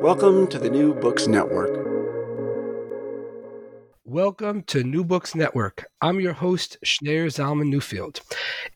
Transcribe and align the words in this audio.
Welcome 0.00 0.46
to 0.48 0.60
the 0.60 0.70
New 0.70 0.94
Books 0.94 1.26
Network. 1.26 1.70
Welcome 4.04 4.62
to 4.68 4.84
New 4.84 5.02
Books 5.02 5.34
Network. 5.34 5.86
I'm 6.00 6.20
your 6.20 6.34
host, 6.34 6.78
Schneur 6.84 7.26
Zalman 7.26 7.74
Newfield. 7.74 8.20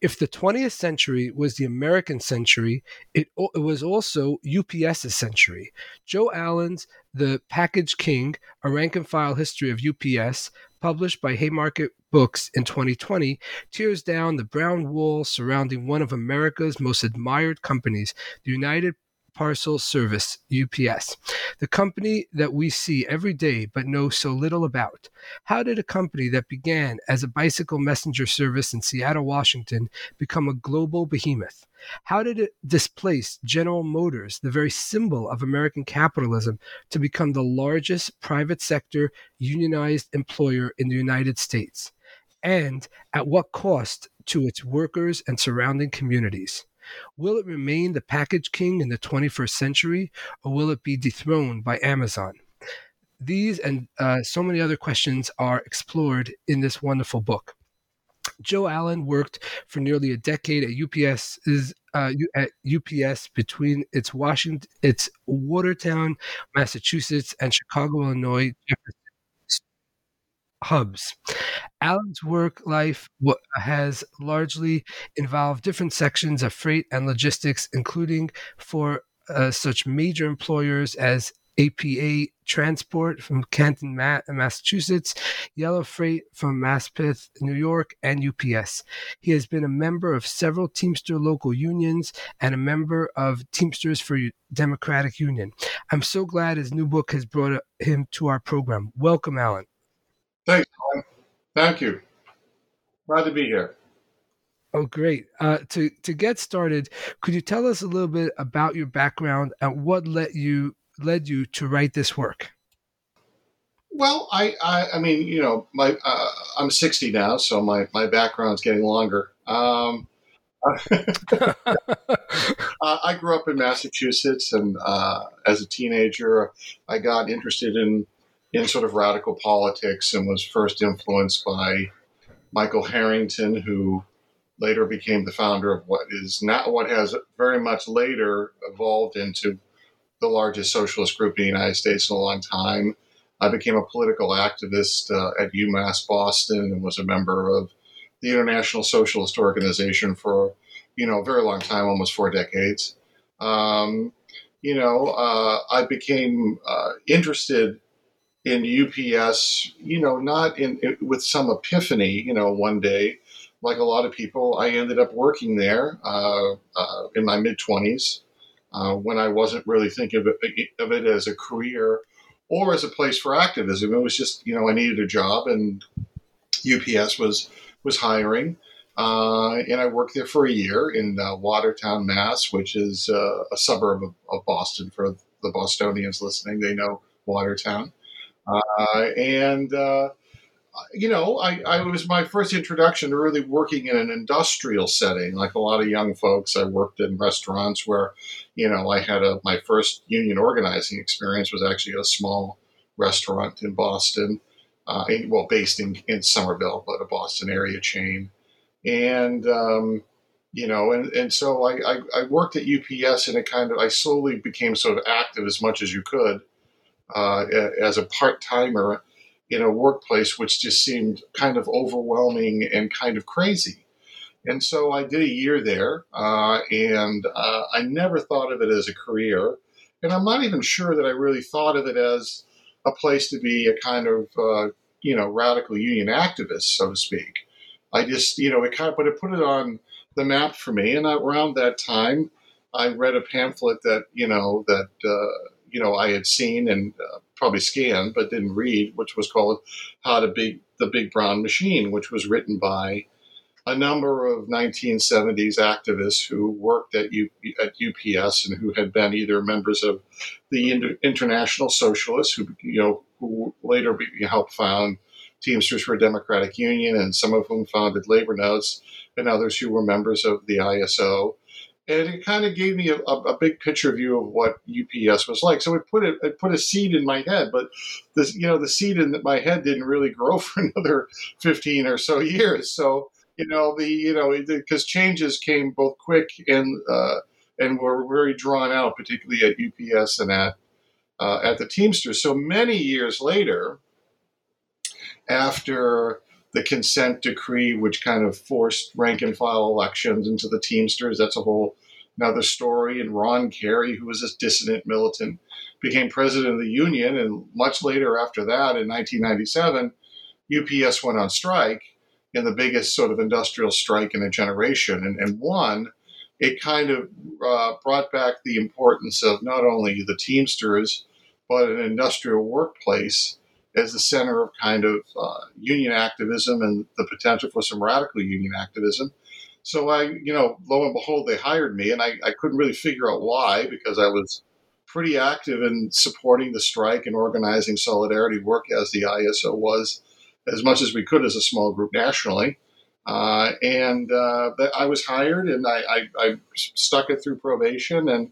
If 0.01 0.19
the 0.19 0.27
20th 0.27 0.73
century 0.73 1.31
was 1.31 1.55
the 1.55 1.65
American 1.65 2.19
century, 2.19 2.83
it, 3.15 3.29
it 3.55 3.61
was 3.61 3.85
also 3.85 4.39
UPS's 4.45 5.15
century. 5.15 5.73
Joe 6.05 6.33
Allen's 6.33 6.89
The 7.15 7.41
Package 7.49 7.97
King, 7.97 8.35
a 8.65 8.69
rank 8.69 8.97
and 8.97 9.09
file 9.09 9.37
history 9.37 9.71
of 9.71 9.81
UPS, 9.89 10.51
published 10.81 11.23
by 11.23 11.37
Haymarket 11.37 11.93
Books 12.11 12.51
in 12.53 12.65
2020, 12.65 13.39
tears 13.71 14.03
down 14.03 14.37
the 14.37 14.45
brown 14.45 14.89
wall 14.89 15.23
surrounding 15.23 15.87
one 15.87 16.03
of 16.03 16.13
America's 16.13 16.81
most 16.81 17.05
admired 17.05 17.63
companies, 17.63 18.13
the 18.45 18.51
United 18.51 18.97
Parcel 19.35 19.79
Service, 19.79 20.39
UPS, 20.53 21.17
the 21.59 21.67
company 21.67 22.27
that 22.33 22.53
we 22.53 22.71
see 22.71 23.07
every 23.07 23.33
day 23.33 23.67
but 23.67 23.87
know 23.87 24.09
so 24.09 24.31
little 24.33 24.65
about. 24.65 25.09
How 25.45 25.63
did 25.63 25.79
a 25.79 25.83
company 25.83 26.29
that 26.31 26.49
began 26.49 26.99
as 27.09 27.23
a 27.23 27.29
bicycle 27.29 27.79
messenger 27.79 28.27
service 28.27 28.73
in 28.73 28.83
Seattle, 28.83 29.25
Washington, 29.25 29.89
become 30.19 30.49
a 30.49 30.55
global 30.55 31.07
behemoth? 31.07 31.67
How 32.05 32.23
did 32.23 32.39
it 32.39 32.55
displace 32.67 33.39
General 33.45 33.83
Motors, 33.83 34.39
the 34.39 34.51
very 34.51 34.71
symbol 34.71 35.29
of 35.29 35.43
American 35.43 35.85
capitalism, 35.85 36.59
to 36.91 36.99
become 36.99 37.33
the 37.33 37.43
largest 37.43 38.21
private 38.21 38.61
sector 38.61 39.11
unionized 39.39 40.09
employer 40.15 40.73
in 40.79 40.89
the 40.89 40.97
United 40.97 41.39
States? 41.39 41.93
And 42.43 42.87
at 43.13 43.27
what 43.27 43.53
cost 43.53 44.09
to 44.27 44.47
its 44.47 44.65
workers 44.65 45.23
and 45.27 45.39
surrounding 45.39 45.91
communities? 45.91 46.67
Will 47.17 47.37
it 47.37 47.47
remain 47.47 47.93
the 47.93 48.01
package 48.01 48.53
king 48.53 48.81
in 48.81 48.89
the 48.89 48.99
21st 48.99 49.51
century, 49.51 50.13
or 50.45 50.53
will 50.53 50.71
it 50.71 50.83
be 50.83 50.97
dethroned 50.97 51.65
by 51.65 51.79
Amazon? 51.83 52.35
These 53.21 53.59
and 53.61 53.89
uh, 53.99 54.23
so 54.23 54.43
many 54.43 54.61
other 54.61 54.77
questions 54.77 55.31
are 55.39 55.63
explored 55.65 56.33
in 56.49 56.61
this 56.61 56.83
wonderful 56.83 57.21
book. 57.21 57.55
Joe 58.41 58.69
Allen 58.69 59.07
worked 59.07 59.41
for 59.69 59.81
nearly 59.81 60.13
a 60.13 60.17
decade 60.17 60.65
at 60.65 60.71
UPS 60.83 61.39
uh, 61.95 62.13
at 62.35 62.51
UPS 62.67 63.29
between 63.29 63.85
its 63.93 64.15
Washington, 64.15 64.69
its 64.83 65.09
Watertown, 65.27 66.17
Massachusetts, 66.55 67.35
and 67.41 67.53
Chicago, 67.53 68.03
Illinois 68.03 68.53
hubs. 70.63 71.15
Allen's 71.81 72.23
work 72.23 72.63
life 72.67 73.09
has 73.57 74.05
largely 74.21 74.85
involved 75.17 75.63
different 75.63 75.93
sections 75.93 76.43
of 76.43 76.53
freight 76.53 76.87
and 76.93 77.07
logistics, 77.07 77.69
including 77.73 78.31
for 78.59 79.03
uh, 79.29 79.51
such 79.51 79.87
major 79.87 80.27
employers 80.27 80.95
as 80.95 81.33
APA 81.59 82.27
Transport 82.47 83.23
from 83.23 83.45
Canton, 83.45 83.95
Massachusetts, 83.95 85.15
Yellow 85.55 85.83
Freight 85.83 86.25
from 86.33 86.61
Maspeth, 86.61 87.29
New 87.41 87.55
York, 87.55 87.95
and 88.03 88.27
UPS. 88.27 88.83
He 89.21 89.33
has 89.33 89.47
been 89.47 89.65
a 89.65 89.69
member 89.69 90.15
of 90.15 90.27
several 90.27 90.69
Teamster 90.69 91.19
local 91.19 91.53
unions 91.53 92.13
and 92.41 92.55
a 92.55 92.59
member 92.59 93.11
of 93.17 93.49
Teamsters 93.53 94.01
for 94.01 94.19
Democratic 94.53 95.21
Union. 95.21 95.53
I'm 95.91 96.03
so 96.03 96.25
glad 96.25 96.57
his 96.57 96.73
new 96.73 96.87
book 96.87 97.13
has 97.13 97.27
brought 97.27 97.61
him 97.79 98.07
to 98.13 98.27
our 98.29 98.41
program. 98.41 98.91
Welcome, 98.97 99.39
Allen. 99.39 99.67
Thanks, 100.47 100.69
Thank 101.55 101.81
you. 101.81 102.01
Glad 103.07 103.25
to 103.25 103.31
be 103.31 103.45
here. 103.45 103.77
Oh, 104.75 104.87
great. 104.87 105.27
Uh, 105.39 105.59
to 105.71 105.91
to 106.03 106.15
get 106.15 106.39
started, 106.39 106.89
could 107.21 107.35
you 107.35 107.43
tell 107.43 107.67
us 107.67 107.83
a 107.83 107.87
little 107.87 108.09
bit 108.09 108.33
about 108.39 108.75
your 108.75 108.87
background 108.87 109.53
and 109.61 109.85
what 109.85 110.09
led 110.09 110.35
you 110.35 110.75
led 110.99 111.29
you 111.29 111.45
to 111.47 111.69
write 111.69 111.93
this 111.93 112.17
work? 112.17 112.53
Well, 113.91 114.29
I 114.33 114.55
I, 114.63 114.87
I 114.95 114.99
mean, 114.99 115.29
you 115.29 115.43
know, 115.43 115.69
my 115.75 115.97
uh, 116.03 116.29
I'm 116.59 116.71
60 116.71 117.13
now, 117.13 117.37
so 117.37 117.61
my 117.61 117.87
my 117.93 118.07
background's 118.07 118.63
getting 118.63 118.83
longer. 118.83 119.33
Um, 119.47 120.09
uh, 120.91 121.55
I 122.81 123.17
grew 123.21 123.37
up 123.37 123.49
in 123.49 123.57
Massachusetts, 123.57 124.53
and 124.55 124.77
uh, 124.81 125.25
as 125.45 125.61
a 125.61 125.67
teenager, 125.67 126.53
I 126.89 126.99
got 126.99 127.29
interested 127.29 127.77
in 127.77 128.07
in 128.53 128.69
sort 128.69 128.85
of 128.85 128.95
radical 128.95 129.39
politics 129.43 130.13
and 130.15 130.27
was 130.27 130.45
first 130.45 130.83
influenced 130.83 131.45
by 131.45 131.91
Michael 132.53 132.85
Harrington, 132.85 133.57
who 133.57 134.05
later 134.61 134.85
became 134.85 135.25
the 135.25 135.33
founder 135.33 135.73
of 135.73 135.85
what 135.87 136.07
is 136.11 136.41
not 136.43 136.73
what 136.73 136.89
has 136.89 137.15
very 137.37 137.59
much 137.59 137.89
later 137.89 138.53
evolved 138.71 139.17
into 139.17 139.59
the 140.21 140.29
largest 140.29 140.73
socialist 140.73 141.19
group 141.19 141.39
in 141.39 141.45
the 141.45 141.49
United 141.49 141.75
States 141.75 142.11
in 142.11 142.17
a 142.17 142.19
long 142.19 142.41
time. 142.41 142.97
I 143.41 143.49
became 143.49 143.75
a 143.75 143.85
political 143.85 144.29
activist 144.31 145.11
uh, 145.11 145.33
at 145.43 145.53
UMass 145.53 146.07
Boston 146.07 146.59
and 146.73 146.83
was 146.83 146.99
a 146.99 147.05
member 147.05 147.49
of 147.49 147.71
the 148.21 148.31
International 148.31 148.85
Socialist 148.85 149.37
Organization 149.37 150.15
for, 150.15 150.55
you 150.95 151.07
know, 151.07 151.21
a 151.21 151.25
very 151.25 151.43
long 151.43 151.59
time, 151.59 151.87
almost 151.87 152.15
four 152.15 152.31
decades. 152.31 152.95
Um, 153.41 154.13
you 154.61 154.77
know, 154.77 155.07
uh, 155.07 155.59
I 155.73 155.87
became 155.87 156.61
uh, 156.65 156.93
interested 157.09 157.81
in 158.45 158.65
UPS, 158.65 159.73
you 159.79 160.01
know, 160.01 160.19
not 160.19 160.59
in, 160.59 160.81
with 161.01 161.23
some 161.23 161.51
epiphany, 161.51 162.11
you 162.11 162.35
know, 162.35 162.53
one 162.53 162.81
day, 162.81 163.19
like 163.63 163.79
a 163.79 163.85
lot 163.85 164.05
of 164.05 164.13
people, 164.13 164.59
I 164.59 164.71
ended 164.71 164.99
up 164.99 165.15
working 165.15 165.57
there 165.57 165.99
uh, 166.05 166.55
uh, 166.77 167.09
in 167.15 167.25
my 167.25 167.39
mid 167.39 167.59
20s 167.59 168.21
uh, 168.73 168.95
when 168.97 169.19
I 169.19 169.29
wasn't 169.29 169.67
really 169.67 169.91
thinking 169.91 170.21
of 170.21 170.27
it, 170.27 170.69
of 170.81 170.91
it, 170.91 171.07
as 171.07 171.29
a 171.29 171.37
career 171.37 172.01
or 172.49 172.75
as 172.75 172.83
a 172.83 172.89
place 172.89 173.19
for 173.19 173.35
activism. 173.35 173.95
It 173.95 174.03
was 174.03 174.17
just, 174.17 174.45
you 174.47 174.55
know, 174.55 174.69
I 174.69 174.73
needed 174.73 174.99
a 174.99 175.07
job 175.07 175.47
and 175.47 175.85
UPS 176.67 177.19
was 177.19 177.49
was 177.85 177.97
hiring. 177.97 178.57
Uh, 178.97 179.55
and 179.55 179.81
I 179.81 179.87
worked 179.87 180.15
there 180.15 180.27
for 180.27 180.47
a 180.47 180.53
year 180.53 180.91
in 180.91 181.19
uh, 181.19 181.37
Watertown, 181.37 182.05
Mass, 182.05 182.53
which 182.53 182.77
is 182.77 183.09
uh, 183.09 183.45
a 183.51 183.57
suburb 183.57 184.03
of, 184.03 184.15
of 184.31 184.45
Boston. 184.45 184.91
For 184.91 185.17
the 185.43 185.51
Bostonians 185.51 186.21
listening, 186.21 186.61
they 186.61 186.75
know 186.75 187.01
Watertown. 187.25 187.93
Uh, 188.47 189.05
and 189.17 189.73
uh, 189.73 190.11
you 190.95 191.09
know, 191.09 191.39
I, 191.39 191.61
I 191.67 191.83
was 191.83 192.09
my 192.09 192.25
first 192.25 192.53
introduction 192.53 193.11
to 193.11 193.17
really 193.17 193.43
working 193.43 193.87
in 193.87 193.97
an 193.97 194.11
industrial 194.11 194.87
setting. 194.87 195.35
Like 195.35 195.55
a 195.55 195.59
lot 195.61 195.81
of 195.81 195.89
young 195.89 196.15
folks, 196.15 196.57
I 196.57 196.65
worked 196.65 197.01
in 197.01 197.19
restaurants 197.19 197.87
where, 197.87 198.15
you 198.55 198.69
know, 198.69 198.91
I 198.91 199.01
had 199.01 199.23
a 199.23 199.39
my 199.45 199.61
first 199.67 200.03
union 200.07 200.39
organizing 200.39 200.99
experience 200.99 201.53
was 201.53 201.63
actually 201.63 201.95
a 202.01 202.05
small 202.05 202.59
restaurant 202.97 203.63
in 203.63 203.75
Boston. 203.75 204.41
uh, 204.87 205.05
in, 205.09 205.31
well, 205.31 205.47
based 205.49 205.79
in, 205.81 205.97
in 206.09 206.23
Somerville, 206.23 206.85
but 206.87 207.03
a 207.03 207.07
Boston 207.07 207.51
area 207.51 207.81
chain. 207.81 208.31
And, 208.85 209.47
um, 209.47 210.03
you 210.53 210.67
know, 210.67 210.93
and, 210.93 211.13
and 211.13 211.33
so 211.33 211.65
I, 211.65 211.79
I, 211.87 211.99
I, 212.15 212.25
worked 212.29 212.57
at 212.57 212.65
UPS 212.67 213.29
and 213.29 213.39
it 213.39 213.49
kind 213.49 213.71
of, 213.71 213.79
I 213.79 213.89
slowly 213.89 214.37
became 214.37 214.75
sort 214.75 214.99
of 214.99 215.05
active 215.07 215.47
as 215.47 215.63
much 215.63 215.83
as 215.83 215.95
you 215.95 216.03
could 216.03 216.41
uh, 217.15 217.47
as 217.81 217.99
a 217.99 218.05
part 218.05 218.41
timer 218.41 219.03
in 219.51 219.63
a 219.63 219.71
workplace, 219.71 220.39
which 220.39 220.61
just 220.61 220.85
seemed 220.85 221.23
kind 221.35 221.57
of 221.57 221.69
overwhelming 221.69 222.69
and 222.73 222.93
kind 222.93 223.17
of 223.17 223.27
crazy. 223.27 223.85
And 224.47 224.63
so 224.63 224.91
I 224.91 225.05
did 225.05 225.23
a 225.23 225.29
year 225.29 225.63
there, 225.63 226.05
uh, 226.13 226.61
and 226.71 227.25
uh, 227.27 227.63
I 227.73 227.83
never 227.83 228.19
thought 228.19 228.53
of 228.53 228.61
it 228.61 228.71
as 228.71 228.89
a 228.89 228.95
career. 228.95 229.57
And 230.03 230.13
I'm 230.13 230.25
not 230.25 230.43
even 230.43 230.63
sure 230.63 230.97
that 230.97 231.05
I 231.05 231.11
really 231.11 231.43
thought 231.43 231.77
of 231.77 231.87
it 231.87 231.97
as 231.97 232.45
a 232.85 232.91
place 232.91 233.31
to 233.31 233.39
be 233.39 233.69
a 233.69 233.77
kind 233.81 234.09
of, 234.09 234.29
uh, 234.37 234.73
you 235.01 235.15
know, 235.15 235.29
radical 235.29 235.79
union 235.79 236.09
activist, 236.09 236.63
so 236.63 236.91
to 236.91 236.97
speak. 236.97 237.47
I 237.93 238.05
just, 238.05 238.39
you 238.39 238.51
know, 238.51 238.65
it 238.65 238.77
kind 238.77 238.91
of, 238.91 238.97
but 238.97 239.07
it 239.07 239.21
put 239.21 239.33
it 239.33 239.43
on 239.43 239.79
the 240.17 240.25
map 240.25 240.57
for 240.57 240.73
me. 240.73 240.97
And 240.97 241.07
around 241.07 241.55
that 241.55 241.79
time, 241.79 242.31
I 242.75 242.89
read 242.89 243.15
a 243.15 243.21
pamphlet 243.21 243.83
that, 243.83 244.07
you 244.13 244.27
know, 244.27 244.65
that, 244.67 244.89
uh, 245.05 245.49
you 245.73 245.83
know, 245.83 245.95
I 245.95 246.11
had 246.11 246.27
seen 246.27 246.69
and 246.69 246.93
uh, 247.01 247.19
probably 247.37 247.61
scanned, 247.61 248.15
but 248.15 248.31
didn't 248.31 248.55
read, 248.55 248.93
which 248.95 249.17
was 249.17 249.31
called 249.31 249.61
How 250.03 250.21
to 250.21 250.29
Big 250.29 250.61
the 250.79 250.87
Big 250.87 251.11
Brown 251.11 251.43
Machine, 251.43 251.91
which 251.91 252.11
was 252.11 252.27
written 252.27 252.59
by 252.59 253.07
a 253.67 253.77
number 253.77 254.27
of 254.27 254.49
1970s 254.49 255.59
activists 255.59 256.27
who 256.27 256.51
worked 256.51 256.95
at, 256.97 257.13
U, 257.13 257.31
at 257.63 257.75
UPS 257.81 258.49
and 258.49 258.59
who 258.59 258.73
had 258.73 258.93
been 258.93 259.15
either 259.15 259.41
members 259.41 259.85
of 259.85 260.03
the 260.51 260.73
Inter- 260.73 260.99
International 261.03 261.69
Socialists, 261.69 262.35
who 262.35 262.49
you 262.61 262.81
know 262.81 263.05
who 263.21 263.55
later 263.63 263.93
be, 263.93 264.07
helped 264.29 264.53
found 264.53 264.99
Teamsters 265.41 265.83
for 265.83 265.95
a 265.95 265.99
Democratic 265.99 266.59
Union, 266.59 266.97
and 266.97 267.15
some 267.15 267.33
of 267.33 267.47
whom 267.47 267.67
founded 267.67 268.09
Labor 268.09 268.35
Notes, 268.35 268.81
and 269.17 269.29
others 269.29 269.57
who 269.57 269.71
were 269.71 269.83
members 269.83 270.25
of 270.25 270.47
the 270.47 270.59
ISO. 270.59 271.35
And 271.89 272.09
it 272.09 272.25
kind 272.25 272.45
of 272.45 272.55
gave 272.55 272.77
me 272.77 272.91
a, 272.91 272.97
a, 272.97 273.37
big 273.37 273.59
picture 273.59 273.91
view 273.91 274.17
of 274.17 274.29
what 274.29 274.61
UPS 274.69 275.27
was 275.27 275.43
like. 275.43 275.61
So 275.61 275.75
it 275.75 275.83
put 275.91 276.05
it, 276.05 276.17
it 276.23 276.39
put 276.39 276.55
a 276.55 276.59
seed 276.59 276.95
in 276.95 277.05
my 277.05 277.25
head, 277.27 277.51
but 277.51 277.71
this, 278.15 278.37
you 278.37 278.47
know, 278.47 278.57
the 278.57 278.69
seed 278.69 278.99
in 278.99 279.21
my 279.25 279.41
head 279.41 279.65
didn't 279.65 279.85
really 279.85 280.11
grow 280.11 280.39
for 280.39 280.63
another 280.77 281.09
15 281.41 281.87
or 281.87 281.99
so 281.99 282.21
years. 282.21 282.71
So 282.71 283.11
you 283.37 283.47
know 283.47 283.75
the 283.77 283.89
you 283.89 284.15
know 284.15 284.37
because 284.47 284.85
changes 284.85 285.39
came 285.39 285.71
both 285.71 285.99
quick 285.99 286.31
and 286.49 286.81
uh, 286.89 287.21
and 287.59 287.79
were 287.79 288.07
very 288.07 288.35
drawn 288.35 288.71
out, 288.71 288.97
particularly 288.97 289.43
at 289.45 289.57
UPS 289.99 290.19
and 290.19 290.31
at 290.31 290.55
uh, 291.21 291.41
at 291.43 291.59
the 291.59 291.67
Teamsters. 291.67 292.23
So 292.23 292.35
many 292.35 292.77
years 292.77 293.21
later, 293.21 293.79
after 295.29 296.21
the 296.53 296.63
consent 296.63 297.23
decree, 297.23 297.75
which 297.75 298.05
kind 298.05 298.25
of 298.25 298.37
forced 298.37 298.93
rank 298.97 299.23
and 299.23 299.37
file 299.37 299.67
elections 299.67 300.29
into 300.29 300.49
the 300.49 300.61
Teamsters, 300.61 301.19
that's 301.19 301.37
a 301.37 301.43
whole 301.43 301.77
another 302.19 302.43
story. 302.43 303.01
And 303.01 303.11
Ron 303.11 303.51
Carey, 303.51 303.97
who 303.97 304.07
was 304.07 304.23
a 304.23 304.37
dissident 304.39 304.87
militant, 304.87 305.41
became 305.81 306.11
president 306.11 306.55
of 306.55 306.61
the 306.61 306.71
union. 306.71 307.17
And 307.17 307.47
much 307.55 307.83
later 307.83 308.19
after 308.19 308.45
that, 308.45 308.77
in 308.77 308.89
1997, 308.89 309.93
UPS 310.55 311.03
went 311.03 311.19
on 311.19 311.31
strike 311.31 311.83
in 312.35 312.45
the 312.45 312.53
biggest 312.53 312.95
sort 312.95 313.11
of 313.11 313.19
industrial 313.19 313.71
strike 313.71 314.15
in 314.15 314.23
a 314.23 314.31
generation. 314.31 314.99
And, 315.05 315.19
and 315.19 315.41
one, 315.41 315.89
it 316.39 316.61
kind 316.61 316.91
of 316.91 317.09
uh, 317.45 317.75
brought 317.85 318.11
back 318.13 318.35
the 318.45 318.57
importance 318.57 319.23
of 319.23 319.43
not 319.43 319.65
only 319.65 320.03
the 320.07 320.17
Teamsters, 320.19 321.07
but 321.49 321.69
an 321.69 321.81
industrial 321.81 322.45
workplace 322.45 323.39
as 323.75 323.93
the 323.93 323.99
center 323.99 324.43
of 324.43 324.51
kind 324.61 324.85
of 324.85 325.01
uh, 325.19 325.41
union 325.59 325.93
activism 325.93 326.61
and 326.63 326.87
the 326.97 327.07
potential 327.09 327.51
for 327.51 327.63
some 327.63 327.83
radical 327.83 328.23
union 328.23 328.53
activism. 328.59 329.13
So 329.63 329.89
I, 329.89 330.03
you 330.23 330.33
know, 330.33 330.59
lo 330.69 330.85
and 330.85 330.95
behold, 330.95 331.27
they 331.27 331.37
hired 331.37 331.77
me, 331.77 331.91
and 331.91 332.03
I, 332.03 332.15
I 332.25 332.33
couldn't 332.39 332.59
really 332.59 332.73
figure 332.73 333.11
out 333.11 333.23
why 333.23 333.67
because 333.69 333.99
I 333.99 334.09
was 334.09 334.43
pretty 334.87 335.17
active 335.17 335.63
in 335.63 335.89
supporting 335.91 336.53
the 336.53 336.61
strike 336.61 337.07
and 337.07 337.17
organizing 337.17 337.77
solidarity 337.77 338.39
work 338.39 338.65
as 338.71 338.91
the 338.91 339.03
ISO 339.03 339.57
was 339.57 340.03
as 340.53 340.63
much 340.63 340.83
as 340.83 340.93
we 340.95 341.05
could 341.05 341.25
as 341.25 341.37
a 341.37 341.41
small 341.41 341.73
group 341.73 341.91
nationally. 341.95 342.59
Uh, 343.05 343.53
and 343.63 344.13
uh, 344.13 344.53
I 344.79 344.87
was 344.87 345.05
hired, 345.05 345.49
and 345.49 345.67
I, 345.67 345.83
I, 345.89 346.09
I, 346.19 346.35
stuck 346.55 347.11
it 347.11 347.21
through 347.23 347.39
probation 347.39 348.09
and 348.09 348.31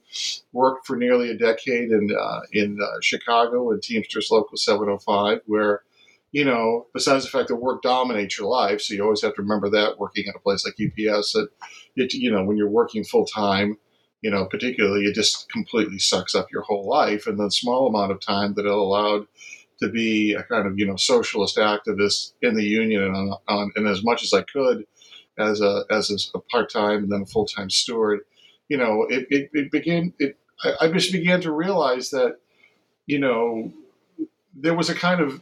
worked 0.52 0.86
for 0.86 0.96
nearly 0.96 1.30
a 1.30 1.36
decade 1.36 1.90
in 1.90 2.16
uh, 2.16 2.40
in 2.52 2.78
uh, 2.80 3.00
Chicago 3.00 3.72
and 3.72 3.82
Teamsters 3.82 4.30
Local 4.30 4.56
705, 4.56 5.40
where 5.46 5.82
you 6.30 6.44
know, 6.44 6.86
besides 6.94 7.24
the 7.24 7.30
fact 7.30 7.48
that 7.48 7.56
work 7.56 7.82
dominates 7.82 8.38
your 8.38 8.48
life, 8.48 8.80
so 8.80 8.94
you 8.94 9.02
always 9.02 9.22
have 9.22 9.34
to 9.34 9.42
remember 9.42 9.68
that 9.70 9.98
working 9.98 10.28
at 10.28 10.36
a 10.36 10.38
place 10.38 10.64
like 10.64 10.74
UPS, 10.74 11.32
that 11.32 11.48
it, 11.96 12.14
you 12.14 12.30
know 12.30 12.44
when 12.44 12.56
you're 12.56 12.68
working 12.68 13.02
full 13.02 13.26
time, 13.26 13.76
you 14.22 14.30
know, 14.30 14.46
particularly 14.46 15.04
it 15.06 15.16
just 15.16 15.50
completely 15.50 15.98
sucks 15.98 16.36
up 16.36 16.52
your 16.52 16.62
whole 16.62 16.88
life, 16.88 17.26
and 17.26 17.40
the 17.40 17.50
small 17.50 17.88
amount 17.88 18.12
of 18.12 18.20
time 18.20 18.54
that 18.54 18.66
it 18.66 18.70
allowed 18.70 19.26
to 19.82 19.88
be 19.88 20.34
a 20.34 20.42
kind 20.44 20.66
of 20.66 20.78
you 20.78 20.86
know 20.86 20.96
socialist 20.96 21.56
activist 21.56 22.32
in 22.42 22.54
the 22.54 22.64
union 22.64 23.02
and, 23.02 23.16
on, 23.16 23.38
on, 23.48 23.72
and 23.76 23.86
as 23.86 24.02
much 24.02 24.22
as 24.22 24.32
I 24.32 24.42
could 24.42 24.86
as 25.38 25.60
a 25.60 25.84
as 25.90 26.30
a 26.34 26.38
part 26.38 26.70
time 26.70 27.04
and 27.04 27.12
then 27.12 27.22
a 27.22 27.26
full 27.26 27.46
time 27.46 27.70
steward, 27.70 28.20
you 28.68 28.76
know, 28.76 29.06
it, 29.08 29.26
it, 29.30 29.50
it 29.52 29.72
began 29.72 30.12
it 30.18 30.36
I, 30.62 30.72
I 30.82 30.88
just 30.88 31.12
began 31.12 31.40
to 31.42 31.52
realize 31.52 32.10
that 32.10 32.38
you 33.06 33.18
know 33.18 33.72
there 34.54 34.74
was 34.74 34.90
a 34.90 34.94
kind 34.94 35.20
of 35.20 35.40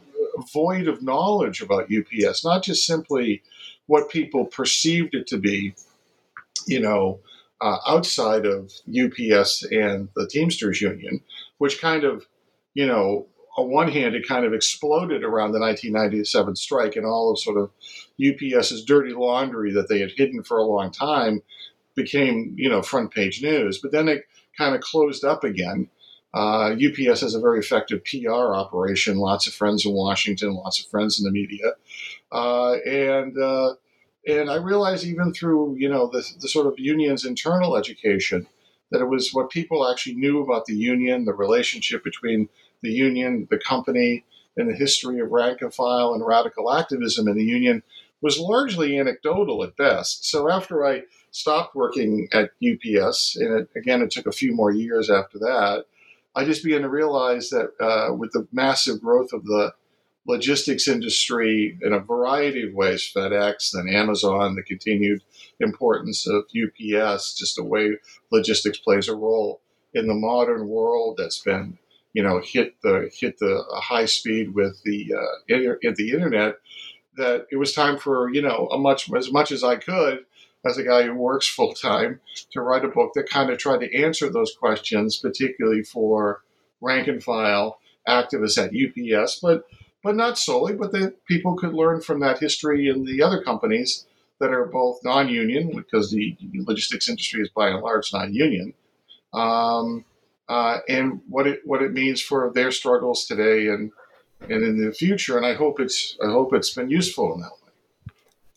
void 0.53 0.87
of 0.87 1.01
knowledge 1.01 1.61
about 1.61 1.91
UPS, 1.91 2.45
not 2.45 2.63
just 2.63 2.85
simply 2.85 3.41
what 3.87 4.09
people 4.09 4.45
perceived 4.45 5.15
it 5.15 5.27
to 5.27 5.37
be, 5.37 5.73
you 6.67 6.79
know, 6.79 7.19
uh, 7.61 7.77
outside 7.87 8.45
of 8.45 8.71
UPS 8.87 9.63
and 9.63 10.09
the 10.15 10.27
Teamsters 10.29 10.81
Union, 10.81 11.21
which 11.57 11.81
kind 11.81 12.03
of, 12.03 12.25
you 12.73 12.85
know, 12.85 13.25
on 13.57 13.69
one 13.69 13.91
hand, 13.91 14.15
it 14.15 14.27
kind 14.27 14.45
of 14.45 14.53
exploded 14.53 15.23
around 15.23 15.51
the 15.51 15.59
1997 15.59 16.55
strike, 16.55 16.95
and 16.95 17.05
all 17.05 17.31
of 17.31 17.39
sort 17.39 17.57
of 17.57 17.71
UPS's 18.23 18.83
dirty 18.85 19.13
laundry 19.13 19.71
that 19.73 19.89
they 19.89 19.99
had 19.99 20.11
hidden 20.11 20.43
for 20.43 20.57
a 20.57 20.63
long 20.63 20.91
time 20.91 21.41
became, 21.95 22.53
you 22.57 22.69
know, 22.69 22.81
front 22.81 23.11
page 23.11 23.41
news. 23.41 23.79
But 23.79 23.91
then 23.91 24.07
it 24.07 24.23
kind 24.57 24.75
of 24.75 24.81
closed 24.81 25.25
up 25.25 25.43
again. 25.43 25.89
Uh, 26.33 26.75
UPS 26.75 27.21
has 27.21 27.33
a 27.33 27.39
very 27.39 27.59
effective 27.59 28.03
PR 28.05 28.53
operation, 28.53 29.17
lots 29.17 29.47
of 29.47 29.53
friends 29.53 29.85
in 29.85 29.93
Washington, 29.93 30.53
lots 30.53 30.79
of 30.79 30.85
friends 30.85 31.19
in 31.19 31.25
the 31.25 31.31
media, 31.31 31.73
uh, 32.31 32.73
and 32.85 33.35
uh, 33.41 33.73
and 34.27 34.49
I 34.51 34.57
realized 34.57 35.05
even 35.05 35.33
through 35.33 35.75
you 35.77 35.89
know 35.89 36.07
the, 36.07 36.23
the 36.39 36.47
sort 36.47 36.67
of 36.67 36.75
union's 36.77 37.25
internal 37.25 37.75
education 37.75 38.45
that 38.91 39.01
it 39.01 39.05
was 39.05 39.31
what 39.33 39.49
people 39.49 39.89
actually 39.89 40.15
knew 40.15 40.41
about 40.41 40.65
the 40.65 40.75
union, 40.75 41.25
the 41.25 41.33
relationship 41.33 42.03
between 42.03 42.49
the 42.81 42.91
union, 42.91 43.47
the 43.49 43.59
company, 43.59 44.25
and 44.57 44.69
the 44.69 44.75
history 44.75 45.19
of 45.19 45.31
rank 45.31 45.61
and 45.61 45.73
file 45.73 46.13
and 46.13 46.25
radical 46.25 46.71
activism 46.71 47.27
in 47.27 47.37
the 47.37 47.43
union 47.43 47.83
was 48.21 48.39
largely 48.39 48.99
anecdotal 48.99 49.63
at 49.63 49.77
best. 49.77 50.29
So 50.29 50.49
after 50.49 50.85
I 50.85 51.03
stopped 51.31 51.75
working 51.75 52.27
at 52.33 52.51
UPS, 52.61 53.37
and 53.37 53.59
it, 53.61 53.69
again, 53.75 54.01
it 54.01 54.11
took 54.11 54.25
a 54.25 54.31
few 54.31 54.53
more 54.53 54.71
years 54.71 55.09
after 55.09 55.39
that, 55.39 55.85
I 56.35 56.45
just 56.45 56.63
began 56.63 56.81
to 56.81 56.89
realize 56.89 57.49
that 57.49 57.71
uh, 57.79 58.13
with 58.13 58.31
the 58.33 58.47
massive 58.51 59.01
growth 59.01 59.33
of 59.33 59.45
the 59.45 59.73
logistics 60.27 60.87
industry 60.87 61.77
in 61.81 61.93
a 61.93 61.99
variety 61.99 62.67
of 62.67 62.73
ways, 62.73 63.09
FedEx, 63.15 63.71
then 63.71 63.87
Amazon, 63.89 64.55
the 64.55 64.63
continued 64.63 65.23
importance 65.59 66.27
of 66.27 66.43
UPS, 66.43 67.35
just 67.35 67.55
the 67.55 67.63
way 67.63 67.97
logistics 68.31 68.77
plays 68.77 69.07
a 69.07 69.15
role 69.15 69.61
in 69.93 70.07
the 70.07 70.13
modern 70.13 70.67
world 70.67 71.15
that's 71.17 71.39
been 71.39 71.77
you 72.13 72.23
know 72.23 72.41
hit 72.43 72.75
the 72.81 73.09
hit 73.13 73.37
the 73.39 73.63
high 73.75 74.05
speed 74.05 74.53
with 74.53 74.81
the 74.83 75.13
uh, 75.13 75.55
the 75.95 76.11
internet 76.11 76.55
that 77.17 77.45
it 77.51 77.57
was 77.57 77.73
time 77.73 77.97
for 77.97 78.29
you 78.33 78.41
know 78.41 78.67
a 78.71 78.77
much 78.77 79.11
as 79.13 79.31
much 79.31 79.51
as 79.51 79.63
I 79.63 79.75
could 79.75 80.25
as 80.65 80.77
a 80.77 80.83
guy 80.83 81.03
who 81.03 81.13
works 81.13 81.47
full 81.55 81.73
time 81.73 82.19
to 82.51 82.61
write 82.61 82.85
a 82.85 82.89
book 82.89 83.11
that 83.15 83.29
kind 83.29 83.49
of 83.49 83.57
tried 83.57 83.79
to 83.79 83.95
answer 83.95 84.29
those 84.29 84.55
questions, 84.55 85.17
particularly 85.17 85.83
for 85.83 86.43
rank 86.81 87.07
and 87.07 87.23
file 87.23 87.79
activists 88.07 88.57
at 88.57 88.71
UPS, 88.73 89.39
but 89.41 89.65
but 90.01 90.15
not 90.15 90.37
solely, 90.37 90.73
but 90.73 90.93
that 90.93 91.25
people 91.25 91.57
could 91.57 91.73
learn 91.73 91.99
from 91.99 92.21
that 92.21 92.39
history 92.39 92.87
in 92.87 93.03
the 93.03 93.21
other 93.21 93.43
companies 93.43 94.05
that 94.39 94.51
are 94.51 94.65
both 94.65 95.03
non-union, 95.03 95.75
because 95.75 96.11
the 96.11 96.37
logistics 96.53 97.09
industry 97.09 97.41
is 97.41 97.49
by 97.49 97.67
and 97.67 97.81
large 97.81 98.13
non-union, 98.13 98.73
um, 99.33 100.05
uh, 100.49 100.79
and 100.89 101.21
what 101.29 101.47
it 101.47 101.61
what 101.63 101.81
it 101.81 101.93
means 101.93 102.21
for 102.21 102.51
their 102.53 102.71
struggles 102.71 103.25
today 103.25 103.67
and 103.67 103.91
and 104.41 104.63
in 104.63 104.83
the 104.83 104.91
future. 104.91 105.37
And 105.37 105.45
I 105.45 105.53
hope 105.53 105.79
it's 105.79 106.17
I 106.21 106.29
hope 106.29 106.53
it's 106.53 106.73
been 106.73 106.89
useful 106.89 107.33
in 107.33 107.41
that 107.41 107.51
way. 107.51 108.13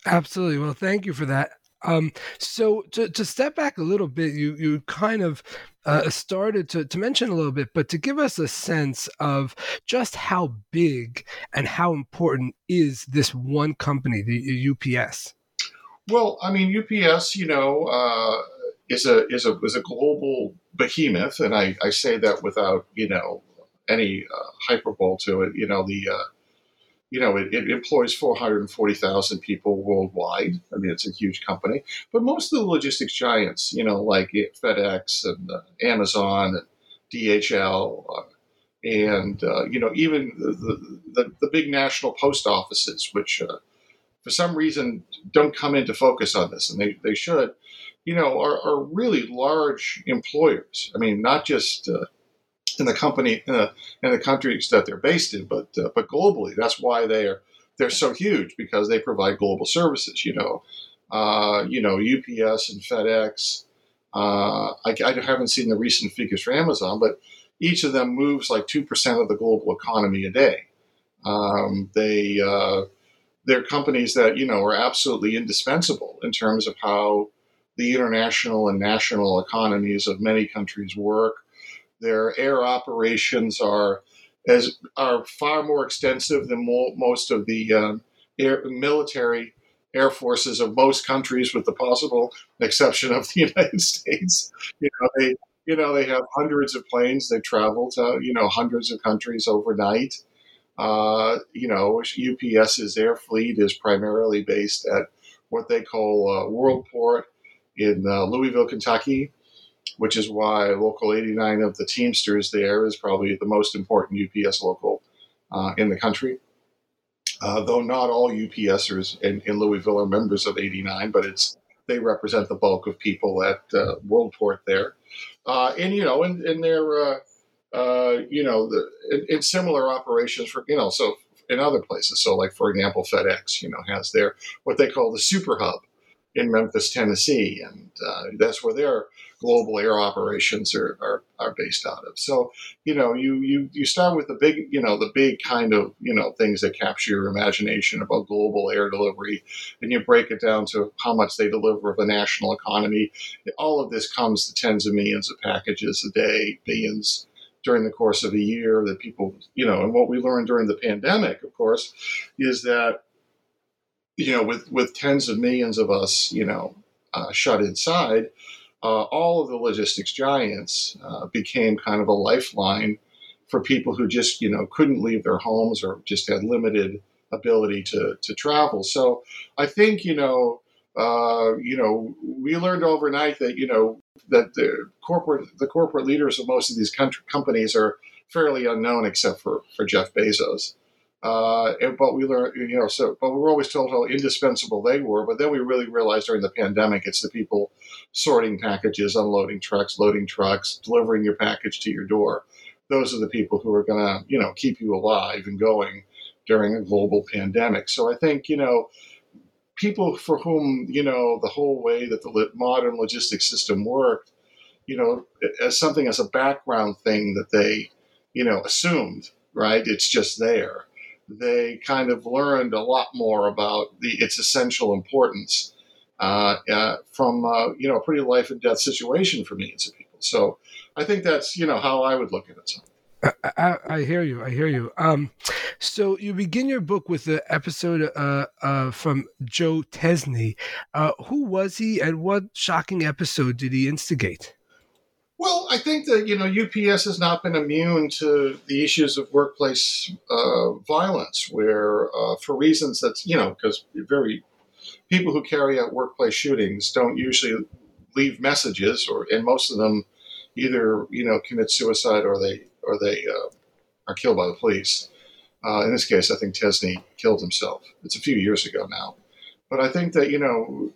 Absolutely. 0.06 0.58
Well, 0.58 0.72
thank 0.72 1.06
you 1.06 1.12
for 1.12 1.26
that. 1.26 1.52
Um, 1.84 2.12
so 2.38 2.82
to, 2.92 3.08
to 3.08 3.24
step 3.24 3.56
back 3.56 3.76
a 3.76 3.82
little 3.82 4.08
bit, 4.08 4.32
you 4.34 4.54
you 4.56 4.80
kind 4.82 5.22
of 5.22 5.42
uh, 5.84 6.08
started 6.10 6.68
to, 6.70 6.84
to 6.84 6.98
mention 6.98 7.28
a 7.28 7.34
little 7.34 7.52
bit, 7.52 7.68
but 7.74 7.88
to 7.88 7.98
give 7.98 8.18
us 8.18 8.38
a 8.38 8.48
sense 8.48 9.08
of 9.18 9.54
just 9.84 10.14
how 10.14 10.54
big 10.70 11.26
and 11.52 11.66
how 11.66 11.92
important 11.92 12.54
is 12.68 13.04
this 13.06 13.34
one 13.34 13.74
company, 13.74 14.22
the 14.22 14.70
UPS? 14.70 15.34
Well, 16.08 16.38
I 16.40 16.52
mean, 16.52 16.76
UPS, 16.76 17.34
you 17.36 17.46
know, 17.46 17.84
uh, 17.86 18.42
is 18.88 19.06
a 19.06 19.26
is 19.28 19.44
a 19.44 19.58
is 19.60 19.74
a 19.74 19.80
global 19.80 20.54
behemoth, 20.76 21.40
and 21.40 21.54
I, 21.54 21.76
I 21.82 21.90
say 21.90 22.18
that 22.18 22.42
without 22.42 22.86
you 22.94 23.08
know 23.08 23.42
any 23.88 24.24
uh, 24.32 24.50
hyperbole 24.68 25.16
to 25.22 25.42
it. 25.42 25.52
You 25.54 25.66
know, 25.66 25.84
the 25.86 26.08
uh, 26.12 26.24
you 27.12 27.20
know, 27.20 27.36
it, 27.36 27.52
it 27.52 27.70
employs 27.70 28.14
440,000 28.14 29.40
people 29.40 29.82
worldwide. 29.82 30.54
I 30.72 30.78
mean, 30.78 30.90
it's 30.90 31.06
a 31.06 31.12
huge 31.12 31.44
company. 31.44 31.84
But 32.10 32.22
most 32.22 32.52
of 32.52 32.58
the 32.58 32.64
logistics 32.64 33.12
giants, 33.12 33.70
you 33.74 33.84
know, 33.84 34.02
like 34.02 34.30
FedEx 34.32 35.26
and 35.26 35.50
uh, 35.50 35.60
Amazon 35.82 36.56
and 36.56 36.66
DHL, 37.12 38.06
uh, 38.08 38.22
and, 38.84 39.44
uh, 39.44 39.66
you 39.66 39.78
know, 39.78 39.90
even 39.94 40.32
the, 40.38 41.00
the, 41.12 41.32
the, 41.42 41.50
big 41.52 41.70
national 41.70 42.14
post 42.14 42.46
offices, 42.46 43.10
which 43.12 43.42
uh, 43.42 43.58
for 44.24 44.30
some 44.30 44.56
reason 44.56 45.04
don't 45.32 45.54
come 45.54 45.74
into 45.74 45.92
focus 45.92 46.34
on 46.34 46.50
this, 46.50 46.70
and 46.70 46.80
they, 46.80 46.96
they 47.04 47.14
should, 47.14 47.52
you 48.04 48.14
know, 48.14 48.40
are, 48.40 48.60
are 48.60 48.82
really 48.82 49.26
large 49.28 50.02
employers. 50.06 50.90
I 50.94 50.98
mean, 50.98 51.22
not 51.22 51.44
just 51.44 51.88
uh, 51.88 52.06
in 52.78 52.86
the 52.86 52.94
company 52.94 53.42
uh, 53.48 53.68
in 54.02 54.10
the 54.10 54.18
countries 54.18 54.68
that 54.70 54.86
they're 54.86 54.96
based 54.96 55.34
in, 55.34 55.44
but 55.44 55.68
uh, 55.78 55.90
but 55.94 56.08
globally. 56.08 56.54
That's 56.56 56.80
why 56.80 57.06
they 57.06 57.26
are 57.26 57.42
they're 57.78 57.90
so 57.90 58.12
huge 58.12 58.54
because 58.56 58.88
they 58.88 58.98
provide 58.98 59.38
global 59.38 59.66
services. 59.66 60.24
You 60.24 60.34
know, 60.34 60.62
uh, 61.10 61.64
you 61.68 61.80
know 61.80 61.98
UPS 61.98 62.70
and 62.70 62.82
FedEx. 62.82 63.64
Uh, 64.14 64.74
I, 64.84 64.94
I, 65.06 65.12
haven't 65.22 65.48
seen 65.48 65.70
the 65.70 65.76
recent 65.76 66.12
figures 66.12 66.42
for 66.42 66.52
Amazon, 66.52 67.00
but 67.00 67.18
each 67.60 67.82
of 67.82 67.94
them 67.94 68.10
moves 68.10 68.50
like 68.50 68.66
two 68.66 68.84
percent 68.84 69.20
of 69.20 69.28
the 69.28 69.36
global 69.36 69.74
economy 69.74 70.24
a 70.24 70.30
day. 70.30 70.64
Um, 71.24 71.90
they 71.94 72.40
uh, 72.40 72.82
they're 73.46 73.62
companies 73.62 74.14
that 74.14 74.36
you 74.36 74.46
know 74.46 74.62
are 74.64 74.74
absolutely 74.74 75.36
indispensable 75.36 76.18
in 76.22 76.32
terms 76.32 76.66
of 76.66 76.74
how 76.82 77.28
the 77.76 77.94
international 77.94 78.68
and 78.68 78.78
national 78.78 79.40
economies 79.40 80.06
of 80.06 80.20
many 80.20 80.46
countries 80.46 80.96
work 80.96 81.34
their 82.02 82.38
air 82.38 82.62
operations 82.62 83.60
are 83.60 84.02
as 84.48 84.78
are 84.96 85.24
far 85.24 85.62
more 85.62 85.86
extensive 85.86 86.48
than 86.48 86.66
mo- 86.66 86.92
most 86.96 87.30
of 87.30 87.46
the 87.46 87.72
uh, 87.72 87.92
air, 88.38 88.62
military 88.66 89.54
air 89.94 90.10
forces 90.10 90.58
of 90.60 90.76
most 90.76 91.06
countries, 91.06 91.54
with 91.54 91.64
the 91.64 91.72
possible 91.72 92.32
exception 92.60 93.12
of 93.12 93.28
the 93.28 93.40
United 93.56 93.80
States. 93.80 94.52
You 94.80 94.90
know, 95.00 95.08
they 95.18 95.34
you 95.66 95.76
know 95.76 95.94
they 95.94 96.06
have 96.06 96.24
hundreds 96.34 96.74
of 96.74 96.86
planes. 96.88 97.28
They 97.28 97.40
travel 97.40 97.90
to 97.92 98.18
you 98.20 98.34
know 98.34 98.48
hundreds 98.48 98.90
of 98.90 99.02
countries 99.02 99.46
overnight. 99.46 100.16
Uh, 100.76 101.38
you 101.52 101.68
know, 101.68 102.02
UPS's 102.02 102.96
air 102.96 103.14
fleet 103.14 103.58
is 103.58 103.74
primarily 103.74 104.42
based 104.42 104.88
at 104.88 105.02
what 105.50 105.68
they 105.68 105.82
call 105.82 106.28
uh, 106.28 106.50
Worldport 106.50 107.24
in 107.76 108.04
uh, 108.06 108.24
Louisville, 108.24 108.66
Kentucky 108.66 109.32
which 109.98 110.16
is 110.16 110.30
why 110.30 110.68
Local 110.68 111.14
89 111.14 111.62
of 111.62 111.76
the 111.76 111.86
Teamsters 111.86 112.50
there 112.50 112.84
is 112.86 112.96
probably 112.96 113.36
the 113.36 113.46
most 113.46 113.74
important 113.74 114.20
UPS 114.20 114.62
local 114.62 115.02
uh, 115.50 115.74
in 115.76 115.88
the 115.88 115.98
country. 115.98 116.38
Uh, 117.40 117.62
though 117.64 117.80
not 117.80 118.10
all 118.10 118.30
UPSers 118.30 119.20
in, 119.22 119.40
in, 119.46 119.58
Louisville 119.58 119.98
are 119.98 120.06
members 120.06 120.46
of 120.46 120.58
89, 120.58 121.10
but 121.10 121.24
it's 121.24 121.56
they 121.88 121.98
represent 121.98 122.48
the 122.48 122.54
bulk 122.54 122.86
of 122.86 122.98
people 123.00 123.42
at 123.42 123.62
uh, 123.74 123.96
Worldport 124.06 124.58
there. 124.66 124.94
Uh, 125.44 125.74
and, 125.76 125.92
you 125.92 126.04
know, 126.04 126.22
and, 126.22 126.44
and 126.44 126.62
they're, 126.62 127.04
uh, 127.04 127.18
uh, 127.74 128.22
you 128.30 128.44
know, 128.44 128.68
the, 128.68 128.88
in, 129.10 129.26
in 129.28 129.42
similar 129.42 129.88
operations 129.92 130.48
for, 130.50 130.64
you 130.68 130.76
know, 130.76 130.90
so 130.90 131.16
in 131.50 131.58
other 131.58 131.80
places. 131.80 132.22
So, 132.22 132.36
like, 132.36 132.52
for 132.52 132.70
example, 132.70 133.04
FedEx, 133.04 133.60
you 133.62 133.70
know, 133.70 133.78
has 133.88 134.12
their 134.12 134.36
what 134.62 134.78
they 134.78 134.88
call 134.88 135.10
the 135.10 135.18
super 135.18 135.58
hub 135.58 135.80
in 136.34 136.50
Memphis, 136.50 136.92
Tennessee. 136.92 137.62
And 137.64 137.90
uh, 138.06 138.24
that's 138.38 138.62
where 138.62 138.74
they're 138.74 139.06
global 139.40 139.78
air 139.80 140.00
operations 140.00 140.72
are, 140.74 140.96
are, 141.00 141.24
are 141.40 141.54
based 141.58 141.84
out 141.84 142.04
of. 142.06 142.16
So, 142.16 142.52
you 142.84 142.94
know, 142.94 143.12
you, 143.12 143.36
you, 143.36 143.68
you 143.72 143.84
start 143.84 144.16
with 144.16 144.28
the 144.28 144.38
big, 144.40 144.68
you 144.70 144.80
know, 144.80 144.96
the 144.96 145.10
big 145.12 145.40
kind 145.42 145.74
of, 145.74 145.94
you 146.00 146.14
know, 146.14 146.30
things 146.32 146.60
that 146.60 146.78
capture 146.78 147.10
your 147.10 147.26
imagination 147.26 148.02
about 148.02 148.28
global 148.28 148.70
air 148.70 148.88
delivery, 148.88 149.42
and 149.80 149.90
you 149.90 149.98
break 149.98 150.30
it 150.30 150.40
down 150.40 150.66
to 150.66 150.92
how 151.02 151.12
much 151.12 151.36
they 151.36 151.50
deliver 151.50 151.90
of 151.90 151.98
a 151.98 152.06
national 152.06 152.52
economy. 152.52 153.10
All 153.58 153.80
of 153.80 153.90
this 153.90 154.10
comes 154.10 154.46
to 154.46 154.54
tens 154.54 154.86
of 154.86 154.94
millions 154.94 155.28
of 155.28 155.40
packages 155.40 156.08
a 156.08 156.12
day, 156.16 156.60
billions 156.64 157.26
during 157.64 157.84
the 157.84 157.90
course 157.90 158.24
of 158.24 158.32
a 158.32 158.38
year 158.38 158.84
that 158.86 158.98
people, 159.00 159.34
you 159.54 159.66
know, 159.66 159.82
and 159.82 159.92
what 159.92 160.08
we 160.08 160.18
learned 160.18 160.46
during 160.46 160.68
the 160.68 160.76
pandemic, 160.76 161.42
of 161.42 161.52
course, 161.54 161.92
is 162.38 162.62
that, 162.62 163.02
you 164.16 164.32
know, 164.32 164.42
with, 164.42 164.70
with 164.70 164.94
tens 164.94 165.28
of 165.28 165.38
millions 165.38 165.78
of 165.78 165.90
us, 165.90 166.32
you 166.32 166.44
know, 166.44 166.74
uh, 167.14 167.32
shut 167.32 167.60
inside, 167.60 168.28
uh, 168.82 169.02
all 169.04 169.42
of 169.42 169.48
the 169.48 169.56
logistics 169.56 170.12
giants 170.12 170.96
uh, 171.04 171.26
became 171.26 171.76
kind 171.76 172.00
of 172.00 172.08
a 172.08 172.12
lifeline 172.12 172.98
for 173.48 173.60
people 173.60 173.94
who 173.94 174.08
just 174.08 174.40
you 174.40 174.50
know 174.50 174.66
couldn't 174.66 175.02
leave 175.02 175.22
their 175.22 175.38
homes 175.38 175.84
or 175.84 176.00
just 176.04 176.28
had 176.28 176.42
limited 176.42 177.00
ability 177.32 177.82
to 177.82 178.16
to 178.22 178.34
travel. 178.34 178.82
So 178.82 179.22
I 179.58 179.66
think 179.66 180.04
you 180.04 180.14
know 180.14 180.62
uh, 180.96 181.56
you 181.58 181.76
know 181.76 182.14
we 182.24 182.56
learned 182.56 182.82
overnight 182.82 183.38
that 183.38 183.56
you 183.56 183.66
know 183.66 184.00
that 184.30 184.54
the 184.54 184.90
corporate 185.06 185.46
the 185.58 185.66
corporate 185.66 186.06
leaders 186.06 186.38
of 186.40 186.48
most 186.48 186.70
of 186.70 186.76
these 186.76 186.90
country, 186.90 187.22
companies 187.30 187.76
are 187.76 187.98
fairly 188.28 188.66
unknown 188.66 189.04
except 189.04 189.40
for 189.40 189.62
for 189.76 189.84
Jeff 189.84 190.12
Bezos. 190.14 190.74
Uh, 191.22 191.74
but 191.96 192.14
we 192.14 192.24
learned, 192.24 192.54
you 192.56 192.76
know, 192.76 192.88
so, 192.88 193.16
but 193.20 193.30
we 193.30 193.38
were 193.38 193.48
always 193.48 193.68
told 193.68 193.90
how 193.90 194.04
indispensable 194.04 194.82
they 194.82 195.00
were. 195.00 195.24
But 195.24 195.38
then 195.38 195.52
we 195.52 195.60
really 195.60 195.88
realized 195.88 196.26
during 196.26 196.42
the 196.42 196.50
pandemic, 196.50 197.04
it's 197.06 197.20
the 197.20 197.30
people 197.30 197.70
sorting 198.10 198.58
packages, 198.58 199.14
unloading 199.14 199.60
trucks, 199.60 200.00
loading 200.00 200.26
trucks, 200.26 200.80
delivering 200.82 201.24
your 201.24 201.36
package 201.36 201.78
to 201.80 201.90
your 201.90 202.06
door. 202.06 202.44
Those 202.90 203.14
are 203.14 203.20
the 203.20 203.28
people 203.28 203.60
who 203.60 203.72
are 203.72 203.84
going 203.84 204.04
to, 204.04 204.24
you 204.26 204.38
know, 204.38 204.52
keep 204.54 204.80
you 204.80 204.96
alive 204.96 205.44
and 205.46 205.60
going 205.60 206.02
during 206.46 206.74
a 206.74 206.82
global 206.82 207.24
pandemic. 207.32 207.88
So 207.88 208.12
I 208.12 208.16
think, 208.16 208.48
you 208.48 208.56
know, 208.56 208.90
people 209.76 210.16
for 210.16 210.38
whom, 210.38 210.88
you 210.90 211.04
know, 211.04 211.38
the 211.40 211.48
whole 211.48 211.80
way 211.80 212.08
that 212.08 212.22
the 212.22 212.50
modern 212.54 212.96
logistics 212.96 213.48
system 213.48 213.84
worked, 213.84 214.32
you 214.86 214.96
know, 214.96 215.24
as 215.64 215.78
something 215.78 216.08
as 216.08 216.18
a 216.18 216.24
background 216.24 216.96
thing 216.98 217.34
that 217.34 217.52
they, 217.52 217.90
you 218.34 218.42
know, 218.42 218.60
assumed, 218.64 219.30
right? 219.54 219.86
It's 219.86 220.08
just 220.08 220.40
there 220.40 220.86
they 221.38 221.78
kind 221.78 222.10
of 222.10 222.26
learned 222.26 222.74
a 222.74 222.80
lot 222.80 223.08
more 223.14 223.48
about 223.48 223.98
the, 224.00 224.10
its 224.18 224.38
essential 224.38 224.92
importance 224.94 225.74
uh, 226.20 226.56
uh, 226.70 226.96
from 227.12 227.44
uh, 227.44 227.72
you 227.78 227.88
know 227.88 227.96
a 227.96 228.02
pretty 228.02 228.22
life 228.22 228.50
and 228.50 228.60
death 228.60 228.78
situation 228.78 229.44
for 229.44 229.54
millions 229.56 229.88
of 229.88 229.94
people. 229.94 230.18
So 230.20 230.58
I 230.96 231.04
think 231.04 231.24
that's 231.24 231.56
you 231.56 231.66
know 231.66 231.78
how 231.78 232.02
I 232.02 232.14
would 232.14 232.32
look 232.32 232.48
at 232.48 232.56
it. 232.56 232.72
I, 233.22 233.52
I, 233.56 233.76
I, 233.86 234.02
hear 234.02 234.22
you. 234.22 234.42
I 234.42 234.50
hear 234.50 234.66
you. 234.66 234.92
Um, 234.98 235.30
so 235.78 236.18
you 236.18 236.34
begin 236.34 236.68
your 236.68 236.80
book 236.80 237.08
with 237.08 237.24
the 237.24 237.42
episode 237.48 238.10
uh, 238.16 238.46
uh, 238.62 238.90
from 238.90 239.26
Joe 239.44 239.82
Tesney. 239.92 240.56
Uh, 240.92 241.12
who 241.26 241.44
was 241.44 241.78
he, 241.78 242.00
and 242.00 242.20
what 242.20 242.44
shocking 242.52 243.04
episode 243.04 243.56
did 243.56 243.72
he 243.72 243.88
instigate? 243.88 244.54
Well, 245.42 245.66
I 245.68 245.78
think 245.78 246.06
that 246.06 246.28
you 246.28 246.38
know 246.38 246.44
UPS 246.44 247.02
has 247.02 247.18
not 247.18 247.42
been 247.42 247.56
immune 247.56 248.10
to 248.10 248.60
the 248.68 248.84
issues 248.84 249.18
of 249.18 249.32
workplace 249.32 250.12
uh, 250.30 250.74
violence, 250.74 251.48
where 251.50 252.14
uh, 252.16 252.36
for 252.36 252.56
reasons 252.56 253.00
that 253.00 253.20
you 253.26 253.36
know 253.36 253.50
because 253.50 253.84
very 253.92 254.44
people 255.10 255.32
who 255.32 255.42
carry 255.42 255.80
out 255.80 255.92
workplace 255.92 256.32
shootings 256.32 256.92
don't 256.92 257.16
usually 257.16 257.56
leave 258.14 258.38
messages, 258.38 259.08
or 259.10 259.26
and 259.32 259.44
most 259.44 259.72
of 259.72 259.78
them 259.78 260.04
either 260.56 261.08
you 261.10 261.24
know 261.24 261.40
commit 261.44 261.72
suicide 261.72 262.24
or 262.24 262.38
they 262.38 262.62
or 262.84 262.96
they 263.00 263.24
uh, 263.26 263.48
are 264.06 264.14
killed 264.14 264.36
by 264.36 264.46
the 264.46 264.54
police. 264.60 265.08
Uh, 265.64 265.82
in 265.82 265.90
this 265.90 266.04
case, 266.04 266.30
I 266.30 266.36
think 266.36 266.54
Tesney 266.54 267.02
killed 267.16 267.40
himself. 267.40 267.82
It's 268.04 268.14
a 268.14 268.20
few 268.20 268.36
years 268.36 268.64
ago 268.64 268.86
now, 268.88 269.16
but 269.68 269.80
I 269.80 269.88
think 269.88 270.12
that 270.12 270.30
you 270.30 270.38
know 270.38 270.92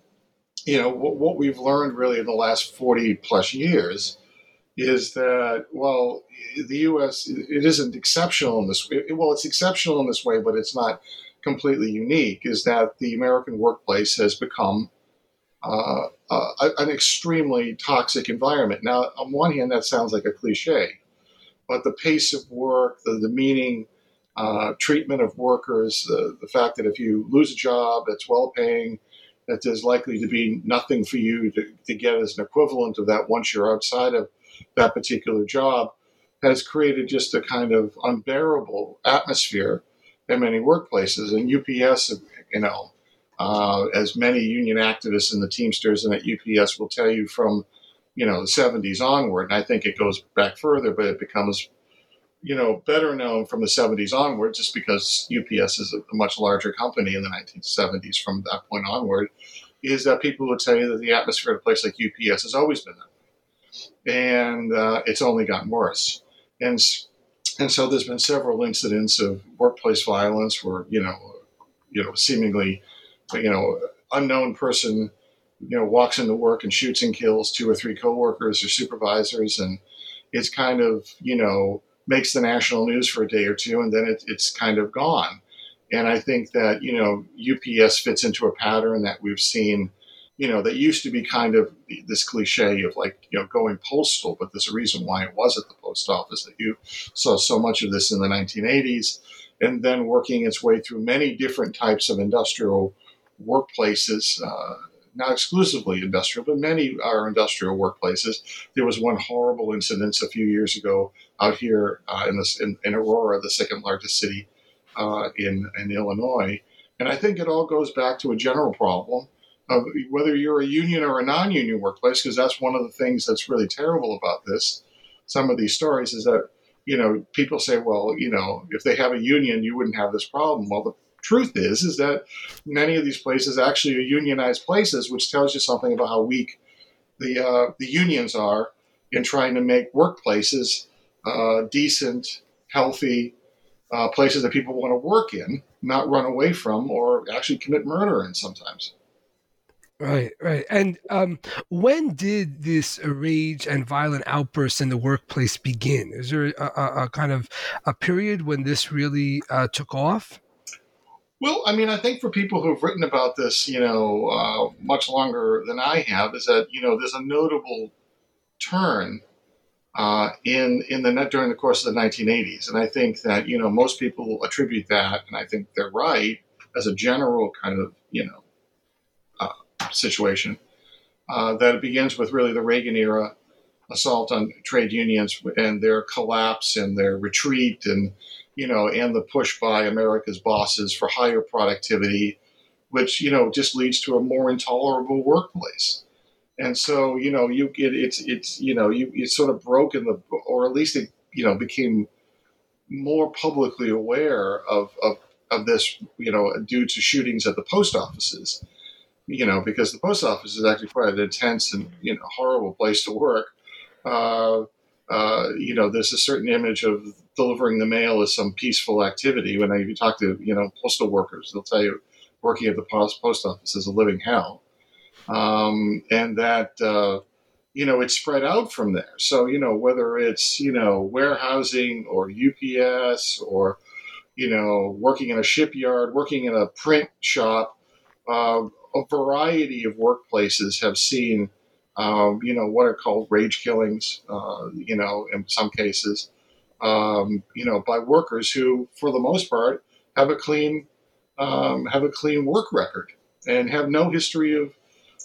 you 0.65 0.81
know 0.81 0.91
what, 0.91 1.17
what 1.17 1.37
we've 1.37 1.59
learned 1.59 1.99
really 1.99 2.21
in 2.21 2.27
the 2.27 2.33
last 2.33 2.77
forty 2.77 3.17
plus 3.17 3.53
years 3.53 4.19
is 4.77 5.15
that 5.15 5.67
well 5.73 6.25
the 6.69 6.79
U.S. 6.79 7.29
it 7.29 7.65
isn't 7.65 7.97
exceptional 7.97 8.59
in 8.61 8.69
this 8.69 8.89
way. 8.91 9.03
Well, 9.11 9.33
it's 9.33 9.45
exceptional 9.45 10.01
in 10.01 10.07
this 10.07 10.25
way, 10.25 10.41
but 10.41 10.55
it's 10.55 10.75
not 10.75 11.01
completely 11.43 11.91
unique. 11.91 12.41
Is 12.45 12.65
that 12.65 12.99
the 12.99 13.15
American 13.15 13.59
workplace 13.59 14.17
has 14.17 14.35
become 14.35 14.91
uh, 15.63 16.09
uh, 16.31 16.71
an 16.79 16.91
extremely 16.91 17.75
toxic 17.75 18.29
environment. 18.29 18.83
Now, 18.85 19.11
on 19.17 19.33
one 19.33 19.53
hand, 19.53 19.73
that 19.73 19.85
sounds 19.85 20.13
like 20.13 20.25
a 20.25 20.33
cliche, 20.33 20.91
but 21.69 21.83
the 21.83 21.93
pace 21.93 22.33
of 22.35 22.49
work, 22.51 22.99
the 23.05 23.19
demeaning 23.21 23.87
uh, 24.37 24.75
treatment 24.79 25.23
of 25.23 25.37
workers, 25.39 26.05
the, 26.09 26.37
the 26.41 26.47
fact 26.47 26.77
that 26.77 26.87
if 26.87 26.99
you 26.99 27.27
lose 27.31 27.53
a 27.53 27.57
job 27.57 28.05
that's 28.07 28.29
well 28.29 28.53
paying, 28.55 28.99
that 29.49 29.61
there's 29.63 29.83
likely 29.83 30.21
to 30.21 30.29
be 30.29 30.61
nothing 30.65 31.05
for 31.05 31.17
you 31.17 31.51
to, 31.53 31.73
to 31.87 31.95
get 31.95 32.17
as 32.17 32.37
an 32.37 32.45
equivalent 32.45 32.99
of 32.99 33.07
that 33.07 33.29
once 33.29 33.55
you're 33.55 33.73
outside 33.73 34.15
of 34.15 34.29
that 34.77 34.95
particular 34.95 35.45
job 35.45 35.93
has 36.43 36.63
created 36.63 37.09
just 37.09 37.35
a 37.35 37.41
kind 37.41 37.73
of 37.73 37.97
unbearable 38.03 38.99
atmosphere 39.05 39.83
in 40.29 40.41
many 40.41 40.59
workplaces. 40.59 41.35
And 41.35 41.51
UPS, 41.53 42.15
you 42.53 42.61
know, 42.61 42.93
uh, 43.39 43.87
as 43.95 44.17
many 44.17 44.41
union 44.41 44.77
activists 44.77 45.33
and 45.33 45.43
the 45.43 45.49
Teamsters 45.49 46.05
and 46.05 46.15
at 46.15 46.23
UPS 46.23 46.79
will 46.79 46.89
tell 46.89 47.11
you 47.11 47.27
from, 47.29 47.65
you 48.15 48.25
know, 48.25 48.41
the 48.41 48.47
70s 48.47 49.01
onward, 49.01 49.51
and 49.51 49.55
I 49.55 49.63
think 49.63 49.85
it 49.85 49.99
goes 49.99 50.23
back 50.35 50.57
further, 50.57 50.93
but 50.93 51.07
it 51.07 51.21
becomes, 51.21 51.69
you 52.43 52.55
know, 52.55 52.83
better 52.87 53.15
known 53.15 53.45
from 53.47 53.61
the 53.61 53.67
70s 53.67 54.15
onward 54.15 54.55
just 54.55 54.73
because 54.73 55.29
UPS 55.37 55.79
is 55.79 55.95
a, 55.95 56.15
much 56.15 56.39
larger 56.39 56.73
company 56.73 57.15
in 57.15 57.23
the 57.23 57.29
1970s 57.29 58.23
from 58.23 58.43
that 58.51 58.63
point 58.71 58.87
onward, 58.89 59.29
is 59.83 60.05
that 60.05 60.23
people 60.23 60.49
would 60.49 60.59
tell 60.59 60.77
you 60.77 60.89
that 60.89 61.01
the 61.01 61.13
atmosphere 61.13 61.53
at 61.53 61.59
a 61.59 61.63
place 61.63 61.85
like 61.85 61.95
UPS 61.95 62.43
has 62.45 62.55
always 62.55 62.81
been 62.81 62.95
that. 62.95 63.16
And 64.07 64.73
uh, 64.73 65.03
it's 65.07 65.23
only 65.23 65.45
gotten 65.45 65.71
worse. 65.71 66.23
And, 66.61 66.81
and 67.59 67.71
so 67.71 67.89
there's 67.89 68.07
been 68.07 68.19
several 68.19 68.65
incidents 68.65 69.21
of 69.21 69.43
workplace 69.59 70.05
violence 70.05 70.63
where, 70.63 70.87
you 70.89 71.03
know, 71.03 71.17
you 71.91 72.03
know, 72.05 72.15
seemingly 72.15 72.83
you 73.35 73.51
know, 73.51 73.81
unknown 74.13 74.55
person, 74.55 75.11
you 75.61 75.77
know, 75.77 75.85
walks 75.85 76.19
into 76.19 76.35
work 76.35 76.65
and 76.65 76.73
shoots 76.73 77.03
and 77.03 77.15
kills 77.15 77.53
two 77.53 77.69
or 77.69 77.75
three 77.75 77.97
coworkers 77.97 78.63
or 78.63 78.69
supervisors, 78.69 79.59
and 79.59 79.79
it's 80.33 80.49
kind 80.49 80.81
of, 80.81 81.09
you 81.21 81.37
know, 81.37 81.83
makes 82.07 82.33
the 82.33 82.41
national 82.41 82.87
news 82.87 83.09
for 83.09 83.25
a 83.25 83.29
day 83.29 83.45
or 83.45 83.55
two, 83.55 83.81
and 83.81 83.93
then 83.93 84.07
it, 84.07 84.23
it's 84.27 84.51
kind 84.51 84.79
of 84.79 84.93
gone. 84.93 85.41
And 85.93 86.09
I 86.09 86.19
think 86.19 86.53
that 86.53 86.83
you 86.83 86.93
know, 86.93 87.25
UPS 87.39 88.01
fits 88.01 88.25
into 88.25 88.47
a 88.47 88.55
pattern 88.55 89.03
that 89.03 89.23
we've 89.23 89.41
seen. 89.41 89.91
You 90.37 90.49
know, 90.49 90.61
that 90.63 90.77
used 90.77 91.03
to 91.05 91.11
be 91.11 91.23
kind 91.23 91.55
of 91.55 91.73
this 92.07 92.23
cliche 92.23 92.83
of 92.83 92.95
like, 92.97 93.27
you 93.31 93.39
know, 93.39 93.47
going 93.47 93.79
postal, 93.89 94.37
but 94.39 94.53
there's 94.53 94.69
a 94.69 94.75
reason 94.75 95.07
why 95.07 95.25
it 95.25 95.35
was 95.35 95.57
at 95.57 95.69
the 95.69 95.75
post 95.83 96.09
office 96.11 96.45
that 96.45 96.55
you 96.59 96.77
saw 97.15 97.37
so 97.37 97.59
much 97.59 97.83
of 97.83 97.91
this 97.91 98.13
in 98.13 98.21
the 98.21 98.29
1980s, 98.29 99.21
and 99.61 99.83
then 99.83 100.07
working 100.07 100.45
its 100.45 100.63
way 100.63 100.81
through 100.81 101.01
many 101.01 101.35
different 101.35 101.75
types 101.75 102.11
of 102.11 102.19
industrial 102.19 102.95
workplaces, 103.45 104.41
uh, 104.43 104.75
not 105.15 105.33
exclusively 105.33 106.03
industrial, 106.03 106.45
but 106.45 106.59
many 106.59 106.97
are 107.03 107.27
industrial 107.27 107.77
workplaces. 107.77 108.67
There 108.75 108.85
was 108.85 109.01
one 109.01 109.17
horrible 109.17 109.73
incident 109.73 110.19
a 110.23 110.29
few 110.29 110.47
years 110.47 110.77
ago 110.77 111.13
out 111.41 111.57
here 111.57 112.01
uh, 112.07 112.27
in, 112.29 112.37
this, 112.37 112.61
in, 112.61 112.77
in, 112.85 112.95
Aurora, 112.95 113.41
the 113.41 113.51
second 113.51 113.83
largest 113.83 114.19
city 114.19 114.47
uh, 114.97 115.31
in, 115.37 115.71
in 115.79 115.91
Illinois. 115.91 116.61
And 117.01 117.09
I 117.09 117.17
think 117.17 117.39
it 117.39 117.49
all 117.49 117.67
goes 117.67 117.93
back 117.93 118.19
to 118.21 118.33
a 118.33 118.37
general 118.37 118.73
problem 118.73 119.29
of 119.69 119.85
whether 120.11 120.35
you're 120.37 120.61
a 120.61 120.67
union 120.67 121.03
or 121.03 121.19
a 121.19 121.25
non 121.25 121.53
union 121.53 121.81
workplace, 121.81 122.23
because 122.23 122.37
that's 122.37 122.61
one 122.61 122.75
of 122.75 122.83
the 122.83 122.93
things 122.93 123.27
that's 123.27 123.49
really 123.49 123.67
terrible 123.67 124.17
about 124.17 124.45
this. 124.47 124.83
Some 125.27 125.51
of 125.51 125.57
these 125.57 125.75
stories 125.75 126.13
is 126.13 126.25
that, 126.25 126.49
you 126.85 126.97
know, 126.97 127.27
people 127.33 127.59
say, 127.59 127.79
well, 127.79 128.15
you 128.17 128.31
know, 128.31 128.67
if 128.71 128.85
they 128.85 128.95
have 128.97 129.13
a 129.13 129.23
union, 129.23 129.65
you 129.65 129.77
wouldn't 129.77 129.97
have 129.97 130.13
this 130.13 130.27
problem. 130.27 130.69
Well, 130.69 130.85
the 130.85 130.93
truth 131.23 131.53
is 131.57 131.83
is 131.83 131.97
that 131.97 132.25
many 132.65 132.95
of 132.95 133.05
these 133.05 133.19
places 133.19 133.59
actually 133.59 133.97
are 133.97 134.01
unionized 134.01 134.65
places, 134.65 135.11
which 135.11 135.31
tells 135.31 135.55
you 135.55 135.61
something 135.61 135.93
about 135.93 136.09
how 136.09 136.23
weak 136.23 136.61
the 137.19 137.45
uh, 137.45 137.73
the 137.79 137.87
unions 137.87 138.35
are 138.35 138.69
in 139.11 139.25
trying 139.25 139.55
to 139.55 139.61
make 139.61 139.93
workplaces 139.93 140.87
uh, 141.27 141.63
decent, 141.71 142.43
healthy 142.69 143.35
uh, 143.93 144.09
places 144.09 144.43
that 144.43 144.53
people 144.53 144.75
want 144.75 144.93
to 144.93 144.97
work 144.97 145.35
in, 145.35 145.63
not 145.83 146.09
run 146.09 146.25
away 146.25 146.53
from, 146.53 146.91
or 146.91 147.25
actually 147.35 147.59
commit 147.59 147.87
murder 147.87 148.25
in 148.25 148.35
sometimes. 148.35 148.95
Right, 149.99 150.33
right. 150.43 150.65
And 150.69 150.99
um, 151.09 151.39
when 151.71 152.15
did 152.15 152.63
this 152.63 152.99
rage 153.03 153.67
and 153.67 153.87
violent 153.87 154.25
outbursts 154.27 154.83
in 154.83 154.91
the 154.91 154.97
workplace 154.99 155.57
begin? 155.57 156.13
Is 156.13 156.31
there 156.31 156.49
a, 156.49 156.65
a, 156.77 157.05
a 157.05 157.09
kind 157.09 157.33
of 157.33 157.49
a 157.87 157.95
period 157.95 158.43
when 158.43 158.65
this 158.65 158.93
really 158.93 159.43
uh, 159.49 159.69
took 159.73 159.95
off? 159.95 160.39
Well, 161.41 161.63
I 161.67 161.75
mean, 161.75 161.89
I 161.89 161.97
think 161.97 162.21
for 162.21 162.31
people 162.31 162.63
who've 162.63 162.83
written 162.83 163.05
about 163.05 163.37
this, 163.37 163.69
you 163.69 163.81
know, 163.81 164.29
uh, 164.29 164.71
much 164.83 165.09
longer 165.09 165.65
than 165.67 165.79
I 165.79 166.01
have, 166.01 166.35
is 166.35 166.45
that 166.47 166.69
you 166.71 166.81
know 166.81 166.99
there's 166.99 167.15
a 167.15 167.23
notable 167.23 167.91
turn 168.59 169.21
uh, 169.95 170.31
in 170.45 170.83
in 170.89 171.03
the 171.03 171.13
net 171.13 171.31
during 171.31 171.51
the 171.51 171.55
course 171.55 171.85
of 171.85 171.95
the 171.95 172.01
1980s, 172.01 172.69
and 172.69 172.79
I 172.79 172.87
think 172.87 173.21
that 173.23 173.49
you 173.49 173.59
know 173.59 173.71
most 173.71 173.99
people 173.99 174.43
attribute 174.45 174.89
that, 174.89 175.23
and 175.29 175.37
I 175.37 175.45
think 175.45 175.69
they're 175.75 175.91
right 175.91 176.39
as 176.75 176.87
a 176.87 176.95
general 176.95 177.51
kind 177.63 177.79
of 177.79 177.95
you 178.11 178.25
know 178.25 178.43
situation 179.95 180.59
uh, 181.29 181.57
that 181.57 181.75
it 181.77 181.81
begins 181.81 182.19
with 182.19 182.33
really 182.33 182.53
the 182.53 182.63
Reagan 182.63 182.97
era 182.97 183.35
assault 183.91 184.33
on 184.33 184.53
trade 184.65 184.93
unions 184.93 185.41
and 185.57 185.83
their 185.83 186.03
collapse 186.03 186.77
and 186.77 186.99
their 186.99 187.17
retreat 187.17 187.87
and 187.87 188.13
you 188.57 188.67
know, 188.67 188.89
and 188.89 189.15
the 189.15 189.21
push 189.21 189.61
by 189.61 189.85
America's 189.85 190.41
bosses 190.41 190.93
for 190.93 191.09
higher 191.09 191.43
productivity, 191.43 192.39
which 192.91 193.21
you 193.21 193.31
know 193.31 193.51
just 193.51 193.77
leads 193.77 194.01
to 194.01 194.17
a 194.17 194.23
more 194.23 194.51
intolerable 194.51 195.23
workplace. 195.23 196.03
And 196.59 196.77
so, 196.77 197.17
you 197.17 197.31
know, 197.31 197.49
you 197.49 197.67
it, 197.77 197.95
it's 197.95 198.21
it's 198.23 198.59
you 198.61 198.75
know 198.75 198.89
you 198.89 199.13
it's 199.15 199.37
sort 199.37 199.51
of 199.51 199.63
broken 199.63 200.05
the 200.05 200.21
or 200.47 200.67
at 200.67 200.73
least 200.73 200.97
it 200.97 201.11
you 201.33 201.45
know 201.45 201.55
became 201.55 202.09
more 202.89 203.31
publicly 203.31 203.91
aware 203.91 204.61
of 204.67 204.91
of 205.03 205.19
of 205.51 205.67
this 205.67 205.99
you 206.17 206.33
know 206.33 206.53
due 206.65 206.87
to 206.87 207.01
shootings 207.01 207.47
at 207.47 207.57
the 207.57 207.63
post 207.63 207.95
offices 207.95 208.65
you 209.27 209.45
know 209.47 209.61
because 209.61 209.93
the 209.93 209.99
post 209.99 210.25
office 210.25 210.57
is 210.57 210.65
actually 210.65 210.89
quite 210.89 211.13
an 211.13 211.21
intense 211.21 211.73
and 211.75 211.91
you 212.01 212.15
know 212.15 212.21
horrible 212.37 212.73
place 212.75 213.05
to 213.05 213.13
work 213.13 213.47
uh, 214.05 214.65
uh, 215.09 215.51
you 215.59 215.75
know 215.75 215.91
there's 215.91 216.13
a 216.13 216.19
certain 216.19 216.49
image 216.49 216.83
of 216.83 217.05
delivering 217.37 217.79
the 217.79 217.87
mail 217.87 218.23
as 218.23 218.35
some 218.35 218.53
peaceful 218.55 219.05
activity. 219.05 219.59
When 219.59 219.71
you 219.71 219.95
talk 219.95 220.19
to 220.21 220.39
you 220.41 220.55
know 220.55 220.71
postal 220.83 221.11
workers, 221.11 221.51
they'll 221.53 221.63
tell 221.63 221.83
you 221.83 222.01
working 222.43 222.69
at 222.69 222.77
the 222.77 222.83
post 222.83 223.21
post 223.21 223.47
office 223.47 223.77
is 223.77 223.87
a 223.87 223.93
living 223.93 224.21
hell, 224.21 224.63
um, 225.29 226.03
and 226.11 226.39
that 226.39 226.81
uh, 226.81 227.21
you 227.75 227.87
know 227.87 228.01
it's 228.01 228.19
spread 228.19 228.43
out 228.43 228.73
from 228.73 228.95
there. 228.95 229.15
So 229.19 229.47
you 229.47 229.59
know 229.59 229.77
whether 229.77 230.19
it's 230.19 230.59
you 230.59 230.73
know 230.73 231.03
warehousing 231.03 232.07
or 232.11 232.31
UPS 232.31 233.41
or 233.47 233.79
you 234.35 234.51
know 234.51 234.97
working 234.99 235.31
in 235.31 235.39
a 235.39 235.45
shipyard, 235.45 236.15
working 236.15 236.47
in 236.47 236.55
a 236.55 236.67
print 236.67 237.11
shop, 237.21 237.79
uh, 238.29 238.63
a 238.99 239.17
variety 239.17 239.85
of 239.85 239.95
workplaces 239.95 240.83
have 240.83 240.97
seen. 240.99 241.51
Um, 241.99 242.41
you 242.43 242.53
know 242.53 242.67
what 242.67 242.85
are 242.85 242.95
called 242.95 243.29
rage 243.31 243.63
killings. 243.65 244.21
Uh, 244.29 244.69
you 244.75 244.97
know, 244.97 245.27
in 245.33 245.49
some 245.49 245.71
cases, 245.71 246.31
um, 246.83 247.43
you 247.55 247.65
know, 247.65 247.83
by 247.87 247.99
workers 247.99 248.51
who, 248.51 248.89
for 249.01 249.11
the 249.11 249.19
most 249.19 249.49
part, 249.49 249.83
have 250.15 250.29
a 250.29 250.37
clean 250.37 250.87
um, 251.39 251.87
have 251.87 252.03
a 252.03 252.09
clean 252.09 252.45
work 252.45 252.73
record 252.73 253.13
and 253.47 253.71
have 253.71 253.89
no 253.89 254.11
history 254.11 254.57
of 254.57 254.73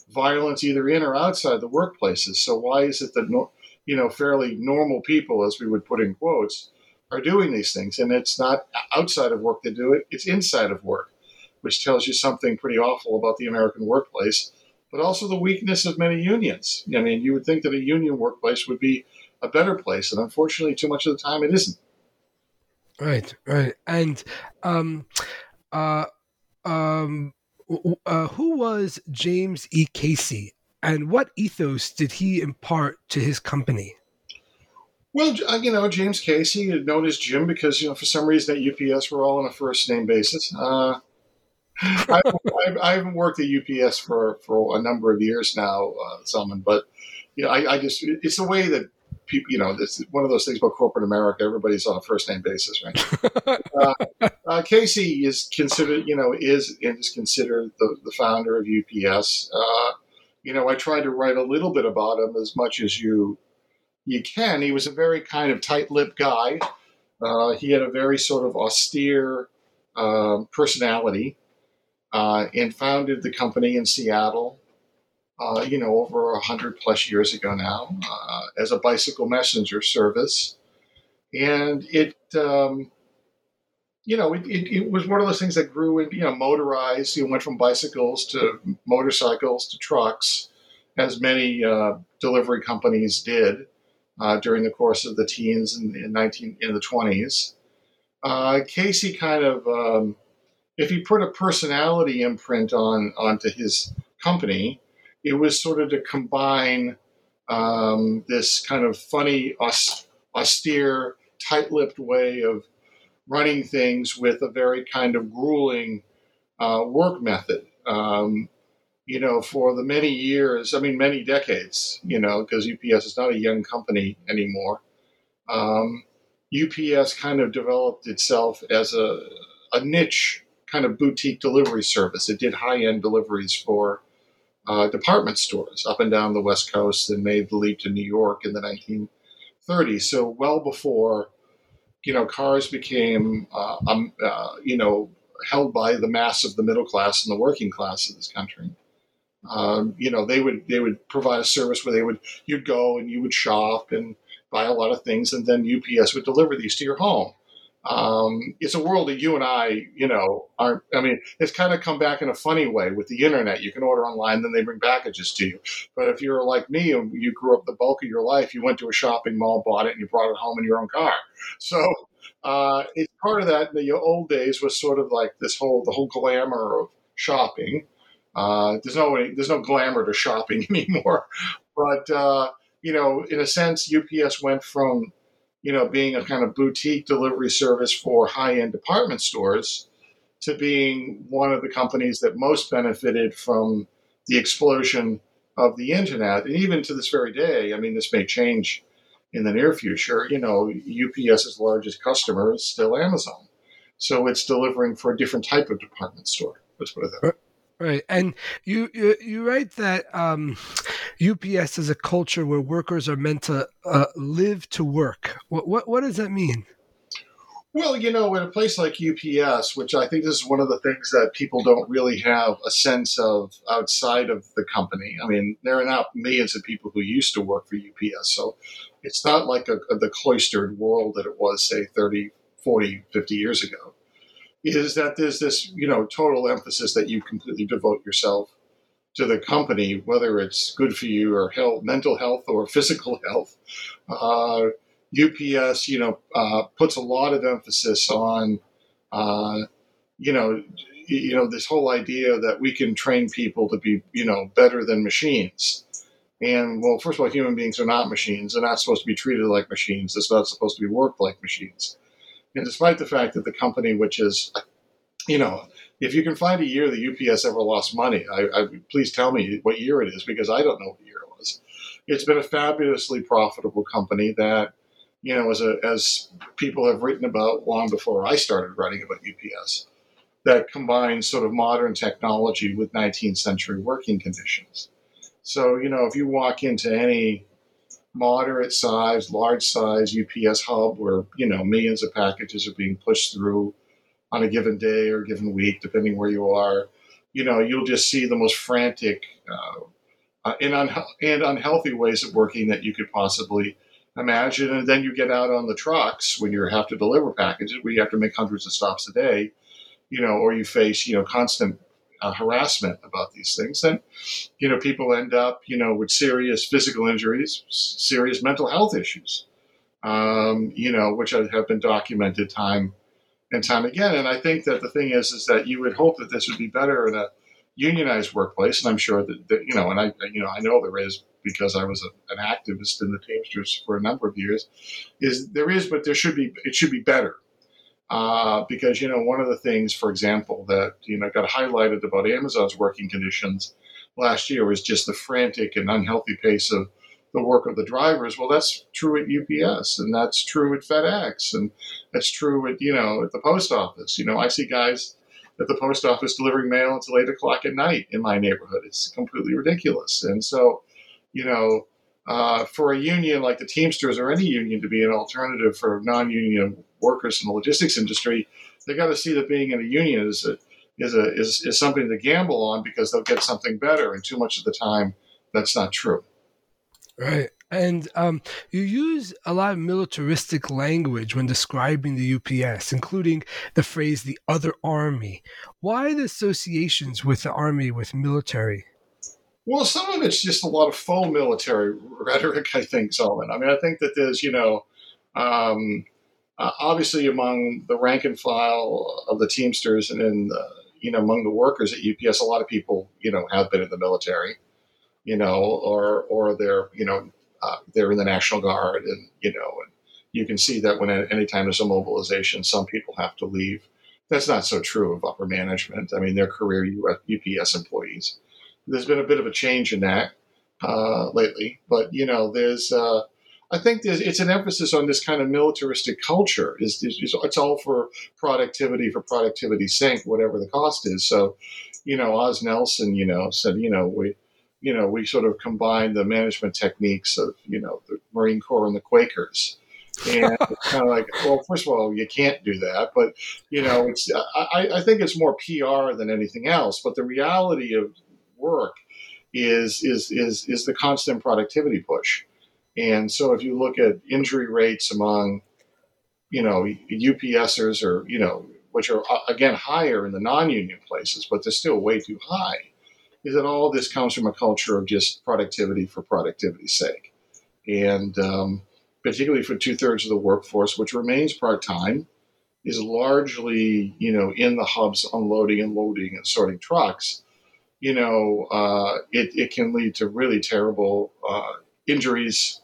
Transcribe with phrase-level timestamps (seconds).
[0.09, 2.35] violence either in or outside the workplaces.
[2.37, 3.51] So why is it that no,
[3.85, 6.71] you know fairly normal people, as we would put in quotes,
[7.11, 7.99] are doing these things?
[7.99, 11.11] And it's not outside of work they do it; it's inside of work,
[11.61, 14.51] which tells you something pretty awful about the American workplace,
[14.91, 16.83] but also the weakness of many unions.
[16.95, 19.05] I mean, you would think that a union workplace would be
[19.41, 20.11] a better place.
[20.11, 21.77] And unfortunately, too much of the time, it isn't.
[22.99, 23.73] Right, right.
[23.87, 24.23] And
[24.63, 25.05] um,
[25.71, 26.05] uh,
[26.65, 27.33] um,
[28.05, 29.87] uh, who was James E.
[29.93, 33.95] Casey, and what ethos did he impart to his company?
[35.13, 38.55] Well, uh, you know, James Casey, known as Jim, because you know for some reason
[38.55, 40.53] at UPS we're all on a first name basis.
[40.57, 40.99] Uh,
[41.81, 46.23] I, I, I, haven't worked at UPS for, for a number of years now, uh,
[46.25, 46.85] Zalman, but
[47.35, 48.89] you know, I, I just it's the way that
[49.27, 51.43] people, you know, it's one of those things about corporate America.
[51.43, 53.61] Everybody's on a first name basis, right?
[53.81, 58.65] uh, uh, Casey is considered, you know, is and is considered the, the founder of
[58.67, 59.49] UPS.
[59.53, 59.91] Uh,
[60.43, 63.37] you know, I tried to write a little bit about him as much as you
[64.05, 64.61] you can.
[64.61, 66.59] He was a very kind of tight-lipped guy.
[67.21, 69.47] Uh, he had a very sort of austere
[69.95, 71.37] um, personality,
[72.13, 74.59] uh, and founded the company in Seattle.
[75.39, 79.81] uh, you know, over a hundred plus years ago now, uh, as a bicycle messenger
[79.81, 80.57] service,
[81.33, 82.91] and it, um,
[84.05, 86.35] you know, it, it, it, was one of those things that grew and you know,
[86.35, 87.17] motorized.
[87.17, 90.49] You went from bicycles to motorcycles to trucks,
[90.97, 93.65] as many uh, delivery companies did
[94.19, 97.53] uh, during the course of the teens and in, 19 in the 20s.
[98.23, 100.15] Uh, Casey kind of, um,
[100.81, 104.81] if he put a personality imprint on onto his company,
[105.23, 106.97] it was sort of to combine
[107.49, 109.55] um, this kind of funny,
[110.35, 112.63] austere, tight-lipped way of
[113.27, 116.01] running things with a very kind of grueling
[116.59, 117.65] uh, work method.
[117.85, 118.49] Um,
[119.05, 123.17] you know, for the many years, I mean, many decades, you know, because UPS is
[123.17, 124.81] not a young company anymore.
[125.49, 126.03] Um,
[126.51, 129.19] UPS kind of developed itself as a,
[129.73, 132.29] a niche kind of boutique delivery service.
[132.29, 134.01] It did high end deliveries for
[134.67, 138.03] uh, department stores up and down the West Coast and made the leap to New
[138.03, 140.03] York in the 1930s.
[140.03, 141.29] So, well before,
[142.05, 145.09] you know, cars became, uh, um, uh, you know,
[145.49, 148.71] held by the mass of the middle class and the working class of this country.
[149.49, 152.99] Um, you know, they would they would provide a service where they would you'd go
[152.99, 154.15] and you would shop and
[154.51, 157.33] buy a lot of things, and then UPS would deliver these to your home.
[157.83, 160.83] Um, it's a world that you and I, you know, aren't.
[160.93, 163.63] I mean, it's kind of come back in a funny way with the internet.
[163.63, 165.59] You can order online, then they bring packages to you.
[165.95, 168.77] But if you're like me you grew up the bulk of your life, you went
[168.79, 171.13] to a shopping mall, bought it, and you brought it home in your own car.
[171.59, 171.81] So
[172.43, 173.73] uh, it's part of that.
[173.73, 177.87] The old days was sort of like this whole the whole glamour of shopping.
[178.35, 181.25] Uh, there's no there's no glamour to shopping anymore,
[181.75, 185.11] but uh, you know, in a sense, UPS went from
[185.61, 189.87] you know being a kind of boutique delivery service for high end department stores
[190.41, 193.87] to being one of the companies that most benefited from
[194.27, 195.19] the explosion
[195.57, 198.83] of the internet, and even to this very day, I mean, this may change
[199.33, 200.27] in the near future.
[200.29, 203.47] You know, UPS's largest customer is still Amazon,
[203.97, 206.61] so it's delivering for a different type of department store.
[206.79, 207.40] Let's put it that way.
[207.81, 210.55] Right, and you you, you write that um,
[211.19, 215.35] UPS is a culture where workers are meant to uh, live to work.
[215.49, 216.67] What, what what does that mean?
[217.73, 220.69] Well, you know, in a place like UPS, which I think this is one of
[220.69, 225.17] the things that people don't really have a sense of outside of the company.
[225.23, 228.57] I mean, there are now millions of people who used to work for UPS, so
[229.01, 232.29] it's not like a, a, the cloistered world that it was, say, 30,
[232.63, 233.95] 40, 50 years ago
[234.63, 238.49] is that there's this, you know, total emphasis that you completely devote yourself
[239.15, 243.55] to the company, whether it's good for you or health, mental health or physical health.
[244.09, 244.67] Uh,
[245.19, 248.59] UPS, you know, uh, puts a lot of emphasis on,
[249.11, 249.57] uh,
[250.17, 250.63] you know,
[251.07, 254.85] you know, this whole idea that we can train people to be, you know, better
[254.85, 255.83] than machines.
[256.41, 258.53] And well, first of all, human beings are not machines.
[258.53, 260.15] They're not supposed to be treated like machines.
[260.15, 261.97] It's not supposed to be worked like machines.
[262.55, 264.51] And despite the fact that the company, which is,
[265.27, 265.67] you know,
[265.99, 269.31] if you can find a year that UPS ever lost money, I, I, please tell
[269.31, 271.61] me what year it is because I don't know what year it was.
[272.07, 274.73] It's been a fabulously profitable company that,
[275.21, 279.19] you know, as a, as people have written about long before I started writing about
[279.19, 279.87] UPS,
[280.43, 284.89] that combines sort of modern technology with 19th century working conditions.
[285.43, 287.45] So, you know, if you walk into any
[288.13, 293.33] moderate size, large size UPS hub where, you know, millions of packages are being pushed
[293.33, 293.73] through
[294.31, 296.89] on a given day or given week, depending where you are,
[297.33, 300.89] you know, you'll just see the most frantic uh, uh, and, un-
[301.21, 303.77] and unhealthy ways of working that you could possibly
[304.17, 304.69] imagine.
[304.69, 307.93] And then you get out on the trucks when you have to deliver packages, where
[307.93, 309.51] you have to make hundreds of stops a day,
[310.09, 311.79] you know, or you face, you know, constant
[312.21, 313.99] uh, harassment about these things, then
[314.59, 319.47] you know people end up you know with serious physical injuries, serious mental health issues,
[320.03, 322.93] um, you know, which have been documented time
[323.51, 324.15] and time again.
[324.15, 326.57] And I think that the thing is, is that you would hope that this would
[326.57, 327.27] be better in a
[327.75, 330.81] unionized workplace, and I'm sure that, that you know, and I you know I know
[330.81, 334.37] there is because I was a, an activist in the Teamsters for a number of
[334.37, 334.67] years.
[335.19, 337.37] Is there is, but there should be it should be better
[338.11, 342.03] uh, because you know one of the things, for example, that you know got highlighted
[342.03, 343.73] about Amazon's working conditions
[344.17, 346.89] last year was just the frantic and unhealthy pace of
[347.33, 348.37] the work of the drivers.
[348.37, 351.71] Well, that's true at UPS, and that's true at FedEx, and
[352.11, 354.19] that's true at you know at the post office.
[354.19, 355.15] You know, I see guys
[355.61, 358.81] at the post office delivering mail until eight o'clock at night in my neighborhood.
[358.83, 360.83] It's completely ridiculous, and so
[361.31, 361.87] you know.
[362.27, 365.99] Uh, for a union like the Teamsters or any union to be an alternative for
[366.03, 368.47] non-union workers in the logistics industry,
[368.87, 370.57] they got to see that being in a union is a,
[370.97, 374.13] is a is, is something to gamble on because they'll get something better.
[374.13, 375.15] And too much of the time,
[375.53, 376.23] that's not true.
[377.17, 377.49] Right.
[377.69, 383.43] And um, you use a lot of militaristic language when describing the UPS, including
[383.75, 385.41] the phrase the other army.
[385.79, 388.85] Why the associations with the army with military?
[389.65, 393.51] Well, some of it's just a lot of faux military rhetoric, I think, Solomon.
[393.51, 394.85] I mean, I think that there's, you know,
[395.35, 396.03] um,
[396.61, 400.67] uh, obviously among the rank and file of the Teamsters and in the,
[400.99, 403.81] you know, among the workers at UPS, a lot of people, you know, have been
[403.81, 404.57] in the military,
[405.23, 407.31] you know, or, or they're, you know,
[407.63, 409.91] uh, they're in the National Guard, and you know, and
[410.33, 413.87] you can see that when anytime there's a mobilization, some people have to leave.
[414.29, 416.11] That's not so true of upper management.
[416.15, 418.39] I mean, they're career UPS employees.
[418.87, 420.31] There's been a bit of a change in that
[420.81, 422.91] uh, lately, but you know, there's.
[422.91, 423.23] Uh,
[423.71, 426.75] I think it's an emphasis on this kind of militaristic culture.
[426.79, 431.25] Is it's all for productivity for productivity's sake, whatever the cost is.
[431.25, 431.55] So,
[432.03, 434.35] you know, Oz Nelson, you know, said, you know, we
[434.81, 438.87] you know, we sort of combined the management techniques of, you know, the Marine Corps
[438.87, 439.77] and the Quakers.
[440.27, 443.11] And it's kind of like, well, first of all, you can't do that.
[443.15, 443.35] But,
[443.69, 446.99] you know, it's, I, I think it's more PR than anything else.
[446.99, 448.11] But the reality of
[448.57, 448.95] work
[449.53, 452.43] is, is, is, is the constant productivity push.
[452.97, 455.61] And so if you look at injury rates among,
[456.49, 461.47] you know, UPSers or, you know, which are, again, higher in the non union places,
[461.49, 462.91] but they're still way too high
[463.43, 467.33] is that all this comes from a culture of just productivity for productivity's sake.
[467.87, 468.83] And um,
[469.23, 472.27] particularly for two thirds of the workforce, which remains part time,
[472.83, 477.43] is largely, you know, in the hubs unloading and loading and sorting trucks,
[477.99, 481.73] you know, uh, it, it can lead to really terrible uh,
[482.07, 482.80] injuries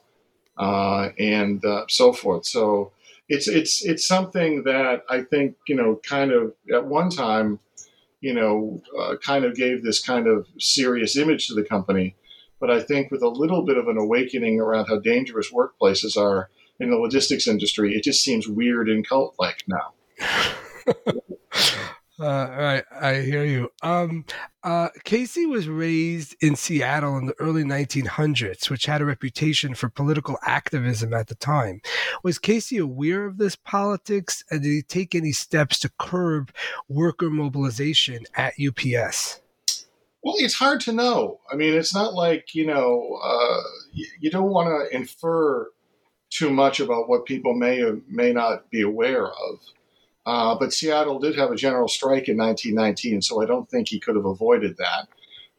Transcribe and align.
uh, 0.57 1.09
and 1.19 1.63
uh, 1.63 1.85
so 1.87 2.13
forth. 2.13 2.45
So 2.45 2.91
it's, 3.29 3.47
it's, 3.47 3.83
it's 3.83 4.07
something 4.07 4.63
that 4.63 5.03
I 5.09 5.21
think, 5.21 5.55
you 5.67 5.75
know, 5.75 5.99
kind 6.03 6.31
of 6.31 6.53
at 6.73 6.85
one 6.85 7.09
time 7.09 7.59
you 8.21 8.33
know, 8.33 8.81
uh, 8.99 9.15
kind 9.17 9.45
of 9.45 9.55
gave 9.55 9.83
this 9.83 10.03
kind 10.03 10.27
of 10.27 10.47
serious 10.59 11.15
image 11.17 11.47
to 11.47 11.53
the 11.53 11.63
company. 11.63 12.15
But 12.59 12.71
I 12.71 12.81
think 12.81 13.11
with 13.11 13.21
a 13.21 13.29
little 13.29 13.63
bit 13.63 13.77
of 13.77 13.87
an 13.87 13.97
awakening 13.97 14.59
around 14.59 14.87
how 14.87 14.99
dangerous 14.99 15.51
workplaces 15.51 16.17
are 16.17 16.49
in 16.79 16.89
the 16.89 16.97
logistics 16.97 17.47
industry, 17.47 17.95
it 17.95 18.03
just 18.03 18.23
seems 18.23 18.47
weird 18.47 18.89
and 18.89 19.07
cult 19.07 19.35
like 19.37 19.63
now. 19.67 19.93
Uh, 22.19 22.49
right, 22.49 22.83
I 22.99 23.21
hear 23.21 23.45
you. 23.45 23.71
Um, 23.83 24.25
uh, 24.63 24.89
Casey 25.03 25.45
was 25.45 25.69
raised 25.69 26.35
in 26.41 26.55
Seattle 26.55 27.15
in 27.17 27.27
the 27.27 27.35
early 27.39 27.63
1900s, 27.63 28.71
which 28.71 28.87
had 28.87 29.01
a 29.01 29.05
reputation 29.05 29.75
for 29.75 29.87
political 29.87 30.39
activism 30.41 31.13
at 31.13 31.27
the 31.27 31.35
time. 31.35 31.79
Was 32.23 32.39
Casey 32.39 32.77
aware 32.77 33.25
of 33.25 33.37
this 33.37 33.55
politics, 33.55 34.43
and 34.49 34.63
did 34.63 34.69
he 34.69 34.81
take 34.81 35.13
any 35.13 35.31
steps 35.31 35.77
to 35.79 35.91
curb 35.99 36.51
worker 36.89 37.29
mobilization 37.29 38.25
at 38.35 38.55
UPS? 38.59 39.41
Well, 40.23 40.35
it's 40.39 40.55
hard 40.55 40.81
to 40.81 40.93
know. 40.93 41.39
I 41.51 41.55
mean, 41.55 41.75
it's 41.75 41.93
not 41.93 42.15
like 42.15 42.55
you 42.55 42.65
know, 42.65 43.19
uh, 43.23 43.61
you, 43.93 44.07
you 44.19 44.31
don't 44.31 44.49
want 44.49 44.69
to 44.69 44.95
infer 44.95 45.69
too 46.31 46.49
much 46.49 46.79
about 46.79 47.07
what 47.07 47.25
people 47.25 47.53
may 47.53 47.81
or 47.81 47.99
may 48.07 48.33
not 48.33 48.69
be 48.71 48.81
aware 48.81 49.27
of. 49.27 49.59
Uh, 50.27 50.57
but 50.59 50.73
Seattle 50.73 51.19
did 51.19 51.37
have 51.37 51.51
a 51.51 51.55
general 51.55 51.87
strike 51.87 52.27
in 52.27 52.35
1919, 52.35 53.21
so 53.21 53.41
I 53.41 53.45
don't 53.45 53.69
think 53.69 53.87
he 53.87 53.97
could 53.97 54.17
have 54.17 54.25
avoided 54.25 54.75
that, 54.75 55.07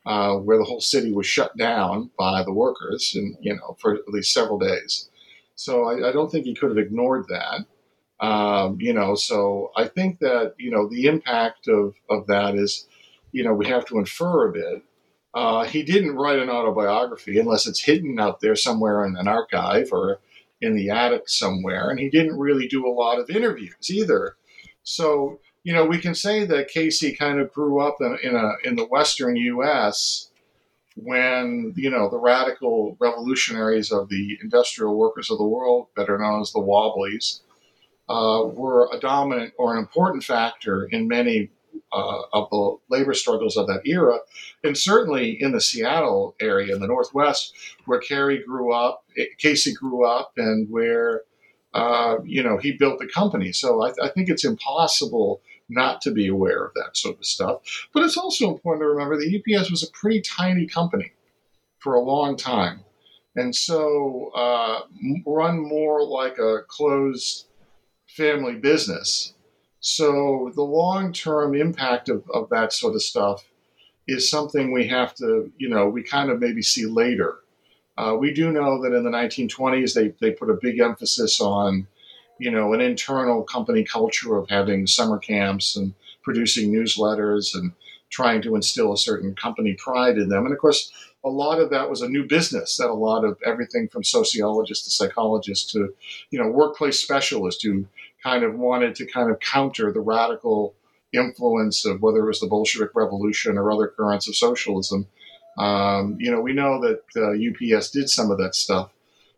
uh, 0.05 0.35
where 0.37 0.59
the 0.59 0.65
whole 0.65 0.83
city 0.83 1.11
was 1.11 1.27
shut 1.27 1.57
down 1.57 2.11
by 2.19 2.43
the 2.43 2.53
workers, 2.53 3.15
and 3.15 3.35
you 3.41 3.57
know, 3.57 3.79
for 3.81 3.95
at 3.95 4.07
least 4.09 4.35
several 4.35 4.59
days. 4.59 5.09
So 5.55 5.85
I, 5.85 6.11
I 6.11 6.13
don't 6.13 6.31
think 6.31 6.45
he 6.45 6.55
could 6.55 6.69
have 6.69 6.77
ignored 6.77 7.29
that. 7.29 7.65
Um, 8.21 8.77
you 8.79 8.93
know, 8.93 9.15
so 9.15 9.73
I 9.75 9.89
think 9.89 10.19
that 10.19 10.55
you 10.59 10.71
know 10.71 10.87
the 10.87 11.07
impact 11.07 11.67
of 11.67 11.95
of 12.11 12.27
that 12.27 12.55
is, 12.55 12.87
you 13.33 13.45
know, 13.45 13.55
we 13.55 13.69
have 13.69 13.87
to 13.87 13.99
infer 13.99 14.49
a 14.49 14.53
bit. 14.53 14.83
Uh, 15.33 15.65
he 15.65 15.83
didn't 15.83 16.17
write 16.17 16.41
an 16.41 16.51
autobiography 16.51 17.39
unless 17.39 17.67
it's 17.67 17.83
hidden 17.83 18.21
out 18.21 18.41
there 18.41 18.55
somewhere 18.55 19.07
in 19.07 19.17
an 19.17 19.29
archive 19.29 19.89
or 19.93 20.21
in 20.61 20.77
the 20.77 20.91
attic 20.91 21.27
somewhere, 21.27 21.89
and 21.89 21.99
he 21.99 22.11
didn't 22.11 22.39
really 22.39 22.69
do 22.69 22.87
a 22.87 22.93
lot 22.93 23.19
of 23.19 23.31
interviews 23.31 23.91
either. 23.91 24.37
So, 24.89 25.39
you 25.65 25.75
know, 25.75 25.85
we 25.85 25.99
can 25.99 26.15
say 26.15 26.47
that 26.47 26.69
Casey 26.69 27.15
kind 27.15 27.39
of 27.39 27.53
grew 27.53 27.79
up 27.79 27.99
in, 28.01 28.17
in, 28.23 28.35
a, 28.35 28.53
in 28.65 28.75
the 28.75 28.87
Western 28.87 29.37
U.S. 29.37 30.31
when, 30.97 31.75
you 31.77 31.91
know, 31.91 32.09
the 32.09 32.17
radical 32.17 32.97
revolutionaries 32.99 33.93
of 33.93 34.09
the 34.09 34.39
industrial 34.43 34.97
workers 34.97 35.31
of 35.31 35.37
the 35.37 35.45
world, 35.45 35.89
better 35.95 36.17
known 36.17 36.41
as 36.41 36.53
the 36.53 36.61
Wobblies, 36.61 37.41
uh, 38.09 38.45
were 38.47 38.89
a 38.91 38.99
dominant 38.99 39.53
or 39.59 39.75
an 39.75 39.79
important 39.79 40.25
factor 40.25 40.85
in 40.85 41.07
many 41.07 41.51
uh, 41.93 42.23
of 42.33 42.49
the 42.49 42.77
labor 42.89 43.13
struggles 43.13 43.59
of 43.59 43.67
that 43.67 43.83
era, 43.85 44.19
and 44.65 44.77
certainly 44.77 45.37
in 45.39 45.53
the 45.53 45.61
Seattle 45.61 46.35
area 46.41 46.75
in 46.75 46.81
the 46.81 46.87
Northwest, 46.87 47.55
where 47.85 48.01
Carey 48.01 48.43
grew 48.43 48.73
up, 48.73 49.05
Casey 49.37 49.75
grew 49.75 50.07
up, 50.07 50.33
and 50.39 50.71
where 50.71 51.25
uh, 51.75 52.17
you 52.25 52.43
know, 52.43 52.57
he 52.57 52.73
built 52.73 52.99
the 52.99 53.07
company. 53.07 53.53
So 53.53 53.85
I, 53.85 53.93
I, 54.03 54.09
think 54.09 54.29
it's 54.29 54.45
impossible 54.45 55.43
not 55.69 56.01
to 56.03 56.11
be 56.11 56.27
aware 56.27 56.65
of 56.65 56.73
that 56.75 56.97
sort 56.97 57.19
of 57.19 57.27
stuff. 57.27 57.61
But 57.93 58.05
it's 58.05 58.17
also 58.17 58.51
important 58.51 58.83
to 58.83 58.89
remember 58.89 59.17
that 59.17 59.59
UPS 59.59 59.71
was 59.71 59.83
a 59.83 59.91
pretty 59.91 60.23
tiny 60.23 60.67
company 60.67 61.13
for 61.79 61.95
a 61.95 62.01
long 62.01 62.37
time. 62.37 62.85
And 63.37 63.55
so 63.55 64.33
uh, 64.35 64.81
run 65.27 65.61
more 65.61 66.05
like 66.05 66.39
a 66.39 66.63
closed 66.67 67.47
family 68.09 68.55
business. 68.55 69.35
So 69.81 70.51
the 70.55 70.63
long 70.63 71.13
term 71.13 71.55
impact 71.55 72.09
of, 72.09 72.25
of 72.33 72.49
that 72.51 72.73
sort 72.73 72.95
of 72.95 73.03
stuff 73.03 73.45
is 74.09 74.31
something 74.31 74.73
we 74.73 74.89
have 74.89 75.15
to, 75.17 75.53
you 75.59 75.69
know, 75.69 75.89
we 75.89 76.03
kind 76.03 76.31
of 76.31 76.41
maybe 76.41 76.63
see 76.63 76.87
later. 76.87 77.39
Uh, 77.99 78.15
we 78.15 78.33
do 78.33 78.53
know 78.53 78.81
that 78.81 78.95
in 78.95 79.03
the 79.03 79.11
1920s, 79.11 79.93
they, 79.93 80.15
they 80.21 80.31
put 80.31 80.49
a 80.49 80.59
big 80.63 80.79
emphasis 80.79 81.41
on, 81.41 81.85
you 82.39 82.49
know, 82.49 82.73
an 82.73 82.81
internal 82.81 83.43
company 83.43 83.83
culture 83.83 84.37
of 84.37 84.49
having 84.49 84.87
summer 84.87 85.19
camps 85.19 85.75
and 85.75 85.93
producing 86.23 86.73
newsletters 86.73 87.57
and 87.57 87.73
trying 88.09 88.41
to 88.41 88.55
instill 88.55 88.93
a 88.93 88.97
certain 88.97 89.35
company 89.35 89.75
pride 89.75 90.17
in 90.17 90.29
them. 90.29 90.45
And 90.45 90.53
of 90.53 90.61
course, 90.61 90.93
a 91.25 91.29
lot 91.29 91.61
of 91.61 91.71
that 91.71 91.91
was 91.91 92.01
a 92.01 92.09
new 92.09 92.25
business 92.25 92.77
that 92.77 92.89
a 92.89 92.95
lot 92.95 93.25
of 93.25 93.37
everything 93.45 93.89
from 93.89 94.05
sociologists 94.05 94.85
to 94.85 94.91
psychologists 94.93 95.73
to, 95.73 95.93
you 96.31 96.41
know, 96.41 96.49
workplace 96.49 97.03
specialists 97.03 97.65
who 97.65 97.85
kind 98.23 98.45
of 98.45 98.55
wanted 98.55 98.95
to 98.95 99.07
kind 99.07 99.29
of 99.29 99.41
counter 99.41 99.93
the 99.93 100.01
radical 100.01 100.73
influence 101.13 101.85
of 101.85 102.01
whether 102.01 102.19
it 102.19 102.27
was 102.27 102.39
the 102.39 102.47
Bolshevik 102.47 102.91
Revolution 102.95 103.59
or 103.59 103.73
other 103.73 103.89
currents 103.89 104.29
of 104.29 104.37
socialism 104.37 105.09
um, 105.59 106.17
you 106.21 106.31
know, 106.31 106.41
we 106.41 106.53
know 106.53 106.81
that 106.81 107.03
uh, 107.17 107.77
UPS 107.77 107.91
did 107.91 108.09
some 108.09 108.31
of 108.31 108.39
that 108.39 108.55
stuff, 108.55 108.91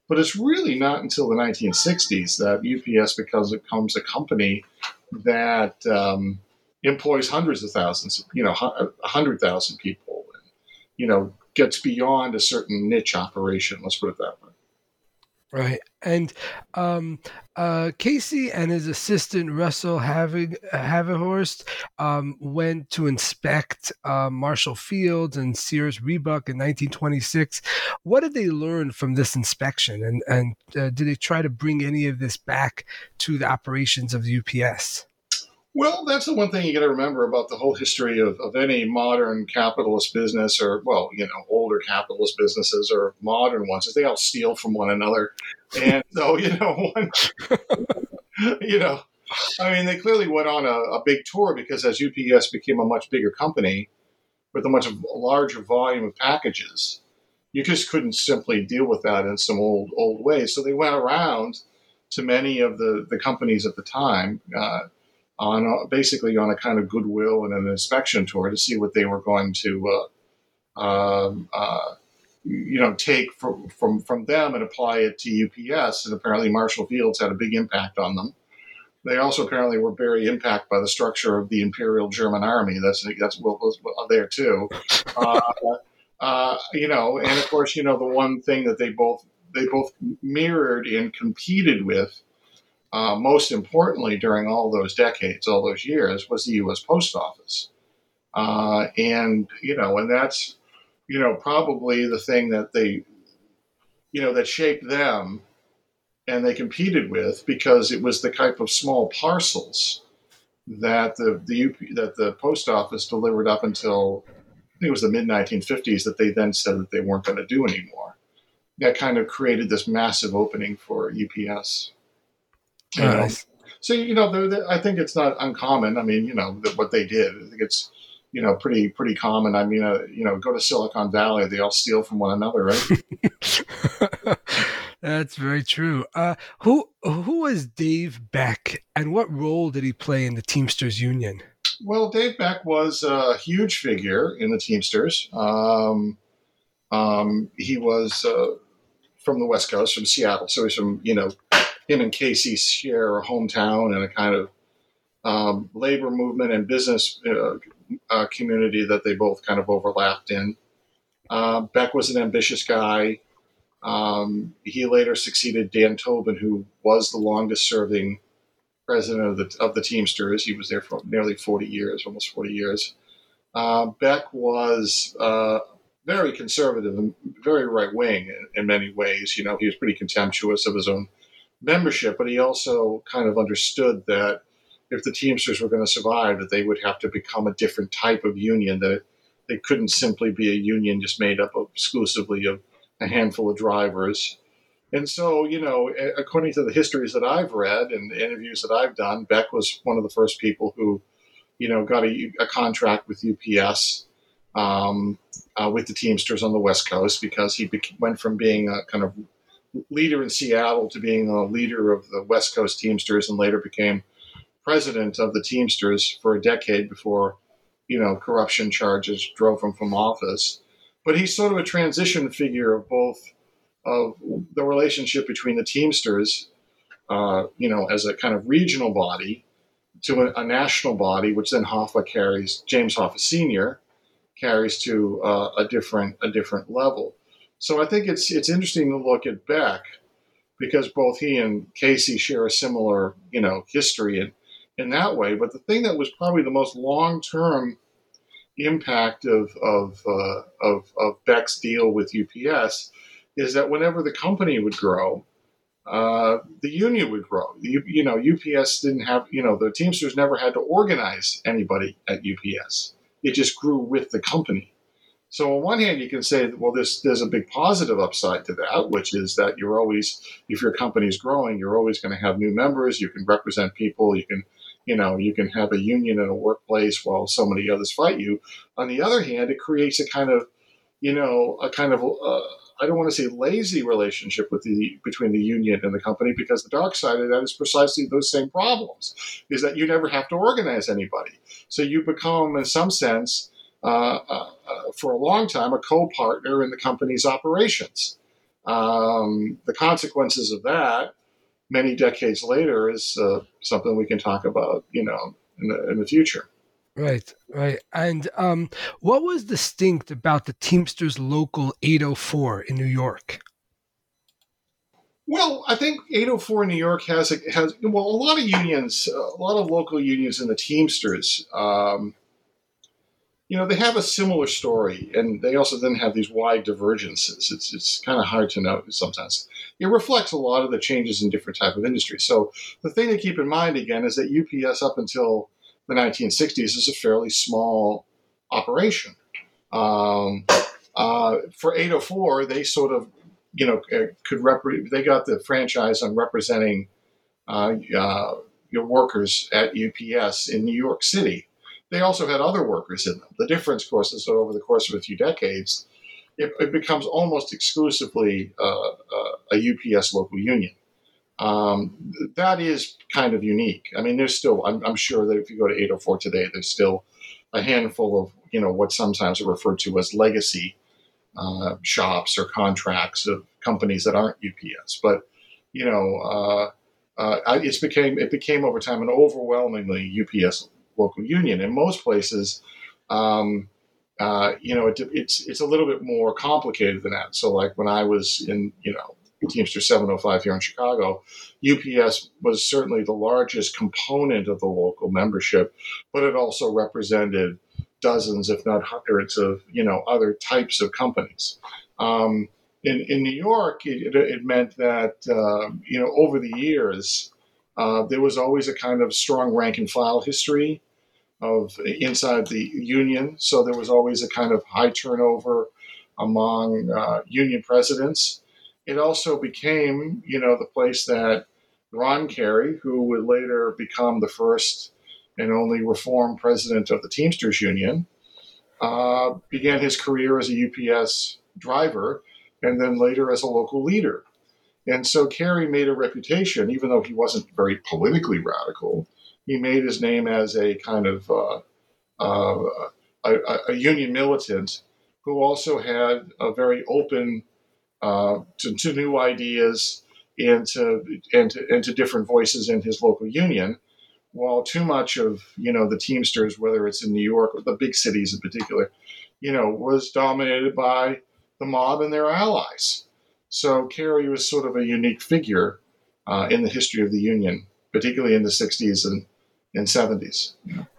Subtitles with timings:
[0.08, 4.64] but it's really not until the 1960s that UPS becomes, becomes a company
[5.24, 6.38] that um,
[6.82, 10.42] employs hundreds of thousands, you know, 100,000 people, and,
[10.96, 13.80] you know, gets beyond a certain niche operation.
[13.82, 14.49] Let's put it that way.
[15.52, 15.80] Right.
[16.02, 16.32] And
[16.74, 17.18] um,
[17.56, 21.64] uh, Casey and his assistant Russell Haverhorst
[21.98, 27.62] um, went to inspect uh, Marshall Fields and Sears Roebuck in 1926.
[28.04, 30.04] What did they learn from this inspection?
[30.04, 32.86] And, and uh, did they try to bring any of this back
[33.18, 35.06] to the operations of the UPS?
[35.72, 38.56] Well, that's the one thing you got to remember about the whole history of, of
[38.56, 43.94] any modern capitalist business, or well, you know, older capitalist businesses or modern ones, is
[43.94, 45.30] they all steal from one another,
[45.80, 47.10] and so you know, one,
[48.60, 49.00] you know,
[49.60, 52.84] I mean, they clearly went on a, a, big tour because as UPS became a
[52.84, 53.88] much bigger company
[54.52, 57.00] with a much larger volume of packages,
[57.52, 60.52] you just couldn't simply deal with that in some old old ways.
[60.52, 61.60] So they went around
[62.10, 64.40] to many of the the companies at the time.
[64.56, 64.80] Uh,
[65.40, 68.92] on a, basically on a kind of goodwill and an inspection tour to see what
[68.92, 70.06] they were going to,
[70.76, 71.94] uh, um, uh,
[72.44, 76.06] you know, take from, from from them and apply it to UPS.
[76.06, 78.34] And apparently, Marshall Fields had a big impact on them.
[79.04, 82.78] They also apparently were very impacted by the structure of the Imperial German Army.
[82.82, 83.78] That's that's what was
[84.10, 84.68] there too.
[85.16, 85.40] Uh,
[86.20, 89.24] uh, you know, and of course, you know, the one thing that they both
[89.54, 92.22] they both mirrored and competed with
[92.92, 96.80] uh, most importantly during all those decades, all those years, was the U.S.
[96.80, 97.68] Post Office.
[98.34, 100.56] Uh, and, you know, and that's,
[101.08, 103.04] you know, probably the thing that they,
[104.12, 105.42] you know, that shaped them
[106.26, 110.02] and they competed with because it was the type of small parcels
[110.66, 115.02] that the, the UP, that the post office delivered up until I think it was
[115.02, 118.16] the mid 1950s that they then said that they weren't going to do anymore.
[118.78, 121.92] That kind of created this massive opening for UPS.
[122.96, 123.28] You know?
[123.80, 125.96] So you know, they're, they're, I think it's not uncommon.
[125.96, 127.34] I mean, you know, what they did.
[127.34, 127.90] I think it's
[128.32, 129.54] you know pretty pretty common.
[129.54, 132.64] I mean, uh, you know, go to Silicon Valley, they all steal from one another,
[132.64, 133.02] right?
[135.02, 136.04] That's very true.
[136.14, 141.00] Uh, who who was Dave Beck, and what role did he play in the Teamsters
[141.00, 141.42] Union?
[141.82, 145.30] Well, Dave Beck was a huge figure in the Teamsters.
[145.32, 146.18] Um,
[146.92, 148.56] um, he was uh,
[149.16, 151.30] from the West Coast, from Seattle, so he's from you know
[151.90, 154.50] him and Casey share a hometown and a kind of
[155.24, 157.56] um, labor movement and business uh,
[158.08, 160.56] uh, community that they both kind of overlapped in.
[161.28, 163.18] Uh, Beck was an ambitious guy.
[163.82, 168.20] Um, he later succeeded Dan Tobin, who was the longest serving
[168.86, 170.44] president of the, of the Teamsters.
[170.44, 172.94] He was there for nearly 40 years, almost 40 years.
[173.54, 175.58] Uh, Beck was uh,
[176.06, 179.36] very conservative and very right wing in, in, many ways.
[179.36, 181.08] You know, he was pretty contemptuous of his own
[181.62, 184.42] membership, but he also kind of understood that
[184.90, 187.92] if the Teamsters were going to survive, that they would have to become a different
[187.92, 188.80] type of union.
[188.80, 189.02] That
[189.48, 192.60] they couldn't simply be a union just made up exclusively of
[193.00, 194.38] a handful of drivers.
[194.92, 198.96] And so, you know, according to the histories that I've read and interviews that I've
[198.96, 201.00] done, Beck was one of the first people who,
[201.58, 204.06] you know, got a, a contract with UPS
[204.56, 205.18] um,
[205.56, 207.70] uh, with the Teamsters on the West Coast because he
[208.00, 209.14] went from being a kind of
[209.90, 214.02] leader in Seattle to being a leader of the West Coast Teamsters and later became
[214.64, 217.36] president of the Teamsters for a decade before,
[217.88, 220.60] you know, corruption charges drove him from office.
[221.04, 223.18] But he's sort of a transition figure of both
[223.86, 224.14] of
[224.54, 226.50] the relationship between the Teamsters,
[227.08, 229.44] uh, you know, as a kind of regional body
[230.02, 233.80] to a, a, national body, which then Hoffa carries, James Hoffa Sr.
[234.38, 237.16] carries to uh, a different a different level.
[237.60, 239.82] So I think it's it's interesting to look at Beck
[240.58, 244.32] because both he and Casey share a similar, you know, history in,
[244.78, 245.34] in that way.
[245.34, 247.76] But the thing that was probably the most long term
[248.56, 252.92] impact of of, uh, of of Beck's deal with UPS
[253.36, 255.26] is that whenever the company would grow,
[255.86, 257.54] uh, the union would grow.
[257.60, 261.96] You, you know, UPS didn't have, you know, the Teamsters never had to organize anybody
[262.08, 262.94] at UPS.
[263.22, 264.72] It just grew with the company.
[265.32, 268.54] So on one hand, you can say, well, there's there's a big positive upside to
[268.54, 272.20] that, which is that you're always, if your company is growing, you're always going to
[272.20, 273.00] have new members.
[273.00, 274.16] You can represent people.
[274.16, 274.42] You can,
[274.86, 278.18] you know, you can have a union in a workplace while so many others fight
[278.18, 278.40] you.
[278.76, 280.48] On the other hand, it creates a kind of,
[281.00, 282.40] you know, a kind of uh,
[282.80, 286.32] I don't want to say lazy relationship with the between the union and the company
[286.36, 289.14] because the dark side of that is precisely those same problems.
[289.48, 291.38] Is that you never have to organize anybody,
[291.68, 293.49] so you become, in some sense
[293.82, 298.18] for a long time a co-partner in the company's operations.
[298.66, 301.14] Um, the consequences of that,
[301.70, 305.98] many decades later, is uh, something we can talk about, you know, in the, in
[305.98, 306.48] the future.
[306.96, 307.78] Right, right.
[307.94, 308.68] And um,
[309.00, 313.40] what was distinct about the Teamsters Local 804 in New York?
[315.26, 319.08] Well, I think 804 in New York has a, has well a lot of unions,
[319.08, 321.46] a lot of local unions in the Teamsters.
[321.54, 322.14] Um,
[323.50, 327.50] you know, they have a similar story, and they also then have these wide divergences.
[327.50, 329.48] It's it's kind of hard to know sometimes.
[329.80, 332.22] It reflects a lot of the changes in different type of industries.
[332.22, 335.50] So the thing to keep in mind again is that UPS up until
[335.88, 338.06] the 1960s is a fairly small
[338.52, 339.16] operation.
[339.72, 340.44] Um,
[340.94, 343.08] uh, for 804, they sort of
[343.54, 346.86] you know, uh, could rep- they got the franchise on representing
[347.48, 348.34] uh, uh,
[348.70, 351.48] your workers at UPS in New York City.
[351.90, 353.28] They also had other workers in them.
[353.38, 355.86] The difference, of course, is that over the course of a few decades,
[356.38, 360.74] it, it becomes almost exclusively uh, uh a UPS local union.
[361.38, 363.86] Um, that is kind of unique.
[363.96, 366.68] I mean, there's still, I'm, I'm, sure that if you go to 804 today, there's
[366.68, 367.04] still
[367.54, 370.76] a handful of, you know, what sometimes are referred to as legacy
[371.36, 375.00] uh, shops or contracts of companies that aren't UPS.
[375.02, 375.22] But
[375.72, 376.70] you know, uh,
[377.20, 380.68] uh, it's became it became over time an overwhelmingly UPS
[381.00, 381.60] local union.
[381.60, 382.62] In most places,
[383.08, 383.68] um,
[384.20, 387.34] uh, you know, it, it's it's a little bit more complicated than that.
[387.34, 389.16] So, like when I was in, you know,
[389.48, 391.22] Teamster 705 here in Chicago,
[391.68, 395.74] UPS was certainly the largest component of the local membership,
[396.12, 397.58] but it also represented
[398.02, 401.58] dozens, if not hundreds, of you know other types of companies.
[401.98, 402.48] Um,
[402.82, 407.32] in, in New York, it, it meant that uh, you know over the years
[407.76, 410.82] uh, there was always a kind of strong rank and file history
[411.40, 413.36] of inside the union.
[413.38, 415.68] So there was always a kind of high turnover
[416.18, 418.42] among uh, union presidents.
[418.86, 421.46] It also became, you know, the place that
[421.92, 424.92] Ron Carey, who would later become the first
[425.38, 428.06] and only reform president of the Teamsters Union,
[428.80, 432.22] uh, began his career as a UPS driver
[432.62, 434.24] and then later as a local leader.
[434.86, 439.06] And so Carey made a reputation, even though he wasn't very politically radical,
[439.50, 441.58] he made his name as a kind of uh,
[442.20, 442.68] uh,
[443.24, 444.82] a, a, union militant
[445.24, 447.42] who also had a very open
[448.00, 450.04] uh, to, to, new ideas
[450.38, 453.76] and to, and to, and to different voices in his local union
[454.30, 457.76] while too much of you know the Teamsters, whether it's in New York or the
[457.76, 458.92] big cities in particular,
[459.40, 461.18] you know, was dominated by
[461.58, 463.08] the mob and their allies.
[463.48, 465.80] So Carey was sort of a unique figure
[466.28, 469.26] uh, in the history of the Union, particularly in the '60s and
[469.74, 470.54] and '70s.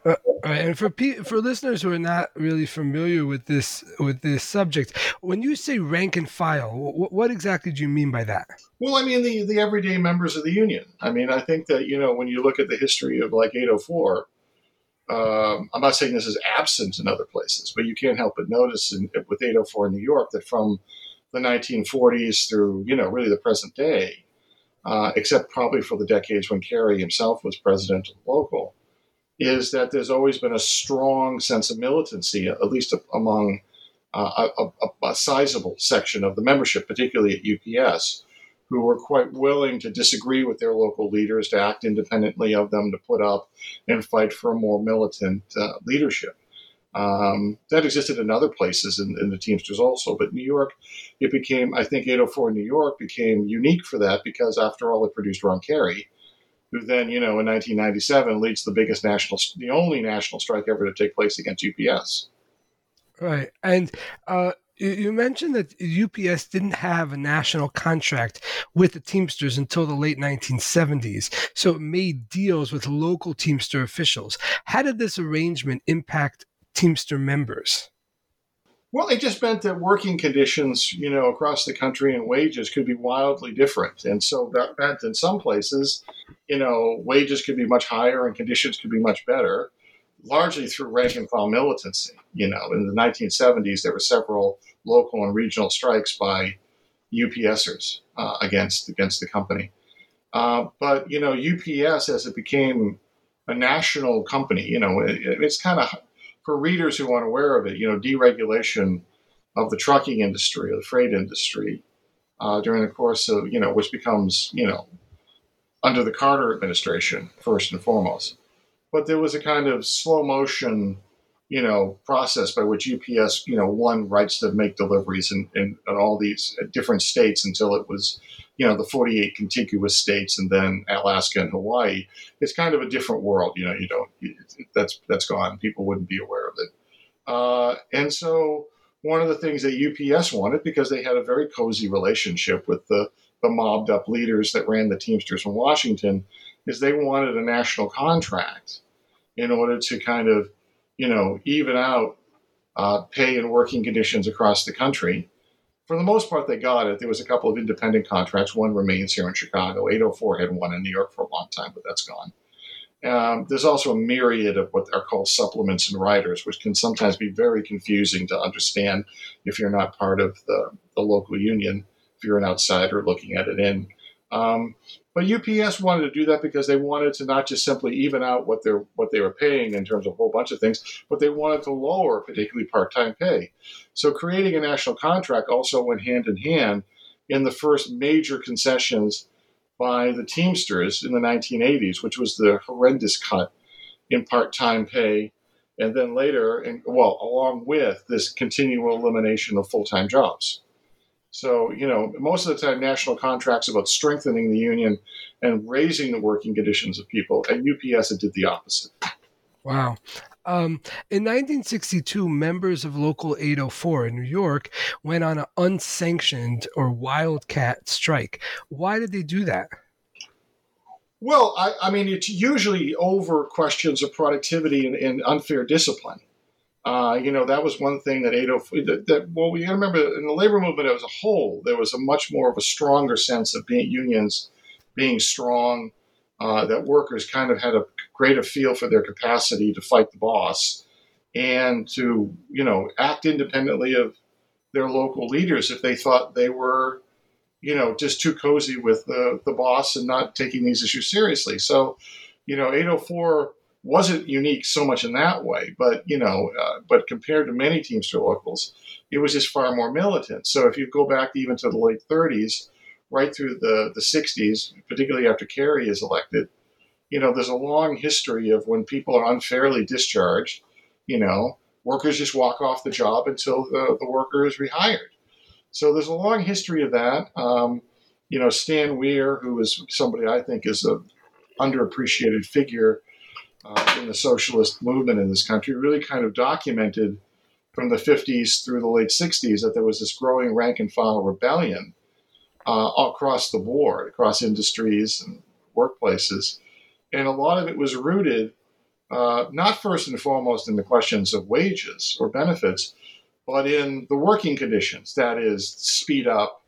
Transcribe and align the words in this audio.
Uh, 0.05 0.15
and 0.43 0.77
for 0.77 0.89
pe- 0.89 1.23
for 1.23 1.37
listeners 1.37 1.81
who 1.81 1.91
are 1.91 1.99
not 1.99 2.29
really 2.35 2.65
familiar 2.65 3.25
with 3.25 3.45
this 3.45 3.83
with 3.99 4.21
this 4.21 4.43
subject, 4.43 4.97
when 5.21 5.41
you 5.41 5.55
say 5.55 5.79
rank 5.79 6.15
and 6.15 6.29
file, 6.29 6.71
what, 6.75 7.11
what 7.11 7.31
exactly 7.31 7.71
do 7.71 7.81
you 7.81 7.89
mean 7.89 8.11
by 8.11 8.23
that? 8.23 8.47
Well, 8.79 8.95
I 8.95 9.03
mean 9.03 9.23
the 9.23 9.43
the 9.43 9.59
everyday 9.59 9.97
members 9.97 10.35
of 10.35 10.43
the 10.43 10.51
union. 10.51 10.85
I 11.01 11.11
mean, 11.11 11.29
I 11.29 11.41
think 11.41 11.67
that 11.67 11.87
you 11.87 11.99
know 11.99 12.13
when 12.13 12.27
you 12.27 12.41
look 12.41 12.59
at 12.59 12.69
the 12.69 12.77
history 12.77 13.19
of 13.19 13.33
like 13.33 13.51
804. 13.55 14.27
Um, 15.09 15.69
I'm 15.73 15.81
not 15.81 15.95
saying 15.95 16.13
this 16.13 16.25
is 16.27 16.39
absent 16.57 16.97
in 16.97 17.05
other 17.05 17.25
places, 17.25 17.73
but 17.75 17.83
you 17.83 17.95
can't 17.95 18.17
help 18.17 18.35
but 18.37 18.47
notice 18.47 18.93
in, 18.93 19.09
with 19.27 19.43
804 19.43 19.87
in 19.87 19.93
New 19.93 20.01
York 20.01 20.29
that 20.31 20.47
from 20.47 20.79
the 21.33 21.39
1940s 21.39 22.47
through, 22.47 22.83
you 22.85 22.95
know, 22.95 23.07
really 23.07 23.29
the 23.29 23.37
present 23.37 23.75
day, 23.75 24.25
uh, 24.85 25.11
except 25.15 25.51
probably 25.51 25.81
for 25.81 25.97
the 25.97 26.05
decades 26.05 26.49
when 26.49 26.61
Carey 26.61 26.99
himself 26.99 27.43
was 27.43 27.55
president 27.57 28.09
of 28.09 28.15
the 28.25 28.31
local, 28.31 28.73
is 29.39 29.71
that 29.71 29.91
there's 29.91 30.09
always 30.09 30.37
been 30.37 30.53
a 30.53 30.59
strong 30.59 31.39
sense 31.39 31.69
of 31.69 31.79
militancy, 31.79 32.47
at 32.47 32.71
least 32.71 32.93
among 33.13 33.61
uh, 34.13 34.47
a, 34.57 34.63
a, 34.63 35.09
a, 35.09 35.15
sizable 35.15 35.75
section 35.77 36.23
of 36.23 36.35
the 36.35 36.41
membership, 36.41 36.87
particularly 36.87 37.33
at 37.35 37.85
UPS, 37.87 38.25
who 38.69 38.81
were 38.81 38.97
quite 38.97 39.31
willing 39.33 39.79
to 39.79 39.89
disagree 39.89 40.43
with 40.43 40.59
their 40.59 40.73
local 40.73 41.09
leaders, 41.09 41.47
to 41.47 41.59
act 41.59 41.83
independently 41.83 42.53
of 42.53 42.71
them, 42.71 42.91
to 42.91 42.97
put 42.97 43.21
up 43.21 43.49
and 43.87 44.05
fight 44.05 44.33
for 44.33 44.51
a 44.51 44.59
more 44.59 44.81
militant 44.81 45.43
uh, 45.57 45.73
leadership. 45.85 46.37
Um, 46.93 47.57
that 47.69 47.85
existed 47.85 48.17
in 48.17 48.29
other 48.29 48.49
places 48.49 48.99
in, 48.99 49.15
in, 49.21 49.29
the 49.29 49.37
Teamsters 49.37 49.79
also, 49.79 50.17
but 50.17 50.33
New 50.33 50.43
York, 50.43 50.73
it 51.21 51.31
became, 51.31 51.73
I 51.73 51.85
think 51.85 52.05
804 52.05 52.51
New 52.51 52.65
York 52.65 52.99
became 52.99 53.47
unique 53.47 53.85
for 53.85 53.97
that 53.99 54.21
because 54.25 54.57
after 54.57 54.91
all, 54.91 55.05
it 55.05 55.13
produced 55.13 55.41
Ron 55.41 55.61
Carey, 55.61 56.09
who 56.71 56.81
then, 56.81 57.09
you 57.09 57.21
know, 57.21 57.39
in 57.39 57.45
1997 57.45 58.41
leads 58.41 58.63
the 58.63 58.73
biggest 58.73 59.05
national, 59.05 59.39
the 59.55 59.69
only 59.69 60.01
national 60.01 60.41
strike 60.41 60.65
ever 60.67 60.85
to 60.85 60.93
take 60.93 61.15
place 61.15 61.39
against 61.39 61.65
UPS. 61.65 62.27
Right. 63.21 63.51
And 63.63 63.89
uh, 64.27 64.51
you 64.81 65.13
mentioned 65.13 65.55
that 65.55 65.75
UPS 65.79 66.47
didn't 66.47 66.73
have 66.73 67.13
a 67.13 67.17
national 67.17 67.69
contract 67.69 68.41
with 68.73 68.93
the 68.93 68.99
Teamsters 68.99 69.57
until 69.57 69.85
the 69.85 69.93
late 69.93 70.17
1970s, 70.17 71.31
so 71.53 71.75
it 71.75 71.81
made 71.81 72.29
deals 72.29 72.71
with 72.71 72.87
local 72.87 73.35
Teamster 73.35 73.83
officials. 73.83 74.39
How 74.65 74.81
did 74.81 74.97
this 74.97 75.19
arrangement 75.19 75.83
impact 75.85 76.45
Teamster 76.73 77.19
members? 77.19 77.89
Well, 78.93 79.07
it 79.07 79.21
just 79.21 79.41
meant 79.41 79.61
that 79.61 79.79
working 79.79 80.17
conditions, 80.17 80.91
you 80.93 81.09
know, 81.09 81.27
across 81.27 81.63
the 81.63 81.73
country 81.73 82.13
and 82.13 82.27
wages 82.27 82.69
could 82.69 82.85
be 82.85 82.93
wildly 82.93 83.53
different. 83.53 84.03
And 84.03 84.21
so 84.21 84.51
that 84.53 84.75
meant 84.77 85.03
in 85.03 85.13
some 85.13 85.39
places, 85.39 86.03
you 86.49 86.57
know, 86.57 86.97
wages 87.05 87.41
could 87.41 87.55
be 87.55 87.65
much 87.65 87.85
higher 87.85 88.27
and 88.27 88.35
conditions 88.35 88.77
could 88.77 88.91
be 88.91 88.99
much 88.99 89.25
better, 89.25 89.71
largely 90.23 90.67
through 90.67 90.89
rank 90.89 91.15
and 91.15 91.29
file 91.29 91.47
militancy. 91.47 92.13
You 92.33 92.49
know, 92.49 92.73
in 92.73 92.85
the 92.87 92.93
1970s, 92.93 93.81
there 93.81 93.93
were 93.93 93.99
several 93.99 94.59
local 94.85 95.23
and 95.23 95.33
regional 95.33 95.69
strikes 95.69 96.17
by 96.17 96.57
UPSers 97.13 97.99
uh, 98.17 98.37
against 98.41 98.89
against 98.89 99.21
the 99.21 99.27
company. 99.27 99.71
Uh, 100.33 100.67
but 100.79 101.09
you 101.09 101.19
know, 101.19 101.33
UPS 101.33 102.09
as 102.09 102.25
it 102.25 102.35
became 102.35 102.99
a 103.47 103.55
national 103.55 104.23
company, 104.23 104.63
you 104.63 104.79
know, 104.79 104.99
it, 104.99 105.19
it's 105.21 105.61
kind 105.61 105.79
of 105.79 105.95
for 106.43 106.57
readers 106.57 106.97
who 106.97 107.11
aren't 107.11 107.27
aware 107.27 107.57
of 107.57 107.67
it, 107.67 107.77
you 107.77 107.87
know, 107.87 107.99
deregulation 107.99 109.01
of 109.55 109.69
the 109.69 109.77
trucking 109.77 110.21
industry 110.21 110.71
or 110.71 110.77
the 110.77 110.81
freight 110.81 111.13
industry 111.13 111.83
uh, 112.39 112.61
during 112.61 112.81
the 112.81 112.87
course 112.87 113.29
of, 113.29 113.51
you 113.51 113.59
know, 113.59 113.73
which 113.73 113.91
becomes, 113.91 114.49
you 114.53 114.65
know, 114.65 114.87
under 115.83 116.03
the 116.03 116.11
Carter 116.11 116.53
administration, 116.53 117.29
first 117.39 117.71
and 117.71 117.81
foremost. 117.81 118.37
But 118.91 119.07
there 119.07 119.19
was 119.19 119.35
a 119.35 119.41
kind 119.41 119.67
of 119.67 119.85
slow 119.85 120.23
motion, 120.23 120.97
you 121.49 121.61
know, 121.61 121.99
process 122.05 122.51
by 122.51 122.63
which 122.63 122.91
UPS, 122.91 123.47
you 123.47 123.55
know, 123.55 123.67
won 123.67 124.09
rights 124.09 124.39
to 124.39 124.51
make 124.51 124.75
deliveries 124.75 125.31
in, 125.31 125.49
in, 125.55 125.77
in 125.87 125.95
all 125.95 126.17
these 126.17 126.57
different 126.71 127.01
states 127.01 127.45
until 127.45 127.75
it 127.75 127.87
was, 127.89 128.19
you 128.61 128.67
know, 128.67 128.77
the 128.77 128.83
48 128.83 129.35
contiguous 129.35 129.97
states 129.97 130.37
and 130.37 130.47
then 130.47 130.85
Alaska 130.87 131.41
and 131.41 131.49
Hawaii. 131.49 132.05
It's 132.41 132.53
kind 132.53 132.75
of 132.75 132.81
a 132.81 132.89
different 132.89 133.23
world. 133.23 133.53
You 133.55 133.65
know, 133.65 133.73
you 133.73 133.87
don't, 133.87 134.11
that's, 134.75 134.99
that's 135.09 135.25
gone. 135.25 135.57
People 135.57 135.83
wouldn't 135.85 136.07
be 136.07 136.19
aware 136.19 136.47
of 136.47 136.53
it. 136.59 136.69
Uh, 137.25 137.75
and 137.91 138.13
so 138.13 138.67
one 139.01 139.19
of 139.19 139.29
the 139.29 139.35
things 139.39 139.63
that 139.63 139.73
UPS 139.73 140.31
wanted, 140.31 140.63
because 140.63 140.91
they 140.91 141.01
had 141.01 141.17
a 141.17 141.23
very 141.23 141.47
cozy 141.47 141.89
relationship 141.89 142.67
with 142.67 142.85
the, 142.85 143.09
the 143.41 143.49
mobbed 143.49 143.89
up 143.89 144.07
leaders 144.07 144.51
that 144.51 144.67
ran 144.67 144.89
the 144.89 144.99
Teamsters 144.99 145.43
in 145.43 145.55
Washington, 145.55 146.23
is 146.67 146.79
they 146.79 146.93
wanted 146.93 147.35
a 147.35 147.41
national 147.41 147.89
contract 147.89 148.81
in 149.37 149.49
order 149.49 149.79
to 149.79 149.99
kind 149.99 150.27
of, 150.27 150.51
you 150.97 151.07
know, 151.07 151.39
even 151.45 151.75
out 151.75 152.15
uh, 152.75 153.01
pay 153.09 153.39
and 153.39 153.49
working 153.49 153.83
conditions 153.83 154.27
across 154.27 154.65
the 154.65 154.71
country. 154.71 155.30
For 155.87 155.97
the 155.97 156.03
most 156.03 156.29
part, 156.29 156.47
they 156.47 156.57
got 156.57 156.87
it. 156.87 156.99
There 156.99 157.07
was 157.07 157.19
a 157.19 157.25
couple 157.25 157.49
of 157.49 157.57
independent 157.57 158.07
contracts. 158.07 158.55
One 158.55 158.73
remains 158.73 159.13
here 159.13 159.27
in 159.27 159.33
Chicago. 159.33 159.89
804 159.89 160.39
had 160.39 160.51
one 160.51 160.73
in 160.73 160.83
New 160.83 160.91
York 160.91 161.13
for 161.13 161.23
a 161.23 161.29
long 161.29 161.47
time, 161.55 161.71
but 161.73 161.83
that's 161.85 162.03
gone. 162.03 162.31
Um, 163.03 163.47
there's 163.49 163.65
also 163.65 163.93
a 163.93 163.95
myriad 163.95 164.57
of 164.57 164.69
what 164.71 164.87
are 164.93 165.03
called 165.03 165.27
supplements 165.27 165.91
and 165.91 165.99
riders, 165.99 166.45
which 166.45 166.59
can 166.59 166.75
sometimes 166.75 167.17
be 167.17 167.31
very 167.31 167.63
confusing 167.63 168.27
to 168.27 168.39
understand 168.39 169.05
if 169.43 169.57
you're 169.57 169.71
not 169.71 169.97
part 169.97 170.21
of 170.21 170.37
the, 170.45 170.69
the 170.95 171.01
local 171.01 171.39
union, 171.39 171.83
if 172.17 172.23
you're 172.23 172.37
an 172.37 172.45
outsider 172.45 173.03
looking 173.03 173.35
at 173.35 173.47
it 173.47 173.59
in. 173.59 173.87
Um, 174.31 174.75
but 175.13 175.29
UPS 175.29 175.81
wanted 175.81 176.03
to 176.03 176.11
do 176.11 176.25
that 176.27 176.41
because 176.41 176.67
they 176.67 176.77
wanted 176.77 177.13
to 177.15 177.25
not 177.25 177.45
just 177.45 177.65
simply 177.65 177.93
even 177.95 178.23
out 178.23 178.47
what 178.47 178.63
they're 178.63 178.85
what 178.95 179.11
they 179.11 179.19
were 179.19 179.33
paying 179.33 179.73
in 179.73 179.83
terms 179.83 180.07
of 180.07 180.13
a 180.13 180.15
whole 180.15 180.31
bunch 180.31 180.51
of 180.51 180.59
things, 180.59 181.03
but 181.09 181.19
they 181.19 181.29
wanted 181.29 181.63
to 181.63 181.71
lower 181.71 182.21
particularly 182.21 182.67
part-time 182.67 183.15
pay. 183.15 183.51
So 183.93 184.11
creating 184.11 184.55
a 184.55 184.61
national 184.61 184.95
contract 184.95 185.49
also 185.49 185.83
went 185.83 186.03
hand 186.03 186.27
in 186.27 186.37
hand 186.37 186.83
in 187.27 187.43
the 187.43 187.51
first 187.51 187.91
major 187.91 188.37
concessions 188.37 189.27
by 189.77 190.11
the 190.11 190.23
Teamsters 190.23 191.03
in 191.03 191.11
the 191.11 191.19
1980s, 191.19 192.03
which 192.03 192.17
was 192.17 192.37
the 192.37 192.59
horrendous 192.65 193.17
cut 193.17 193.51
in 194.09 194.23
part-time 194.25 194.85
pay, 194.85 195.31
and 195.79 195.95
then 195.95 196.13
later, 196.13 196.59
and 196.59 196.83
well, 196.85 197.17
along 197.21 197.65
with 197.65 198.03
this 198.07 198.29
continual 198.29 198.95
elimination 198.95 199.57
of 199.57 199.69
full-time 199.69 200.07
jobs. 200.07 200.61
So, 201.31 201.71
you 201.71 201.87
know, 201.87 202.13
most 202.19 202.45
of 202.45 202.59
the 202.59 202.65
time, 202.65 202.81
national 202.81 203.15
contracts 203.15 203.69
about 203.69 203.87
strengthening 203.87 204.51
the 204.51 204.57
union 204.57 204.99
and 205.41 205.67
raising 205.67 206.11
the 206.11 206.19
working 206.19 206.53
conditions 206.53 206.99
of 206.99 207.07
people. 207.07 207.45
At 207.49 207.59
UPS, 207.59 208.11
it 208.11 208.19
did 208.19 208.33
the 208.33 208.45
opposite. 208.45 208.91
Wow. 209.63 209.95
Um, 210.45 210.81
in 211.09 211.23
1962, 211.23 212.27
members 212.27 212.83
of 212.83 212.97
Local 212.97 213.37
804 213.39 214.07
in 214.07 214.15
New 214.15 214.23
York 214.23 214.69
went 215.03 215.23
on 215.23 215.37
an 215.37 215.45
unsanctioned 215.55 216.67
or 216.75 216.91
wildcat 216.91 217.87
strike. 217.87 218.41
Why 218.69 218.99
did 218.99 219.11
they 219.11 219.23
do 219.23 219.45
that? 219.45 219.69
Well, 221.21 221.53
I, 221.57 221.73
I 221.83 221.91
mean, 221.91 222.07
it's 222.07 222.27
usually 222.27 222.95
over 222.95 223.45
questions 223.45 224.01
of 224.01 224.11
productivity 224.11 224.87
and, 224.87 224.95
and 224.95 225.21
unfair 225.25 225.63
discipline. 225.63 226.19
Uh, 226.83 227.19
you 227.21 227.31
know, 227.31 227.45
that 227.45 227.63
was 227.63 227.79
one 227.79 228.01
thing 228.01 228.23
that 228.23 228.33
804, 228.33 228.79
that, 228.85 229.07
that 229.07 229.29
well, 229.33 229.51
we 229.51 229.59
got 229.61 229.67
to 229.67 229.73
remember 229.73 229.99
in 230.17 230.25
the 230.25 230.33
labor 230.33 230.59
movement 230.59 230.89
as 230.89 231.03
a 231.03 231.07
whole, 231.21 231.61
there 231.63 231.77
was 231.77 231.93
a 231.93 231.99
much 231.99 232.31
more 232.31 232.49
of 232.49 232.57
a 232.57 232.61
stronger 232.61 233.15
sense 233.15 233.55
of 233.55 233.65
being 233.67 233.91
unions 233.91 234.49
being 234.95 235.19
strong, 235.19 235.91
uh, 236.39 236.65
that 236.65 236.85
workers 236.85 237.29
kind 237.29 237.51
of 237.51 237.61
had 237.61 237.75
a 237.75 237.85
greater 238.13 238.43
feel 238.43 238.73
for 238.73 238.89
their 238.89 239.03
capacity 239.03 239.71
to 239.73 239.81
fight 239.81 240.11
the 240.11 240.17
boss 240.17 240.85
and 241.35 241.87
to, 241.87 242.35
you 242.49 242.63
know, 242.63 242.89
act 242.97 243.25
independently 243.25 243.93
of 243.93 244.15
their 244.73 244.89
local 244.89 245.27
leaders 245.27 245.69
if 245.69 245.81
they 245.81 245.95
thought 245.95 246.33
they 246.33 246.49
were, 246.49 247.01
you 247.61 247.75
know, 247.75 247.95
just 247.95 248.21
too 248.21 248.33
cozy 248.33 248.75
with 248.75 249.05
the, 249.05 249.39
the 249.45 249.53
boss 249.53 249.95
and 249.95 250.07
not 250.07 250.35
taking 250.35 250.65
these 250.65 250.83
issues 250.83 251.09
seriously. 251.09 251.59
So, 251.59 251.97
you 252.47 252.57
know, 252.57 252.73
804 252.73 253.53
wasn't 253.83 254.29
unique 254.29 254.65
so 254.65 254.85
much 254.85 255.03
in 255.03 255.13
that 255.13 255.43
way, 255.43 255.75
but 255.77 256.03
you 256.05 256.17
know, 256.17 256.51
uh, 256.59 256.79
but 256.87 257.07
compared 257.07 257.47
to 257.47 257.53
many 257.53 257.81
Teamster 257.81 258.19
locals, 258.19 258.73
it 259.11 259.17
was 259.17 259.33
just 259.33 259.49
far 259.49 259.75
more 259.75 259.91
militant. 259.91 260.45
So 260.45 260.67
if 260.67 260.77
you 260.77 260.87
go 260.89 261.07
back 261.07 261.31
even 261.35 261.57
to 261.57 261.69
the 261.69 261.77
late 261.77 262.03
30s, 262.09 262.69
right 263.09 263.35
through 263.35 263.55
the 263.59 263.91
the 263.95 264.01
60s, 264.01 264.73
particularly 264.87 265.27
after 265.27 265.45
Carey 265.45 265.89
is 265.89 266.03
elected, 266.03 266.47
you 267.09 267.19
know, 267.19 267.33
there's 267.33 267.49
a 267.49 267.55
long 267.55 267.97
history 267.97 268.51
of 268.51 268.67
when 268.67 268.85
people 268.85 269.15
are 269.15 269.31
unfairly 269.31 269.85
discharged, 269.85 270.61
you 271.07 271.19
know, 271.19 271.57
workers 271.83 272.17
just 272.17 272.35
walk 272.35 272.61
off 272.61 272.83
the 272.83 272.91
job 272.91 273.27
until 273.27 273.63
the, 273.65 273.97
the 273.99 274.09
worker 274.09 274.45
is 274.45 274.57
rehired. 274.57 275.09
So 275.71 275.93
there's 275.93 276.07
a 276.07 276.13
long 276.13 276.41
history 276.41 276.83
of 276.83 276.91
that. 276.91 277.29
Um, 277.35 277.81
you 278.29 278.39
know, 278.39 278.49
Stan 278.49 278.97
Weir, 278.97 279.39
who 279.41 279.59
is 279.59 279.83
somebody 279.89 280.27
I 280.27 280.41
think 280.41 280.65
is 280.65 280.85
a 280.85 281.01
underappreciated 281.59 282.45
figure 282.45 283.01
uh, 283.65 283.95
in 283.99 284.07
the 284.07 284.13
socialist 284.13 284.81
movement 284.81 285.19
in 285.19 285.29
this 285.29 285.47
country 285.47 285.73
really 285.75 286.01
kind 286.01 286.25
of 286.25 286.33
documented 286.33 287.17
from 287.73 287.89
the 287.89 287.95
50s 287.95 288.63
through 288.63 288.81
the 288.81 288.87
late 288.87 289.09
60s 289.09 289.61
that 289.61 289.73
there 289.73 289.83
was 289.83 289.99
this 289.99 290.13
growing 290.13 290.53
rank 290.53 290.79
and 290.79 290.91
file 290.91 291.23
rebellion 291.23 291.93
uh, 292.65 292.91
across 292.97 293.51
the 293.51 293.59
board, 293.59 294.09
across 294.09 294.41
industries 294.41 295.21
and 295.21 295.41
workplaces. 295.75 296.59
And 297.13 297.27
a 297.27 297.31
lot 297.31 297.61
of 297.61 297.67
it 297.67 297.77
was 297.77 297.95
rooted 297.95 298.53
uh, 299.11 299.45
not 299.51 299.81
first 299.81 300.07
and 300.07 300.19
foremost 300.19 300.69
in 300.69 300.77
the 300.77 300.83
questions 300.83 301.33
of 301.33 301.47
wages 301.47 302.17
or 302.19 302.29
benefits, 302.29 302.93
but 303.45 303.67
in 303.67 304.07
the 304.09 304.15
working 304.15 304.55
conditions 304.55 305.15
that 305.15 305.37
is, 305.37 305.67
speed 305.67 306.27
up, 306.27 306.63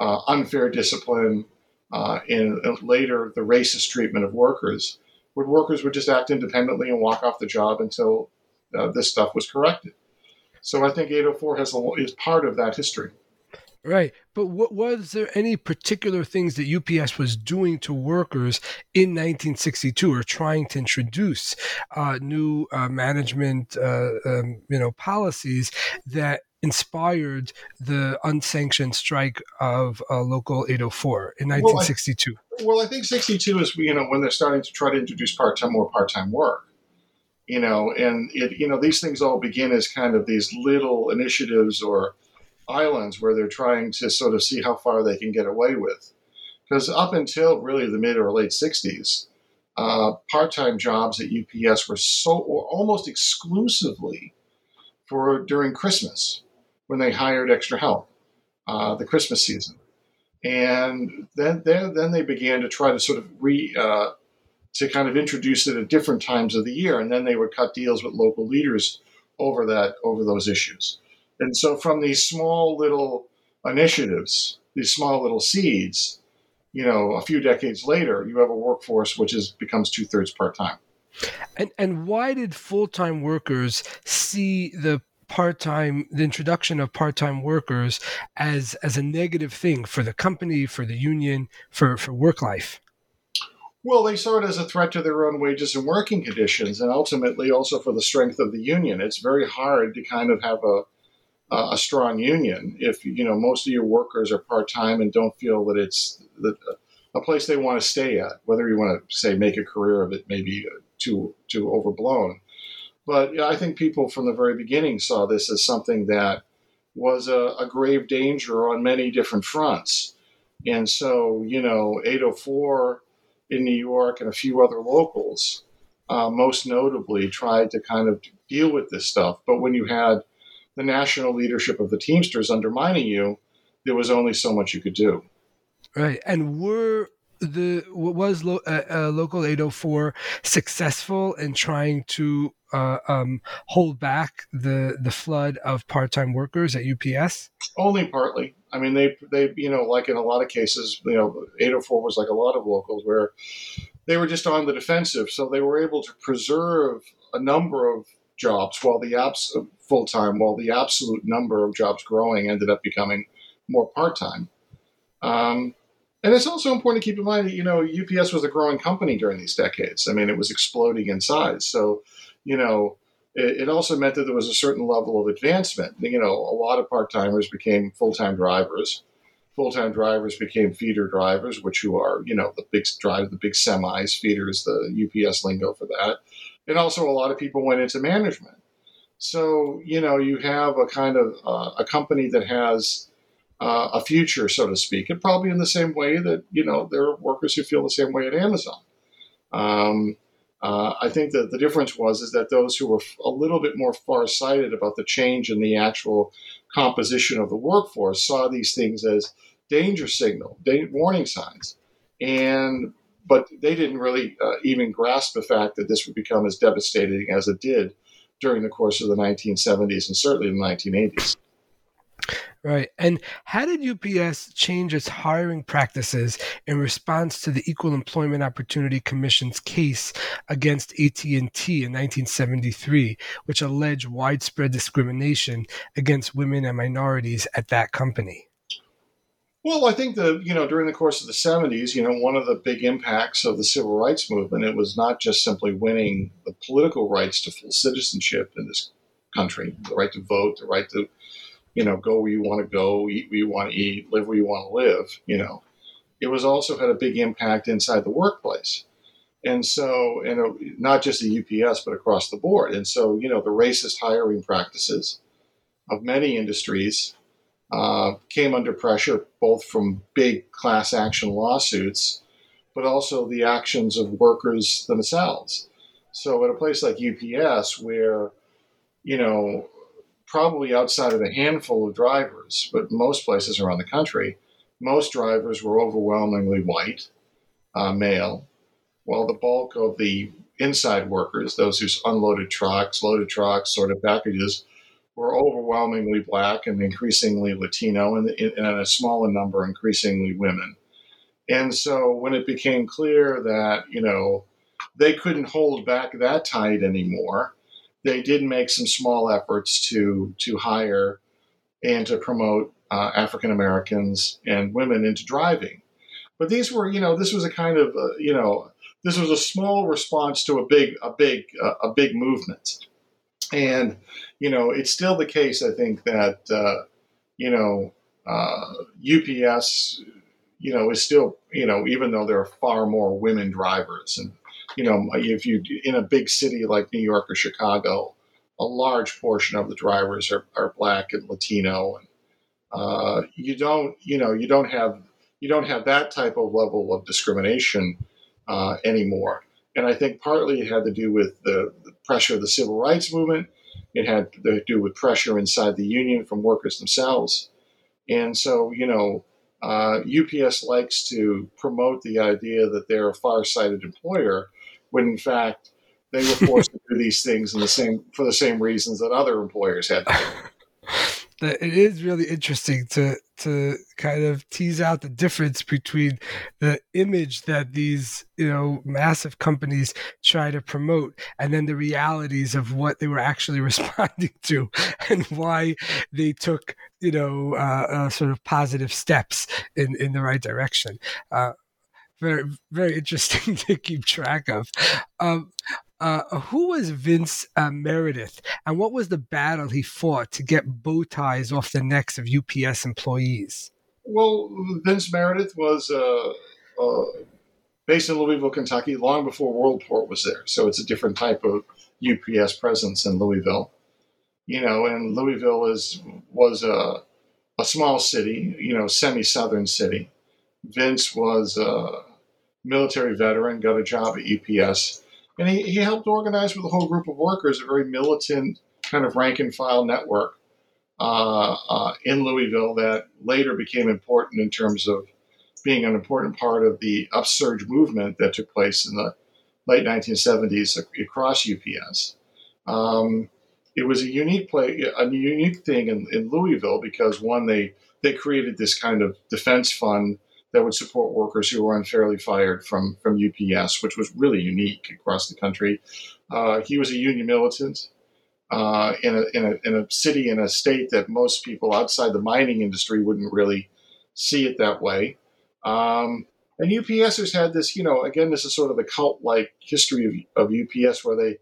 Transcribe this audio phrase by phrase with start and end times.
[0.00, 1.44] uh, unfair discipline,
[1.92, 4.98] uh, and later the racist treatment of workers
[5.34, 8.30] where workers would just act independently and walk off the job until
[8.78, 9.92] uh, this stuff was corrected.
[10.60, 13.10] So I think 804 has a, is part of that history.
[13.82, 14.12] Right.
[14.34, 18.60] But what, was there any particular things that UPS was doing to workers
[18.92, 21.56] in 1962 or trying to introduce
[21.96, 25.70] uh, new uh, management, uh, um, you know, policies
[26.04, 32.34] that inspired the unsanctioned strike of uh, Local 804 in 1962?
[32.34, 34.98] Well I, well, I think 62 is you know when they're starting to try to
[34.98, 36.66] introduce part time more part time work.
[37.46, 41.10] You know, and it you know these things all begin as kind of these little
[41.10, 42.14] initiatives or
[42.68, 46.12] islands where they're trying to sort of see how far they can get away with.
[46.68, 49.26] Because up until really the mid or late 60s,
[49.76, 54.34] uh, part time jobs at UPS were so or almost exclusively
[55.06, 56.42] for during Christmas
[56.90, 58.10] when they hired extra help,
[58.66, 59.76] uh, the Christmas season,
[60.42, 64.10] and then then then they began to try to sort of re uh,
[64.74, 67.54] to kind of introduce it at different times of the year, and then they would
[67.54, 69.00] cut deals with local leaders
[69.38, 70.98] over that over those issues.
[71.38, 73.28] And so from these small little
[73.64, 76.18] initiatives, these small little seeds,
[76.72, 80.32] you know, a few decades later, you have a workforce which is becomes two thirds
[80.32, 80.78] part time.
[81.56, 88.00] And and why did full time workers see the part-time the introduction of part-time workers
[88.36, 92.80] as as a negative thing for the company for the union for for work life.
[93.84, 96.90] Well they saw it as a threat to their own wages and working conditions and
[96.90, 99.00] ultimately also for the strength of the union.
[99.00, 100.82] It's very hard to kind of have a
[101.52, 105.64] a strong union if you know most of your workers are part-time and don't feel
[105.64, 106.56] that it's the,
[107.14, 110.02] a place they want to stay at whether you want to say make a career
[110.02, 110.64] of it maybe
[110.98, 112.40] too too overblown
[113.10, 116.44] but I think people from the very beginning saw this as something that
[116.94, 120.14] was a, a grave danger on many different fronts.
[120.64, 123.02] And so, you know, 804
[123.50, 125.64] in New York and a few other locals,
[126.08, 129.40] uh, most notably, tried to kind of deal with this stuff.
[129.44, 130.20] But when you had
[130.76, 133.40] the national leadership of the Teamsters undermining you,
[133.84, 135.24] there was only so much you could do.
[135.96, 137.08] Right, and were
[137.40, 144.44] the was lo, uh, uh, local 804 successful in trying to uh, um, hold back
[144.52, 147.50] the the flood of part-time workers at UPS?
[147.76, 148.54] Only partly.
[148.72, 152.02] I mean, they they you know like in a lot of cases, you know, 804
[152.02, 153.30] was like a lot of locals where
[154.06, 158.06] they were just on the defensive, so they were able to preserve a number of
[158.36, 162.82] jobs while the abs full time while the absolute number of jobs growing ended up
[162.82, 163.26] becoming
[163.68, 164.48] more part time.
[165.22, 165.74] Um,
[166.22, 168.78] and it's also important to keep in mind that, you know, UPS was a growing
[168.78, 170.06] company during these decades.
[170.06, 171.66] I mean, it was exploding in size.
[171.66, 172.02] So,
[172.44, 172.98] you know,
[173.34, 175.94] it, it also meant that there was a certain level of advancement.
[175.98, 179.02] You know, a lot of part timers became full time drivers.
[179.56, 183.36] Full time drivers became feeder drivers, which who are, you know, the big drive, the
[183.36, 184.18] big semis.
[184.18, 186.18] Feeder is the UPS lingo for that.
[186.68, 188.56] And also, a lot of people went into management.
[189.18, 193.09] So, you know, you have a kind of uh, a company that has
[193.60, 196.88] uh, a future, so to speak, and probably in the same way that you know
[196.90, 198.80] there are workers who feel the same way at Amazon.
[199.52, 200.16] Um,
[200.62, 203.76] uh, I think that the difference was is that those who were a little bit
[203.76, 206.32] more far-sighted about the change in the actual
[206.74, 209.32] composition of the workforce saw these things as
[209.70, 210.58] danger signal,
[210.92, 211.76] warning signs,
[212.20, 212.92] and
[213.28, 217.28] but they didn't really uh, even grasp the fact that this would become as devastating
[217.30, 217.94] as it did
[218.40, 221.36] during the course of the 1970s and certainly the 1980s.
[222.62, 222.90] Right.
[222.98, 226.36] And how did UPS change its hiring practices
[226.66, 230.12] in response to the Equal Employment Opportunity Commission's case
[230.48, 235.64] against AT&T in 1973, which alleged widespread discrimination
[235.96, 238.48] against women and minorities at that company?
[239.64, 242.34] Well, I think the you know during the course of the '70s, you know, one
[242.34, 246.30] of the big impacts of the civil rights movement it was not just simply winning
[246.46, 248.90] the political rights to full citizenship in this
[249.36, 251.08] country, the right to vote, the right to
[251.74, 254.26] you know, go where you want to go, eat where you want to eat, live
[254.26, 255.62] where you want to live, you know.
[256.20, 258.84] It was also had a big impact inside the workplace.
[259.44, 262.74] And so, you know, not just the UPS, but across the board.
[262.74, 265.20] And so, you know, the racist hiring practices
[265.90, 267.14] of many industries
[267.72, 272.22] uh, came under pressure both from big class action lawsuits,
[272.74, 275.68] but also the actions of workers themselves.
[276.12, 278.32] So, at a place like UPS, where,
[279.04, 279.68] you know,
[280.30, 284.38] probably outside of a handful of drivers, but most places around the country,
[284.80, 287.08] most drivers were overwhelmingly white,
[287.74, 288.46] uh, male,
[289.04, 294.64] while the bulk of the inside workers, those who unloaded trucks, loaded trucks, sorted packages,
[295.16, 300.76] were overwhelmingly black and increasingly Latino, and, and a smaller number increasingly women.
[301.48, 304.44] And so when it became clear that, you know,
[304.96, 307.54] they couldn't hold back that tight anymore,
[308.04, 311.20] they did make some small efforts to to hire
[311.82, 315.82] and to promote uh, African Americans and women into driving.
[316.38, 318.72] But these were, you know, this was a kind of, uh, you know,
[319.04, 322.86] this was a small response to a big, a big, uh, a big movement.
[323.52, 323.96] And
[324.38, 325.62] you know, it's still the case.
[325.62, 326.84] I think that uh,
[327.36, 327.92] you know,
[328.26, 330.10] UPS, uh,
[330.58, 334.32] you know, is still, you know, even though there are far more women drivers and
[334.76, 338.14] you know, if you in a big city like New York or Chicago,
[338.58, 342.08] a large portion of the drivers are, are black and Latino, and
[342.72, 345.02] uh, you don't, you know, you don't have
[345.40, 347.96] you don't have that type of level of discrimination
[348.46, 349.44] uh, anymore.
[349.74, 352.76] And I think partly it had to do with the, the, pressure of the civil
[352.76, 353.46] rights movement.
[353.94, 357.50] It had to do with pressure inside the union from workers themselves.
[358.08, 359.24] And so, you know,
[359.62, 364.48] uh, UPS likes to promote the idea that they're a far-sighted employer,
[364.90, 365.70] when in fact
[366.12, 369.12] they were forced to do these things in the same for the same reasons that
[369.12, 370.04] other employers had.
[371.42, 376.18] it is really interesting to to kind of tease out the difference between
[376.58, 382.54] the image that these you know massive companies try to promote and then the realities
[382.54, 384.68] of what they were actually responding to
[385.08, 385.74] and why
[386.12, 390.98] they took you know uh, uh, sort of positive steps in in the right direction
[391.32, 391.52] uh,
[392.20, 394.68] very very interesting to keep track of.
[395.18, 395.52] Um,
[396.00, 400.82] uh, who was Vince uh, Meredith, and what was the battle he fought to get
[400.82, 403.70] bow ties off the necks of UPS employees?
[404.04, 404.50] Well,
[404.84, 407.04] Vince Meredith was uh, uh,
[407.86, 410.42] based in Louisville, Kentucky, long before Worldport was there.
[410.46, 411.64] So it's a different type of
[412.02, 413.70] UPS presence in Louisville.
[414.46, 416.00] You know, and Louisville is
[416.32, 417.02] was a,
[417.58, 420.10] a small city, you know, semi-southern city.
[420.64, 422.02] Vince was uh,
[422.64, 425.02] military veteran, got a job at UPS,
[425.38, 429.04] and he, he helped organize with a whole group of workers a very militant kind
[429.04, 430.34] of rank and file network
[430.98, 435.06] uh, uh, in Louisville that later became important in terms of
[435.64, 439.14] being an important part of the upsurge movement that took place in the
[439.66, 442.16] late 1970s across UPS.
[442.66, 443.28] Um,
[443.76, 448.12] it was a unique play, a unique thing in, in Louisville because one, they they
[448.14, 450.18] created this kind of defense fund
[450.52, 454.90] that would support workers who were unfairly fired from from UPS, which was really unique
[454.92, 455.80] across the country.
[456.30, 457.88] Uh, he was a union militant
[458.50, 462.12] uh, in, a, in, a, in a city in a state that most people outside
[462.12, 463.68] the mining industry wouldn't really
[464.14, 465.16] see it that way.
[465.64, 466.26] Um,
[466.58, 470.28] and UPSers had this, you know, again, this is sort of the cult like history
[470.36, 471.38] of, of UPS where they,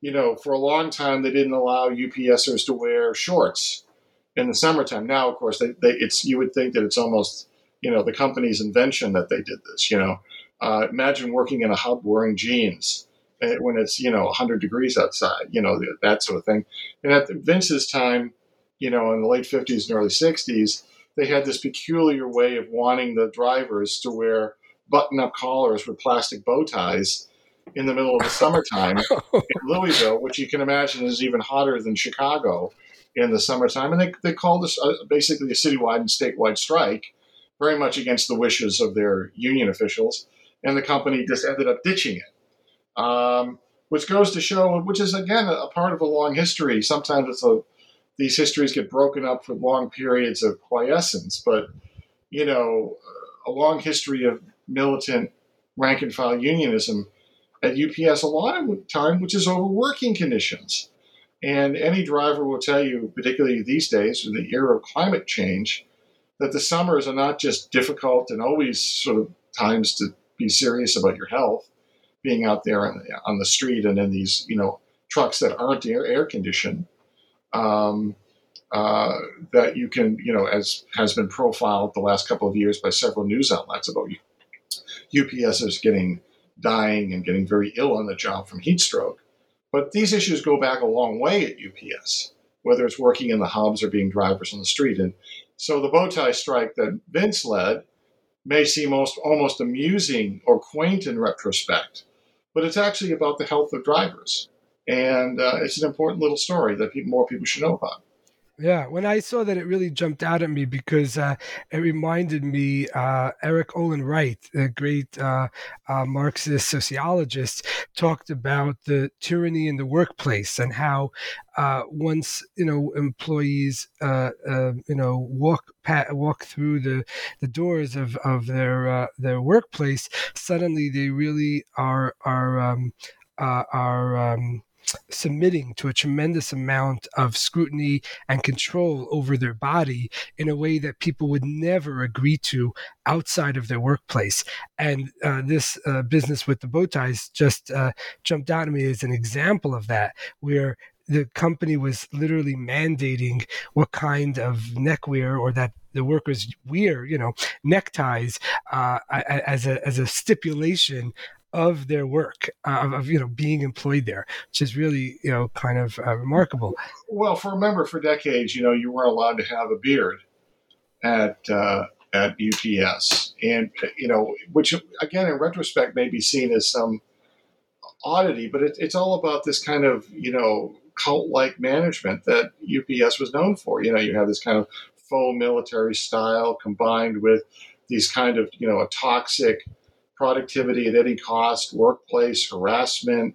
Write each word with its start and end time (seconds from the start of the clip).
you 0.00 0.12
know, 0.12 0.36
for 0.36 0.52
a 0.52 0.58
long 0.58 0.90
time 0.90 1.22
they 1.22 1.32
didn't 1.32 1.52
allow 1.52 1.88
UPSers 1.88 2.66
to 2.66 2.72
wear 2.72 3.14
shorts 3.14 3.84
in 4.36 4.48
the 4.48 4.54
summertime. 4.54 5.06
Now, 5.06 5.30
of 5.30 5.36
course, 5.36 5.58
they, 5.58 5.72
they 5.80 5.92
it's 5.92 6.24
you 6.24 6.38
would 6.38 6.54
think 6.54 6.74
that 6.74 6.84
it's 6.84 6.98
almost, 6.98 7.48
you 7.82 7.90
know, 7.90 8.02
the 8.02 8.12
company's 8.12 8.60
invention 8.60 9.12
that 9.12 9.28
they 9.28 9.42
did 9.42 9.58
this. 9.70 9.90
You 9.90 9.98
know, 9.98 10.20
uh, 10.60 10.86
imagine 10.88 11.32
working 11.32 11.60
in 11.60 11.70
a 11.70 11.76
hub 11.76 12.00
wearing 12.04 12.36
jeans 12.36 13.06
eh, 13.42 13.56
when 13.60 13.76
it's 13.76 14.00
you 14.00 14.10
know 14.10 14.24
100 14.24 14.60
degrees 14.60 14.96
outside. 14.96 15.48
You 15.50 15.60
know 15.60 15.78
that 16.00 16.22
sort 16.22 16.38
of 16.38 16.44
thing. 16.44 16.64
And 17.02 17.12
at 17.12 17.28
Vince's 17.28 17.86
time, 17.86 18.32
you 18.78 18.88
know, 18.88 19.12
in 19.12 19.20
the 19.20 19.28
late 19.28 19.44
50s 19.44 19.88
and 19.88 19.98
early 19.98 20.08
60s, 20.08 20.84
they 21.16 21.26
had 21.26 21.44
this 21.44 21.58
peculiar 21.58 22.26
way 22.26 22.56
of 22.56 22.68
wanting 22.70 23.14
the 23.14 23.30
drivers 23.34 24.00
to 24.00 24.10
wear 24.10 24.54
button-up 24.88 25.34
collars 25.34 25.86
with 25.86 25.98
plastic 25.98 26.44
bow 26.44 26.64
ties 26.64 27.28
in 27.74 27.86
the 27.86 27.94
middle 27.94 28.16
of 28.16 28.22
the 28.22 28.28
summertime 28.42 28.98
in 29.32 29.42
Louisville, 29.66 30.20
which 30.20 30.38
you 30.38 30.48
can 30.48 30.60
imagine 30.60 31.06
is 31.06 31.22
even 31.22 31.40
hotter 31.40 31.80
than 31.82 31.94
Chicago 31.94 32.72
in 33.14 33.30
the 33.30 33.40
summertime. 33.40 33.92
And 33.92 34.00
they, 34.00 34.12
they 34.22 34.32
called 34.32 34.62
this 34.62 34.78
uh, 34.78 34.92
basically 35.08 35.50
a 35.50 35.54
citywide 35.54 36.00
and 36.00 36.08
statewide 36.08 36.58
strike, 36.58 37.14
very 37.62 37.78
much 37.78 37.96
against 37.96 38.26
the 38.26 38.34
wishes 38.34 38.80
of 38.80 38.94
their 38.94 39.30
union 39.36 39.68
officials. 39.68 40.26
And 40.64 40.76
the 40.76 40.82
company 40.82 41.24
just 41.24 41.44
ended 41.44 41.68
up 41.68 41.82
ditching 41.84 42.16
it, 42.16 43.02
um, 43.02 43.58
which 43.88 44.08
goes 44.08 44.32
to 44.32 44.40
show, 44.40 44.80
which 44.80 45.00
is 45.00 45.14
again 45.14 45.46
a 45.46 45.68
part 45.68 45.92
of 45.92 46.00
a 46.00 46.04
long 46.04 46.34
history. 46.34 46.82
Sometimes 46.82 47.28
it's 47.28 47.44
a 47.44 47.60
these 48.18 48.36
histories 48.36 48.72
get 48.72 48.90
broken 48.90 49.24
up 49.24 49.44
for 49.44 49.54
long 49.54 49.90
periods 49.90 50.42
of 50.42 50.60
quiescence, 50.60 51.42
but 51.44 51.68
you 52.30 52.44
know, 52.44 52.96
a 53.46 53.50
long 53.50 53.78
history 53.78 54.24
of 54.24 54.40
militant 54.68 55.30
rank 55.76 56.02
and 56.02 56.14
file 56.14 56.38
unionism 56.38 57.06
at 57.62 57.76
UPS 57.78 58.22
a 58.22 58.26
lot 58.26 58.62
of 58.62 58.88
time, 58.88 59.20
which 59.20 59.34
is 59.34 59.46
over 59.46 59.62
working 59.62 60.14
conditions. 60.14 60.90
And 61.42 61.76
any 61.76 62.04
driver 62.04 62.44
will 62.44 62.60
tell 62.60 62.84
you, 62.84 63.12
particularly 63.14 63.62
these 63.62 63.88
days 63.88 64.26
in 64.26 64.32
the 64.32 64.48
era 64.52 64.76
of 64.76 64.82
climate 64.82 65.26
change, 65.26 65.86
that 66.42 66.52
the 66.52 66.60
summers 66.60 67.06
are 67.06 67.14
not 67.14 67.38
just 67.38 67.70
difficult 67.70 68.30
and 68.30 68.42
always 68.42 68.80
sort 68.80 69.18
of 69.18 69.30
times 69.56 69.94
to 69.94 70.12
be 70.36 70.48
serious 70.48 70.96
about 70.96 71.16
your 71.16 71.26
health, 71.26 71.68
being 72.22 72.44
out 72.44 72.64
there 72.64 72.84
on 72.84 72.98
the, 72.98 73.20
on 73.24 73.38
the 73.38 73.44
street 73.44 73.84
and 73.84 73.98
in 73.98 74.10
these, 74.10 74.44
you 74.48 74.56
know, 74.56 74.80
trucks 75.08 75.38
that 75.38 75.56
aren't 75.56 75.86
air, 75.86 76.04
air 76.04 76.26
conditioned. 76.26 76.86
Um, 77.52 78.16
uh, 78.72 79.18
that 79.52 79.76
you 79.76 79.86
can, 79.86 80.16
you 80.24 80.32
know, 80.32 80.46
as 80.46 80.84
has 80.94 81.12
been 81.12 81.28
profiled 81.28 81.92
the 81.94 82.00
last 82.00 82.26
couple 82.26 82.48
of 82.48 82.56
years 82.56 82.80
by 82.80 82.90
several 82.90 83.24
news 83.26 83.52
outlets 83.52 83.88
about 83.88 84.08
UPSers 85.14 85.80
getting 85.80 86.20
dying 86.58 87.12
and 87.12 87.24
getting 87.24 87.46
very 87.46 87.72
ill 87.76 87.96
on 87.96 88.06
the 88.06 88.16
job 88.16 88.48
from 88.48 88.60
heat 88.60 88.80
stroke. 88.80 89.20
But 89.70 89.92
these 89.92 90.12
issues 90.12 90.42
go 90.42 90.58
back 90.58 90.80
a 90.80 90.86
long 90.86 91.20
way 91.20 91.44
at 91.44 91.56
UPS, 91.56 92.32
whether 92.62 92.84
it's 92.86 92.98
working 92.98 93.30
in 93.30 93.38
the 93.38 93.46
hubs 93.46 93.82
or 93.82 93.90
being 93.90 94.10
drivers 94.10 94.52
on 94.52 94.58
the 94.58 94.64
street. 94.64 94.98
And 94.98 95.12
so 95.62 95.80
the 95.80 95.88
bow 95.88 96.08
tie 96.08 96.32
strike 96.32 96.74
that 96.74 96.98
Vince 97.08 97.44
led 97.44 97.84
may 98.44 98.64
seem 98.64 98.90
most, 98.90 99.16
almost 99.18 99.60
amusing 99.60 100.40
or 100.44 100.58
quaint 100.58 101.06
in 101.06 101.20
retrospect, 101.20 102.02
but 102.52 102.64
it's 102.64 102.76
actually 102.76 103.12
about 103.12 103.38
the 103.38 103.44
health 103.44 103.72
of 103.72 103.84
drivers. 103.84 104.48
And 104.88 105.40
uh, 105.40 105.58
it's 105.62 105.80
an 105.80 105.88
important 105.88 106.20
little 106.20 106.36
story 106.36 106.74
that 106.74 106.90
more 107.06 107.28
people 107.28 107.46
should 107.46 107.62
know 107.62 107.76
about. 107.76 108.02
Yeah, 108.58 108.86
when 108.86 109.06
I 109.06 109.20
saw 109.20 109.44
that, 109.44 109.56
it 109.56 109.64
really 109.64 109.90
jumped 109.90 110.22
out 110.22 110.42
at 110.42 110.50
me 110.50 110.66
because 110.66 111.16
uh, 111.16 111.36
it 111.70 111.78
reminded 111.78 112.44
me 112.44 112.86
uh, 112.90 113.30
Erik 113.42 113.74
Olin 113.74 114.02
Wright, 114.02 114.38
the 114.52 114.68
great 114.68 115.18
uh, 115.18 115.48
uh 115.88 116.04
Marxist 116.04 116.68
sociologist, 116.68 117.66
talked 117.96 118.28
about 118.28 118.76
the 118.84 119.10
tyranny 119.20 119.68
in 119.68 119.76
the 119.76 119.86
workplace 119.86 120.58
and 120.58 120.74
how 120.74 121.10
uh, 121.56 121.82
once 121.88 122.44
you 122.54 122.66
know 122.66 122.92
employees 122.94 123.88
uh, 124.02 124.30
you 124.46 124.94
know 124.94 125.18
walk 125.30 125.64
walk 126.10 126.44
through 126.44 126.80
the 126.80 127.04
the 127.40 127.48
doors 127.48 127.96
of 127.96 128.16
of 128.16 128.46
their 128.46 129.08
their 129.18 129.40
workplace, 129.40 130.10
suddenly 130.34 130.90
they 130.90 131.08
really 131.08 131.64
are 131.78 132.14
are 132.24 132.60
um, 132.60 132.92
are 133.38 134.34
um, 134.34 134.62
submitting 135.10 135.74
to 135.74 135.88
a 135.88 135.92
tremendous 135.92 136.52
amount 136.52 137.06
of 137.16 137.36
scrutiny 137.36 138.02
and 138.28 138.42
control 138.42 139.08
over 139.10 139.36
their 139.36 139.54
body 139.54 140.10
in 140.38 140.48
a 140.48 140.56
way 140.56 140.78
that 140.78 141.00
people 141.00 141.28
would 141.28 141.44
never 141.44 142.02
agree 142.02 142.36
to 142.38 142.72
outside 143.06 143.56
of 143.56 143.68
their 143.68 143.80
workplace. 143.80 144.44
And 144.78 145.10
uh, 145.24 145.42
this 145.44 145.78
uh, 145.86 146.02
business 146.02 146.46
with 146.46 146.60
the 146.60 146.66
bow 146.66 146.86
ties 146.86 147.28
just 147.30 147.70
uh, 147.70 147.92
jumped 148.24 148.50
out 148.50 148.68
at 148.68 148.74
me 148.74 148.84
as 148.90 149.02
an 149.02 149.12
example 149.12 149.74
of 149.74 149.86
that, 149.88 150.14
where 150.40 150.76
the 151.08 151.26
company 151.34 151.76
was 151.76 152.08
literally 152.12 152.56
mandating 152.56 153.46
what 153.74 153.90
kind 153.90 154.38
of 154.38 154.76
neckwear 154.76 155.36
or 155.36 155.52
that 155.52 155.72
the 155.92 156.04
workers 156.04 156.48
wear, 156.66 157.04
you 157.04 157.18
know, 157.18 157.32
neckties 157.64 158.38
uh, 158.70 158.98
as 159.10 159.66
a 159.66 159.86
as 159.86 159.98
a 159.98 160.06
stipulation 160.06 161.12
of 161.52 161.88
their 161.88 162.06
work 162.06 162.50
of, 162.64 162.92
of, 162.92 163.08
you 163.08 163.18
know 163.18 163.26
being 163.26 163.62
employed 163.62 164.06
there 164.06 164.26
which 164.48 164.62
is 164.62 164.76
really 164.76 165.18
you 165.22 165.30
know 165.30 165.48
kind 165.54 165.78
of 165.78 165.98
uh, 165.98 166.16
remarkable. 166.16 166.74
Well 167.08 167.36
for 167.36 167.52
remember 167.52 167.84
for 167.84 168.00
decades 168.00 168.54
you 168.54 168.62
know 168.62 168.72
you 168.72 168.90
weren't 168.90 169.10
allowed 169.10 169.38
to 169.38 169.44
have 169.44 169.70
a 169.70 169.76
beard 169.76 170.20
at 171.02 171.38
uh, 171.50 171.84
at 172.12 172.36
UPS 172.40 173.34
and 173.42 173.70
you 173.96 174.08
know 174.08 174.34
which 174.52 174.74
again 175.00 175.26
in 175.26 175.34
retrospect 175.34 175.94
may 175.94 176.08
be 176.08 176.20
seen 176.20 176.52
as 176.52 176.68
some 176.68 177.00
oddity 178.04 178.48
but 178.48 178.62
it, 178.62 178.76
it's 178.78 178.94
all 178.94 179.14
about 179.14 179.44
this 179.44 179.62
kind 179.62 179.84
of 179.84 180.06
you 180.10 180.32
know 180.32 180.74
cult 180.94 181.28
like 181.30 181.58
management 181.58 182.24
that 182.24 182.52
UPS 182.62 183.18
was 183.18 183.32
known 183.32 183.56
for. 183.56 183.82
You 183.82 183.92
know 183.92 184.00
you 184.00 184.16
have 184.16 184.28
this 184.28 184.42
kind 184.42 184.58
of 184.58 184.66
faux 184.96 185.36
military 185.36 185.94
style 185.94 186.54
combined 186.54 187.22
with 187.22 187.42
these 187.88 188.10
kind 188.10 188.38
of 188.38 188.48
you 188.58 188.68
know 188.68 188.80
a 188.80 188.88
toxic 188.88 189.64
productivity 190.16 190.86
at 190.88 190.94
any 190.94 191.16
cost, 191.16 191.72
workplace 191.72 192.50
harassment 192.50 193.34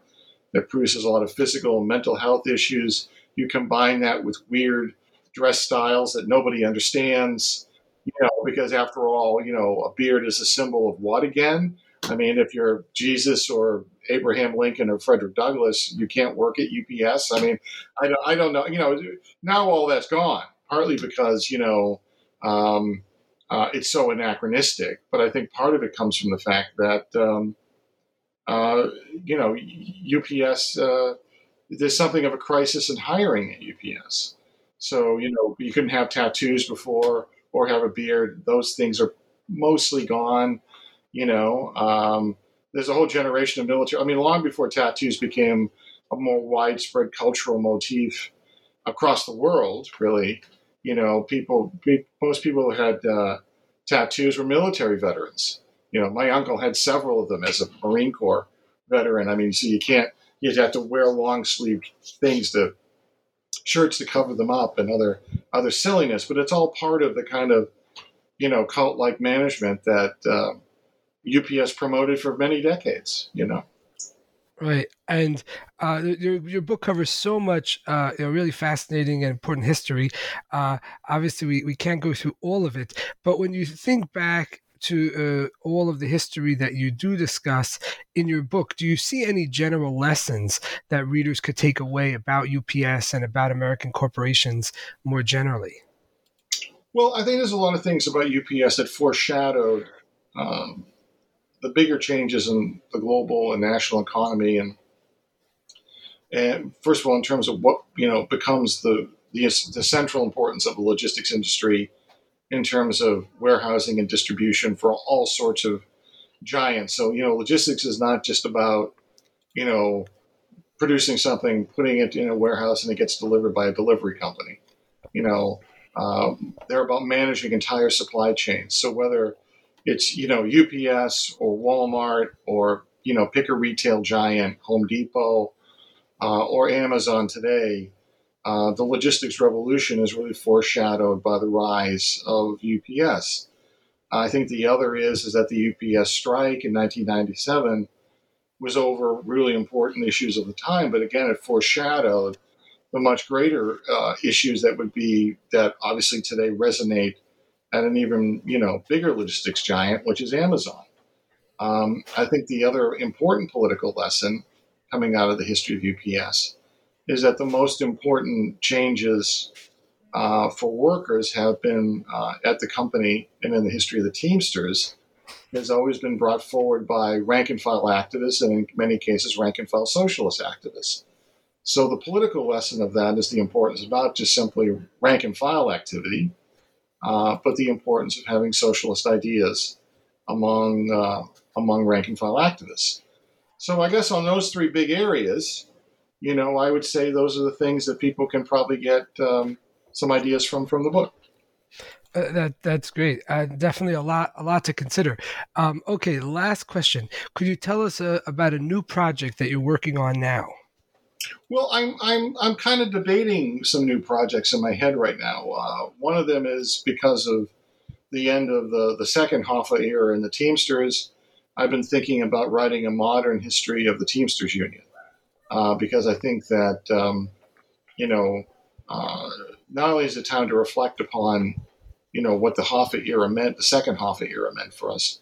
that 0.54 0.70
produces 0.70 1.04
a 1.04 1.10
lot 1.10 1.24
of 1.24 1.32
physical 1.32 1.80
and 1.80 1.88
mental 1.88 2.16
health 2.16 2.48
issues. 2.48 3.10
You 3.36 3.48
combine 3.48 4.02
that 4.02 4.24
with 4.24 4.38
weird 4.50 4.94
dress 5.34 5.60
styles 5.60 6.14
that 6.14 6.28
nobody 6.28 6.66
understands, 6.66 7.68
you 8.06 8.14
know, 8.22 8.30
because 8.46 8.74
after 8.74 9.08
all, 9.08 9.44
you 9.44 9.54
know, 9.54 9.82
a 9.82 9.94
beard 9.94 10.26
is 10.26 10.40
a 10.40 10.46
symbol 10.46 10.90
of 10.90 11.00
what 11.00 11.24
again? 11.24 11.78
I 12.04 12.16
mean, 12.16 12.38
if 12.40 12.54
you're 12.54 12.86
Jesus 12.94 13.50
or 13.50 13.86
Abraham 14.10 14.56
Lincoln 14.56 14.90
or 14.90 15.00
Frederick 15.00 15.36
Douglass, 15.36 15.94
you 15.98 16.08
can't 16.08 16.38
work 16.38 16.58
at 16.60 16.68
UPS. 16.68 17.32
I 17.32 17.42
mean, 17.42 17.60
I 18.02 18.08
don't, 18.08 18.20
I 18.26 18.36
don't 18.36 18.54
know. 18.54 18.66
You 18.68 18.80
know, 18.80 19.00
now 19.44 19.70
all 19.70 19.88
that's 19.88 20.08
gone, 20.08 20.44
partly 20.70 20.98
because, 20.98 21.50
you 21.50 21.58
know, 21.58 22.02
um, 22.44 23.04
uh, 23.50 23.70
it's 23.74 23.92
so 23.92 24.12
anachronistic. 24.12 25.02
But 25.12 25.22
I 25.22 25.30
think 25.30 25.52
part 25.52 25.76
of 25.76 25.84
it 25.84 25.96
comes 25.96 26.18
from 26.18 26.32
the 26.32 26.40
fact 26.40 26.72
that, 26.78 27.08
um, 27.16 27.56
uh, 28.48 28.88
you 29.24 29.38
know, 29.38 29.56
UPS, 30.18 30.78
uh, 30.78 31.16
there's 31.70 31.98
something 31.98 32.26
of 32.26 32.34
a 32.34 32.38
crisis 32.38 32.90
in 32.90 32.98
hiring 32.98 33.54
at 33.54 33.62
UPS. 33.62 34.36
So, 34.80 35.18
you 35.18 35.32
know, 35.32 35.56
you 35.60 35.72
couldn't 35.74 35.90
have 35.90 36.10
tattoos 36.10 36.68
before 36.68 37.28
or 37.52 37.68
have 37.68 37.84
a 37.84 37.90
beard. 37.90 38.44
Those 38.46 38.74
things 38.76 39.02
are 39.02 39.14
mostly 39.50 40.06
gone. 40.06 40.62
You 41.12 41.26
know, 41.26 41.74
um, 41.76 42.38
there's 42.74 42.90
a 42.90 42.94
whole 42.94 43.08
generation 43.08 43.62
of 43.62 43.68
military. 43.68 44.02
I 44.02 44.06
mean, 44.06 44.18
long 44.18 44.44
before 44.44 44.70
tattoos 44.70 45.18
became 45.18 45.70
a 46.12 46.16
more 46.16 46.42
widespread 46.42 47.12
cultural 47.12 47.60
motif 47.60 48.32
across 48.86 49.26
the 49.26 49.36
world, 49.36 49.90
really, 50.00 50.42
you 50.88 50.96
know, 50.96 51.22
people, 51.22 51.74
most 52.22 52.42
people 52.42 52.64
who 52.64 52.72
had 52.72 53.06
uh, 53.06 53.40
tattoos 53.86 54.38
were 54.38 54.46
military 54.46 54.98
veterans. 54.98 55.60
You 55.92 56.00
know, 56.00 56.10
my 56.10 56.30
uncle 56.30 56.58
had 56.58 56.78
several 56.78 57.22
of 57.22 57.28
them 57.28 57.44
as 57.44 57.60
a 57.60 57.66
Marine 57.84 58.14
Corps 58.14 58.48
veteran. 58.90 59.28
I 59.28 59.36
mean, 59.36 59.52
so 59.52 59.68
you 59.68 59.80
can't, 59.80 60.08
you'd 60.40 60.56
have 60.56 60.72
to 60.72 60.80
wear 60.80 61.08
long 61.08 61.44
sleeve 61.44 61.82
things 62.22 62.52
to 62.52 62.76
shirts 63.66 63.98
to 63.98 64.06
cover 64.06 64.34
them 64.34 64.50
up 64.50 64.80
and 64.80 64.90
other 64.90 65.20
other 65.52 65.72
silliness. 65.72 66.24
But 66.24 66.38
it's 66.38 66.54
all 66.54 66.70
part 66.70 67.04
of 67.04 67.16
the 67.16 67.24
kind 67.24 67.52
of 67.52 67.68
you 68.38 68.48
know 68.48 68.64
cult 68.64 68.98
like 68.98 69.20
management 69.20 69.84
that 69.84 70.16
uh, 70.26 70.54
UPS 71.28 71.74
promoted 71.74 72.22
for 72.22 72.38
many 72.38 72.62
decades. 72.62 73.30
You 73.34 73.46
know. 73.46 73.66
Right, 74.60 74.88
and 75.08 75.44
uh, 75.80 76.02
your 76.04 76.38
your 76.50 76.62
book 76.62 76.82
covers 76.82 77.12
so 77.12 77.40
much, 77.40 77.80
uh, 77.86 78.14
you 78.18 78.26
know, 78.26 78.32
really 78.32 78.50
fascinating 78.50 79.24
and 79.24 79.30
important 79.30 79.68
history. 79.68 80.10
Uh, 80.52 80.80
obviously, 81.08 81.48
we, 81.48 81.64
we 81.64 81.76
can't 81.76 82.02
go 82.02 82.16
through 82.16 82.36
all 82.42 82.66
of 82.66 82.76
it, 82.76 82.94
but 83.24 83.38
when 83.38 83.54
you 83.54 83.68
think 83.68 84.12
back 84.14 84.62
to 84.80 85.52
uh, 85.54 85.68
all 85.68 85.90
of 85.90 86.00
the 86.00 86.08
history 86.08 86.56
that 86.56 86.74
you 86.74 86.92
do 86.92 87.16
discuss 87.16 87.80
in 88.16 88.28
your 88.28 88.42
book, 88.42 88.76
do 88.76 88.86
you 88.86 88.98
see 88.98 89.26
any 89.26 89.48
general 89.48 89.98
lessons 89.98 90.60
that 90.90 91.08
readers 91.08 91.40
could 91.40 91.58
take 91.58 91.80
away 91.80 92.14
about 92.14 92.48
UPS 92.50 93.14
and 93.14 93.24
about 93.24 93.52
American 93.52 93.92
corporations 93.92 94.72
more 95.04 95.24
generally? 95.24 95.76
Well, 96.94 97.14
I 97.16 97.24
think 97.24 97.38
there's 97.38 97.52
a 97.52 97.58
lot 97.58 97.76
of 97.76 97.84
things 97.84 98.08
about 98.08 98.26
UPS 98.26 98.78
that 98.78 98.90
foreshadowed 98.90 99.86
um, 100.36 100.86
the 101.62 101.70
bigger 101.70 101.98
changes 101.98 102.48
in 102.48 102.82
the 102.94 103.00
global 103.00 103.54
and 103.54 103.62
national 103.62 104.02
economy, 104.02 104.58
and 104.58 104.78
and 106.32 106.74
first 106.82 107.02
of 107.02 107.08
all, 107.08 107.16
in 107.16 107.24
terms 107.24 107.48
of 107.48 107.62
what 107.62 107.84
you 107.98 108.08
know 108.08 108.26
becomes 108.26 108.82
the 108.82 109.10
the, 109.34 109.44
the 109.74 109.84
central 109.84 110.24
importance 110.24 110.66
of 110.66 110.76
the 110.76 110.82
logistics 110.82 111.32
industry 111.32 111.92
in 112.50 112.64
terms 112.64 113.02
of 113.02 113.28
warehousing 113.40 114.00
and 114.00 114.08
distribution 114.08 114.76
for 114.76 114.94
all 114.94 115.26
sorts 115.26 115.66
of 115.66 115.84
giants. 116.44 116.96
So, 116.96 117.12
you 117.12 117.24
know, 117.24 117.36
logistics 117.36 117.84
is 117.86 118.00
not 118.00 118.24
just 118.24 118.46
about, 118.46 118.94
you 119.54 119.66
know, 119.66 120.06
producing 120.80 121.18
something, 121.18 121.66
putting 121.66 121.98
it 121.98 122.16
in 122.16 122.30
a 122.30 122.36
warehouse, 122.36 122.84
and 122.84 122.92
it 122.92 122.98
gets 122.98 123.18
delivered 123.18 123.54
by 123.54 123.68
a 123.68 123.74
delivery 123.74 124.18
company. 124.18 124.60
You 125.14 125.24
know, 125.24 125.60
um, 125.96 126.56
they're 126.70 126.86
about 126.86 127.06
managing 127.06 127.52
entire 127.52 127.90
supply 127.90 128.34
chains. 128.34 128.76
So 128.76 128.92
whether 128.92 129.36
it's 129.88 130.18
you 130.18 130.28
know 130.28 130.44
UPS 130.46 131.36
or 131.40 131.58
Walmart 131.58 132.32
or 132.46 132.84
you 133.04 133.14
know 133.14 133.26
pick 133.28 133.50
a 133.50 133.54
retail 133.54 134.02
giant, 134.02 134.58
Home 134.64 134.86
Depot, 134.86 135.54
uh, 136.22 136.46
or 136.46 136.70
Amazon 136.70 137.28
today, 137.28 137.92
uh, 138.46 138.74
the 138.74 138.84
logistics 138.84 139.40
revolution 139.40 140.00
is 140.04 140.14
really 140.14 140.34
foreshadowed 140.34 141.24
by 141.24 141.40
the 141.40 141.48
rise 141.48 142.22
of 142.28 142.60
UPS. 142.60 143.48
I 144.12 144.30
think 144.30 144.50
the 144.50 144.68
other 144.68 144.96
is 144.96 145.24
is 145.24 145.34
that 145.34 145.48
the 145.48 145.70
UPS 145.70 146.12
strike 146.12 146.66
in 146.66 146.74
1997 146.74 147.88
was 148.60 148.76
over 148.76 149.22
really 149.22 149.54
important 149.54 150.08
issues 150.08 150.38
of 150.38 150.48
the 150.48 150.54
time, 150.54 150.92
but 150.92 151.02
again, 151.02 151.30
it 151.30 151.44
foreshadowed 151.44 152.38
the 152.92 153.00
much 153.00 153.28
greater 153.28 153.80
uh, 153.90 154.16
issues 154.24 154.62
that 154.64 154.78
would 154.78 154.94
be 154.94 155.38
that 155.52 155.76
obviously 155.82 156.22
today 156.22 156.50
resonate 156.50 157.16
at 157.74 157.84
an 157.84 157.98
even 157.98 158.42
you 158.46 158.60
know 158.60 158.84
bigger 158.90 159.16
logistics 159.16 159.62
giant, 159.62 160.06
which 160.06 160.22
is 160.22 160.34
Amazon. 160.34 160.84
Um, 161.60 162.04
I 162.16 162.26
think 162.26 162.48
the 162.48 162.64
other 162.64 162.94
important 162.94 163.52
political 163.52 163.94
lesson 163.96 164.44
coming 164.92 165.16
out 165.16 165.30
of 165.30 165.38
the 165.38 165.44
history 165.44 165.76
of 165.76 165.84
UPS 165.84 166.56
is 167.08 167.22
that 167.22 167.38
the 167.38 167.46
most 167.46 167.82
important 167.82 168.62
changes 168.62 169.52
uh, 170.14 170.50
for 170.50 170.72
workers 170.72 171.34
have 171.34 171.62
been 171.62 172.06
uh, 172.12 172.34
at 172.46 172.60
the 172.60 172.68
company 172.68 173.30
and 173.44 173.54
in 173.54 173.64
the 173.64 173.72
history 173.72 174.00
of 174.00 174.06
the 174.06 174.12
Teamsters 174.12 174.96
has 175.54 175.70
always 175.70 175.98
been 175.98 176.18
brought 176.18 176.44
forward 176.44 176.88
by 176.88 177.18
rank 177.18 177.50
and 177.50 177.62
file 177.62 177.86
activists 177.86 178.42
and 178.42 178.52
in 178.52 178.68
many 178.76 178.98
cases 178.98 179.38
rank 179.38 179.58
and 179.60 179.70
file 179.70 179.86
socialist 179.86 180.42
activists. 180.42 181.04
So 181.64 181.90
the 181.90 181.98
political 181.98 182.48
lesson 182.48 182.82
of 182.82 182.94
that 182.94 183.18
is 183.18 183.30
the 183.30 183.40
importance 183.40 183.84
of 183.84 183.90
not 183.90 184.16
just 184.16 184.34
simply 184.34 184.80
rank 185.02 185.24
and 185.24 185.38
file 185.38 185.72
activity, 185.72 186.32
uh, 187.08 187.38
but 187.44 187.56
the 187.56 187.70
importance 187.70 188.20
of 188.20 188.26
having 188.26 188.52
socialist 188.52 189.08
ideas 189.08 189.78
among 190.28 190.92
uh, 190.92 191.24
among 191.58 191.86
rank 191.86 192.10
and 192.10 192.20
file 192.20 192.36
activists. 192.36 193.02
So 193.58 193.82
I 193.82 193.90
guess 193.90 194.12
on 194.12 194.26
those 194.26 194.52
three 194.52 194.70
big 194.70 194.92
areas, 194.92 195.68
you 196.20 196.36
know, 196.36 196.58
I 196.58 196.70
would 196.70 196.84
say 196.84 197.10
those 197.10 197.40
are 197.40 197.44
the 197.44 197.56
things 197.56 197.86
that 197.86 198.00
people 198.00 198.28
can 198.28 198.44
probably 198.44 198.78
get 198.78 199.08
um, 199.22 199.58
some 199.94 200.12
ideas 200.12 200.46
from 200.46 200.66
from 200.66 200.84
the 200.84 200.90
book. 200.90 201.14
Uh, 202.14 202.32
that 202.34 202.54
that's 202.62 202.92
great. 202.92 203.22
Uh, 203.30 203.46
definitely 203.46 203.94
a 203.94 204.02
lot 204.02 204.34
a 204.36 204.44
lot 204.44 204.66
to 204.66 204.74
consider. 204.74 205.18
Um, 205.56 205.82
okay, 205.88 206.20
last 206.20 206.66
question. 206.66 207.08
Could 207.36 207.48
you 207.48 207.56
tell 207.56 207.84
us 207.84 208.02
uh, 208.02 208.20
about 208.28 208.54
a 208.54 208.60
new 208.60 208.82
project 208.82 209.38
that 209.38 209.50
you're 209.50 209.60
working 209.60 209.98
on 209.98 210.20
now? 210.20 210.48
Well, 211.50 211.70
I'm 211.72 211.96
I'm 212.02 212.36
I'm 212.40 212.56
kind 212.56 212.82
of 212.82 212.92
debating 212.92 213.64
some 213.64 213.86
new 213.86 214.00
projects 214.00 214.54
in 214.54 214.62
my 214.62 214.74
head 214.74 214.98
right 214.98 215.18
now. 215.18 215.50
Uh, 215.50 215.90
one 215.98 216.18
of 216.18 216.28
them 216.28 216.46
is 216.46 216.82
because 216.86 217.28
of 217.28 217.50
the 218.12 218.30
end 218.30 218.50
of 218.50 218.70
the 218.70 218.96
the 218.98 219.06
second 219.06 219.46
Hoffa 219.46 219.80
era 219.80 220.14
in 220.14 220.22
the 220.22 220.30
Teamsters. 220.30 221.12
I've 221.56 221.72
been 221.72 221.84
thinking 221.84 222.22
about 222.22 222.52
writing 222.52 222.86
a 222.86 222.92
modern 222.92 223.40
history 223.40 223.88
of 223.88 224.00
the 224.00 224.06
Teamsters 224.06 224.54
Union 224.54 224.84
uh, 225.50 225.76
because 225.76 226.06
I 226.06 226.14
think 226.14 226.48
that 226.48 226.82
um, 226.92 227.30
you 227.98 228.08
know 228.08 228.44
uh, 228.90 229.30
not 229.70 229.90
only 229.90 230.06
is 230.06 230.18
it 230.18 230.26
time 230.26 230.48
to 230.50 230.56
reflect 230.56 231.00
upon 231.02 231.56
you 232.12 232.22
know 232.22 232.36
what 232.36 232.56
the 232.56 232.64
Hoffa 232.64 233.06
era 233.06 233.30
meant, 233.30 233.58
the 233.58 233.64
second 233.64 233.98
Hoffa 233.98 234.30
era 234.30 234.54
meant 234.54 234.74
for 234.74 234.92
us, 234.92 235.20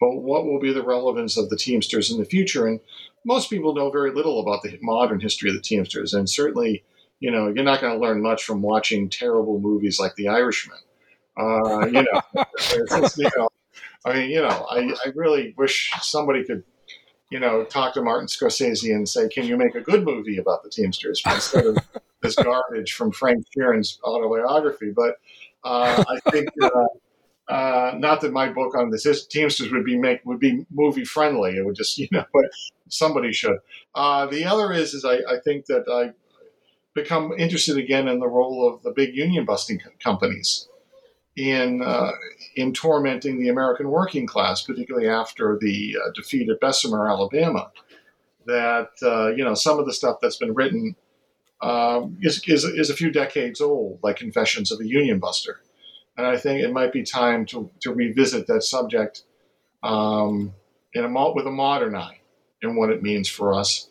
but 0.00 0.16
what 0.16 0.44
will 0.46 0.60
be 0.60 0.72
the 0.72 0.82
relevance 0.82 1.36
of 1.36 1.50
the 1.50 1.56
Teamsters 1.56 2.10
in 2.10 2.18
the 2.18 2.24
future? 2.24 2.66
And 2.66 2.80
most 3.24 3.50
people 3.50 3.74
know 3.74 3.90
very 3.90 4.12
little 4.12 4.40
about 4.40 4.62
the 4.62 4.78
modern 4.82 5.20
history 5.20 5.50
of 5.50 5.56
the 5.56 5.62
Teamsters, 5.62 6.14
and 6.14 6.28
certainly 6.28 6.84
you 7.20 7.30
know 7.30 7.48
you're 7.48 7.64
not 7.64 7.80
going 7.80 7.92
to 7.92 8.00
learn 8.00 8.22
much 8.22 8.44
from 8.44 8.62
watching 8.62 9.08
terrible 9.08 9.60
movies 9.60 9.98
like 9.98 10.14
The 10.16 10.28
Irishman. 10.28 10.78
Uh, 11.36 11.86
you 11.86 12.04
know, 12.04 12.22
you 13.16 13.30
know, 13.36 13.48
I 14.04 14.14
mean, 14.14 14.30
you 14.30 14.40
know, 14.40 14.66
I, 14.70 14.94
I 15.04 15.12
really 15.14 15.54
wish 15.56 15.90
somebody 16.00 16.44
could 16.44 16.62
you 17.34 17.40
know, 17.40 17.64
talk 17.64 17.94
to 17.94 18.00
Martin 18.00 18.28
Scorsese 18.28 18.94
and 18.94 19.08
say, 19.08 19.28
"Can 19.28 19.44
you 19.44 19.56
make 19.56 19.74
a 19.74 19.80
good 19.80 20.04
movie 20.04 20.38
about 20.38 20.62
the 20.62 20.70
Teamsters 20.70 21.20
instead 21.26 21.66
of 21.66 21.78
this 22.22 22.36
garbage 22.36 22.92
from 22.92 23.10
Frank 23.10 23.44
Sheeran's 23.52 23.98
autobiography?" 24.04 24.92
But 24.94 25.16
uh, 25.64 26.04
I 26.08 26.30
think 26.30 26.48
uh, 26.62 26.70
uh, 27.48 27.92
not 27.96 28.20
that 28.22 28.32
my 28.32 28.48
book 28.48 28.74
on 28.74 28.90
this 28.90 29.26
Teamsters 29.26 29.70
would 29.70 29.84
be 29.84 29.98
make 29.98 30.24
would 30.24 30.40
be 30.40 30.64
movie 30.70 31.04
friendly. 31.04 31.56
It 31.56 31.64
would 31.64 31.76
just 31.76 31.98
you 31.98 32.08
know, 32.10 32.24
but 32.32 32.46
somebody 32.88 33.32
should. 33.32 33.58
Uh, 33.94 34.26
the 34.26 34.44
other 34.44 34.72
is 34.72 34.94
is 34.94 35.04
I, 35.04 35.16
I 35.16 35.38
think 35.44 35.66
that 35.66 35.84
I 35.88 36.12
become 36.94 37.32
interested 37.36 37.76
again 37.76 38.08
in 38.08 38.20
the 38.20 38.28
role 38.28 38.68
of 38.68 38.82
the 38.82 38.92
big 38.92 39.14
union 39.14 39.44
busting 39.44 39.80
companies 40.02 40.68
in 41.36 41.82
uh, 41.82 42.12
in 42.56 42.72
tormenting 42.72 43.40
the 43.40 43.48
American 43.48 43.90
working 43.90 44.26
class, 44.26 44.62
particularly 44.62 45.08
after 45.08 45.58
the 45.60 45.96
uh, 46.02 46.10
defeat 46.14 46.48
at 46.48 46.60
Bessemer, 46.60 47.08
Alabama. 47.08 47.70
That 48.46 48.90
uh, 49.02 49.28
you 49.28 49.44
know 49.44 49.54
some 49.54 49.78
of 49.78 49.86
the 49.86 49.92
stuff 49.92 50.18
that's 50.20 50.36
been 50.36 50.54
written 50.54 50.96
um, 51.60 52.18
is, 52.20 52.42
is, 52.46 52.64
is 52.64 52.90
a 52.90 52.94
few 52.94 53.10
decades 53.10 53.60
old, 53.60 53.98
like 54.02 54.16
Confessions 54.16 54.70
of 54.70 54.80
a 54.80 54.86
Union 54.86 55.18
Buster, 55.18 55.62
and 56.16 56.26
I 56.26 56.36
think 56.36 56.62
it 56.62 56.72
might 56.72 56.92
be 56.92 57.02
time 57.02 57.46
to 57.46 57.70
to 57.80 57.92
revisit 57.92 58.46
that 58.46 58.62
subject 58.62 59.22
um, 59.82 60.52
in 60.92 61.04
a 61.04 61.32
with 61.32 61.46
a 61.46 61.50
modern 61.50 61.94
eye 61.94 62.20
and 62.62 62.76
what 62.76 62.90
it 62.90 63.02
means 63.02 63.28
for 63.28 63.52
us, 63.52 63.88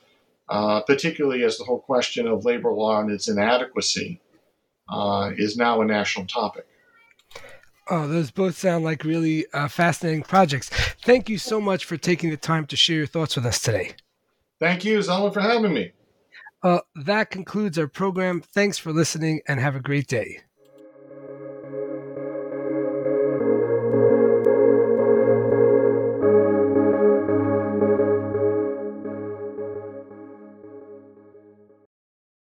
uh, 0.50 0.82
particularly 0.82 1.44
as 1.44 1.58
the 1.58 1.64
whole 1.64 1.80
question 1.80 2.28
of 2.28 2.46
labor 2.46 2.72
law 2.72 3.00
and 3.00 3.12
its 3.12 3.28
inadequacy 3.28 4.20
uh, 4.90 5.32
is 5.38 5.58
now 5.58 5.82
a 5.82 5.86
national 5.86 6.26
topic. 6.26 6.66
Oh, 7.90 8.08
those 8.08 8.32
both 8.32 8.58
sound 8.58 8.86
like 8.86 9.04
really 9.04 9.46
uh, 9.54 9.68
fascinating 9.68 10.24
projects. 10.24 10.70
Thank 11.04 11.30
you 11.30 11.38
so 11.38 11.60
much 11.60 11.84
for 11.84 11.98
taking 11.98 12.30
the 12.30 12.38
time 12.38 12.66
to 12.68 12.78
share 12.78 12.98
your 12.98 13.08
thoughts 13.08 13.36
with 13.36 13.46
us 13.46 13.60
today. 13.60 13.96
Thank 14.60 14.86
you, 14.86 15.00
Zalman, 15.00 15.34
for 15.34 15.42
having 15.42 15.74
me. 15.74 15.92
Uh, 16.62 16.80
that 16.96 17.30
concludes 17.30 17.78
our 17.78 17.88
program. 17.88 18.40
Thanks 18.40 18.78
for 18.78 18.94
listening 18.94 19.42
and 19.50 19.60
have 19.60 19.76
a 19.76 19.82
great 19.82 20.08
day. 20.08 20.40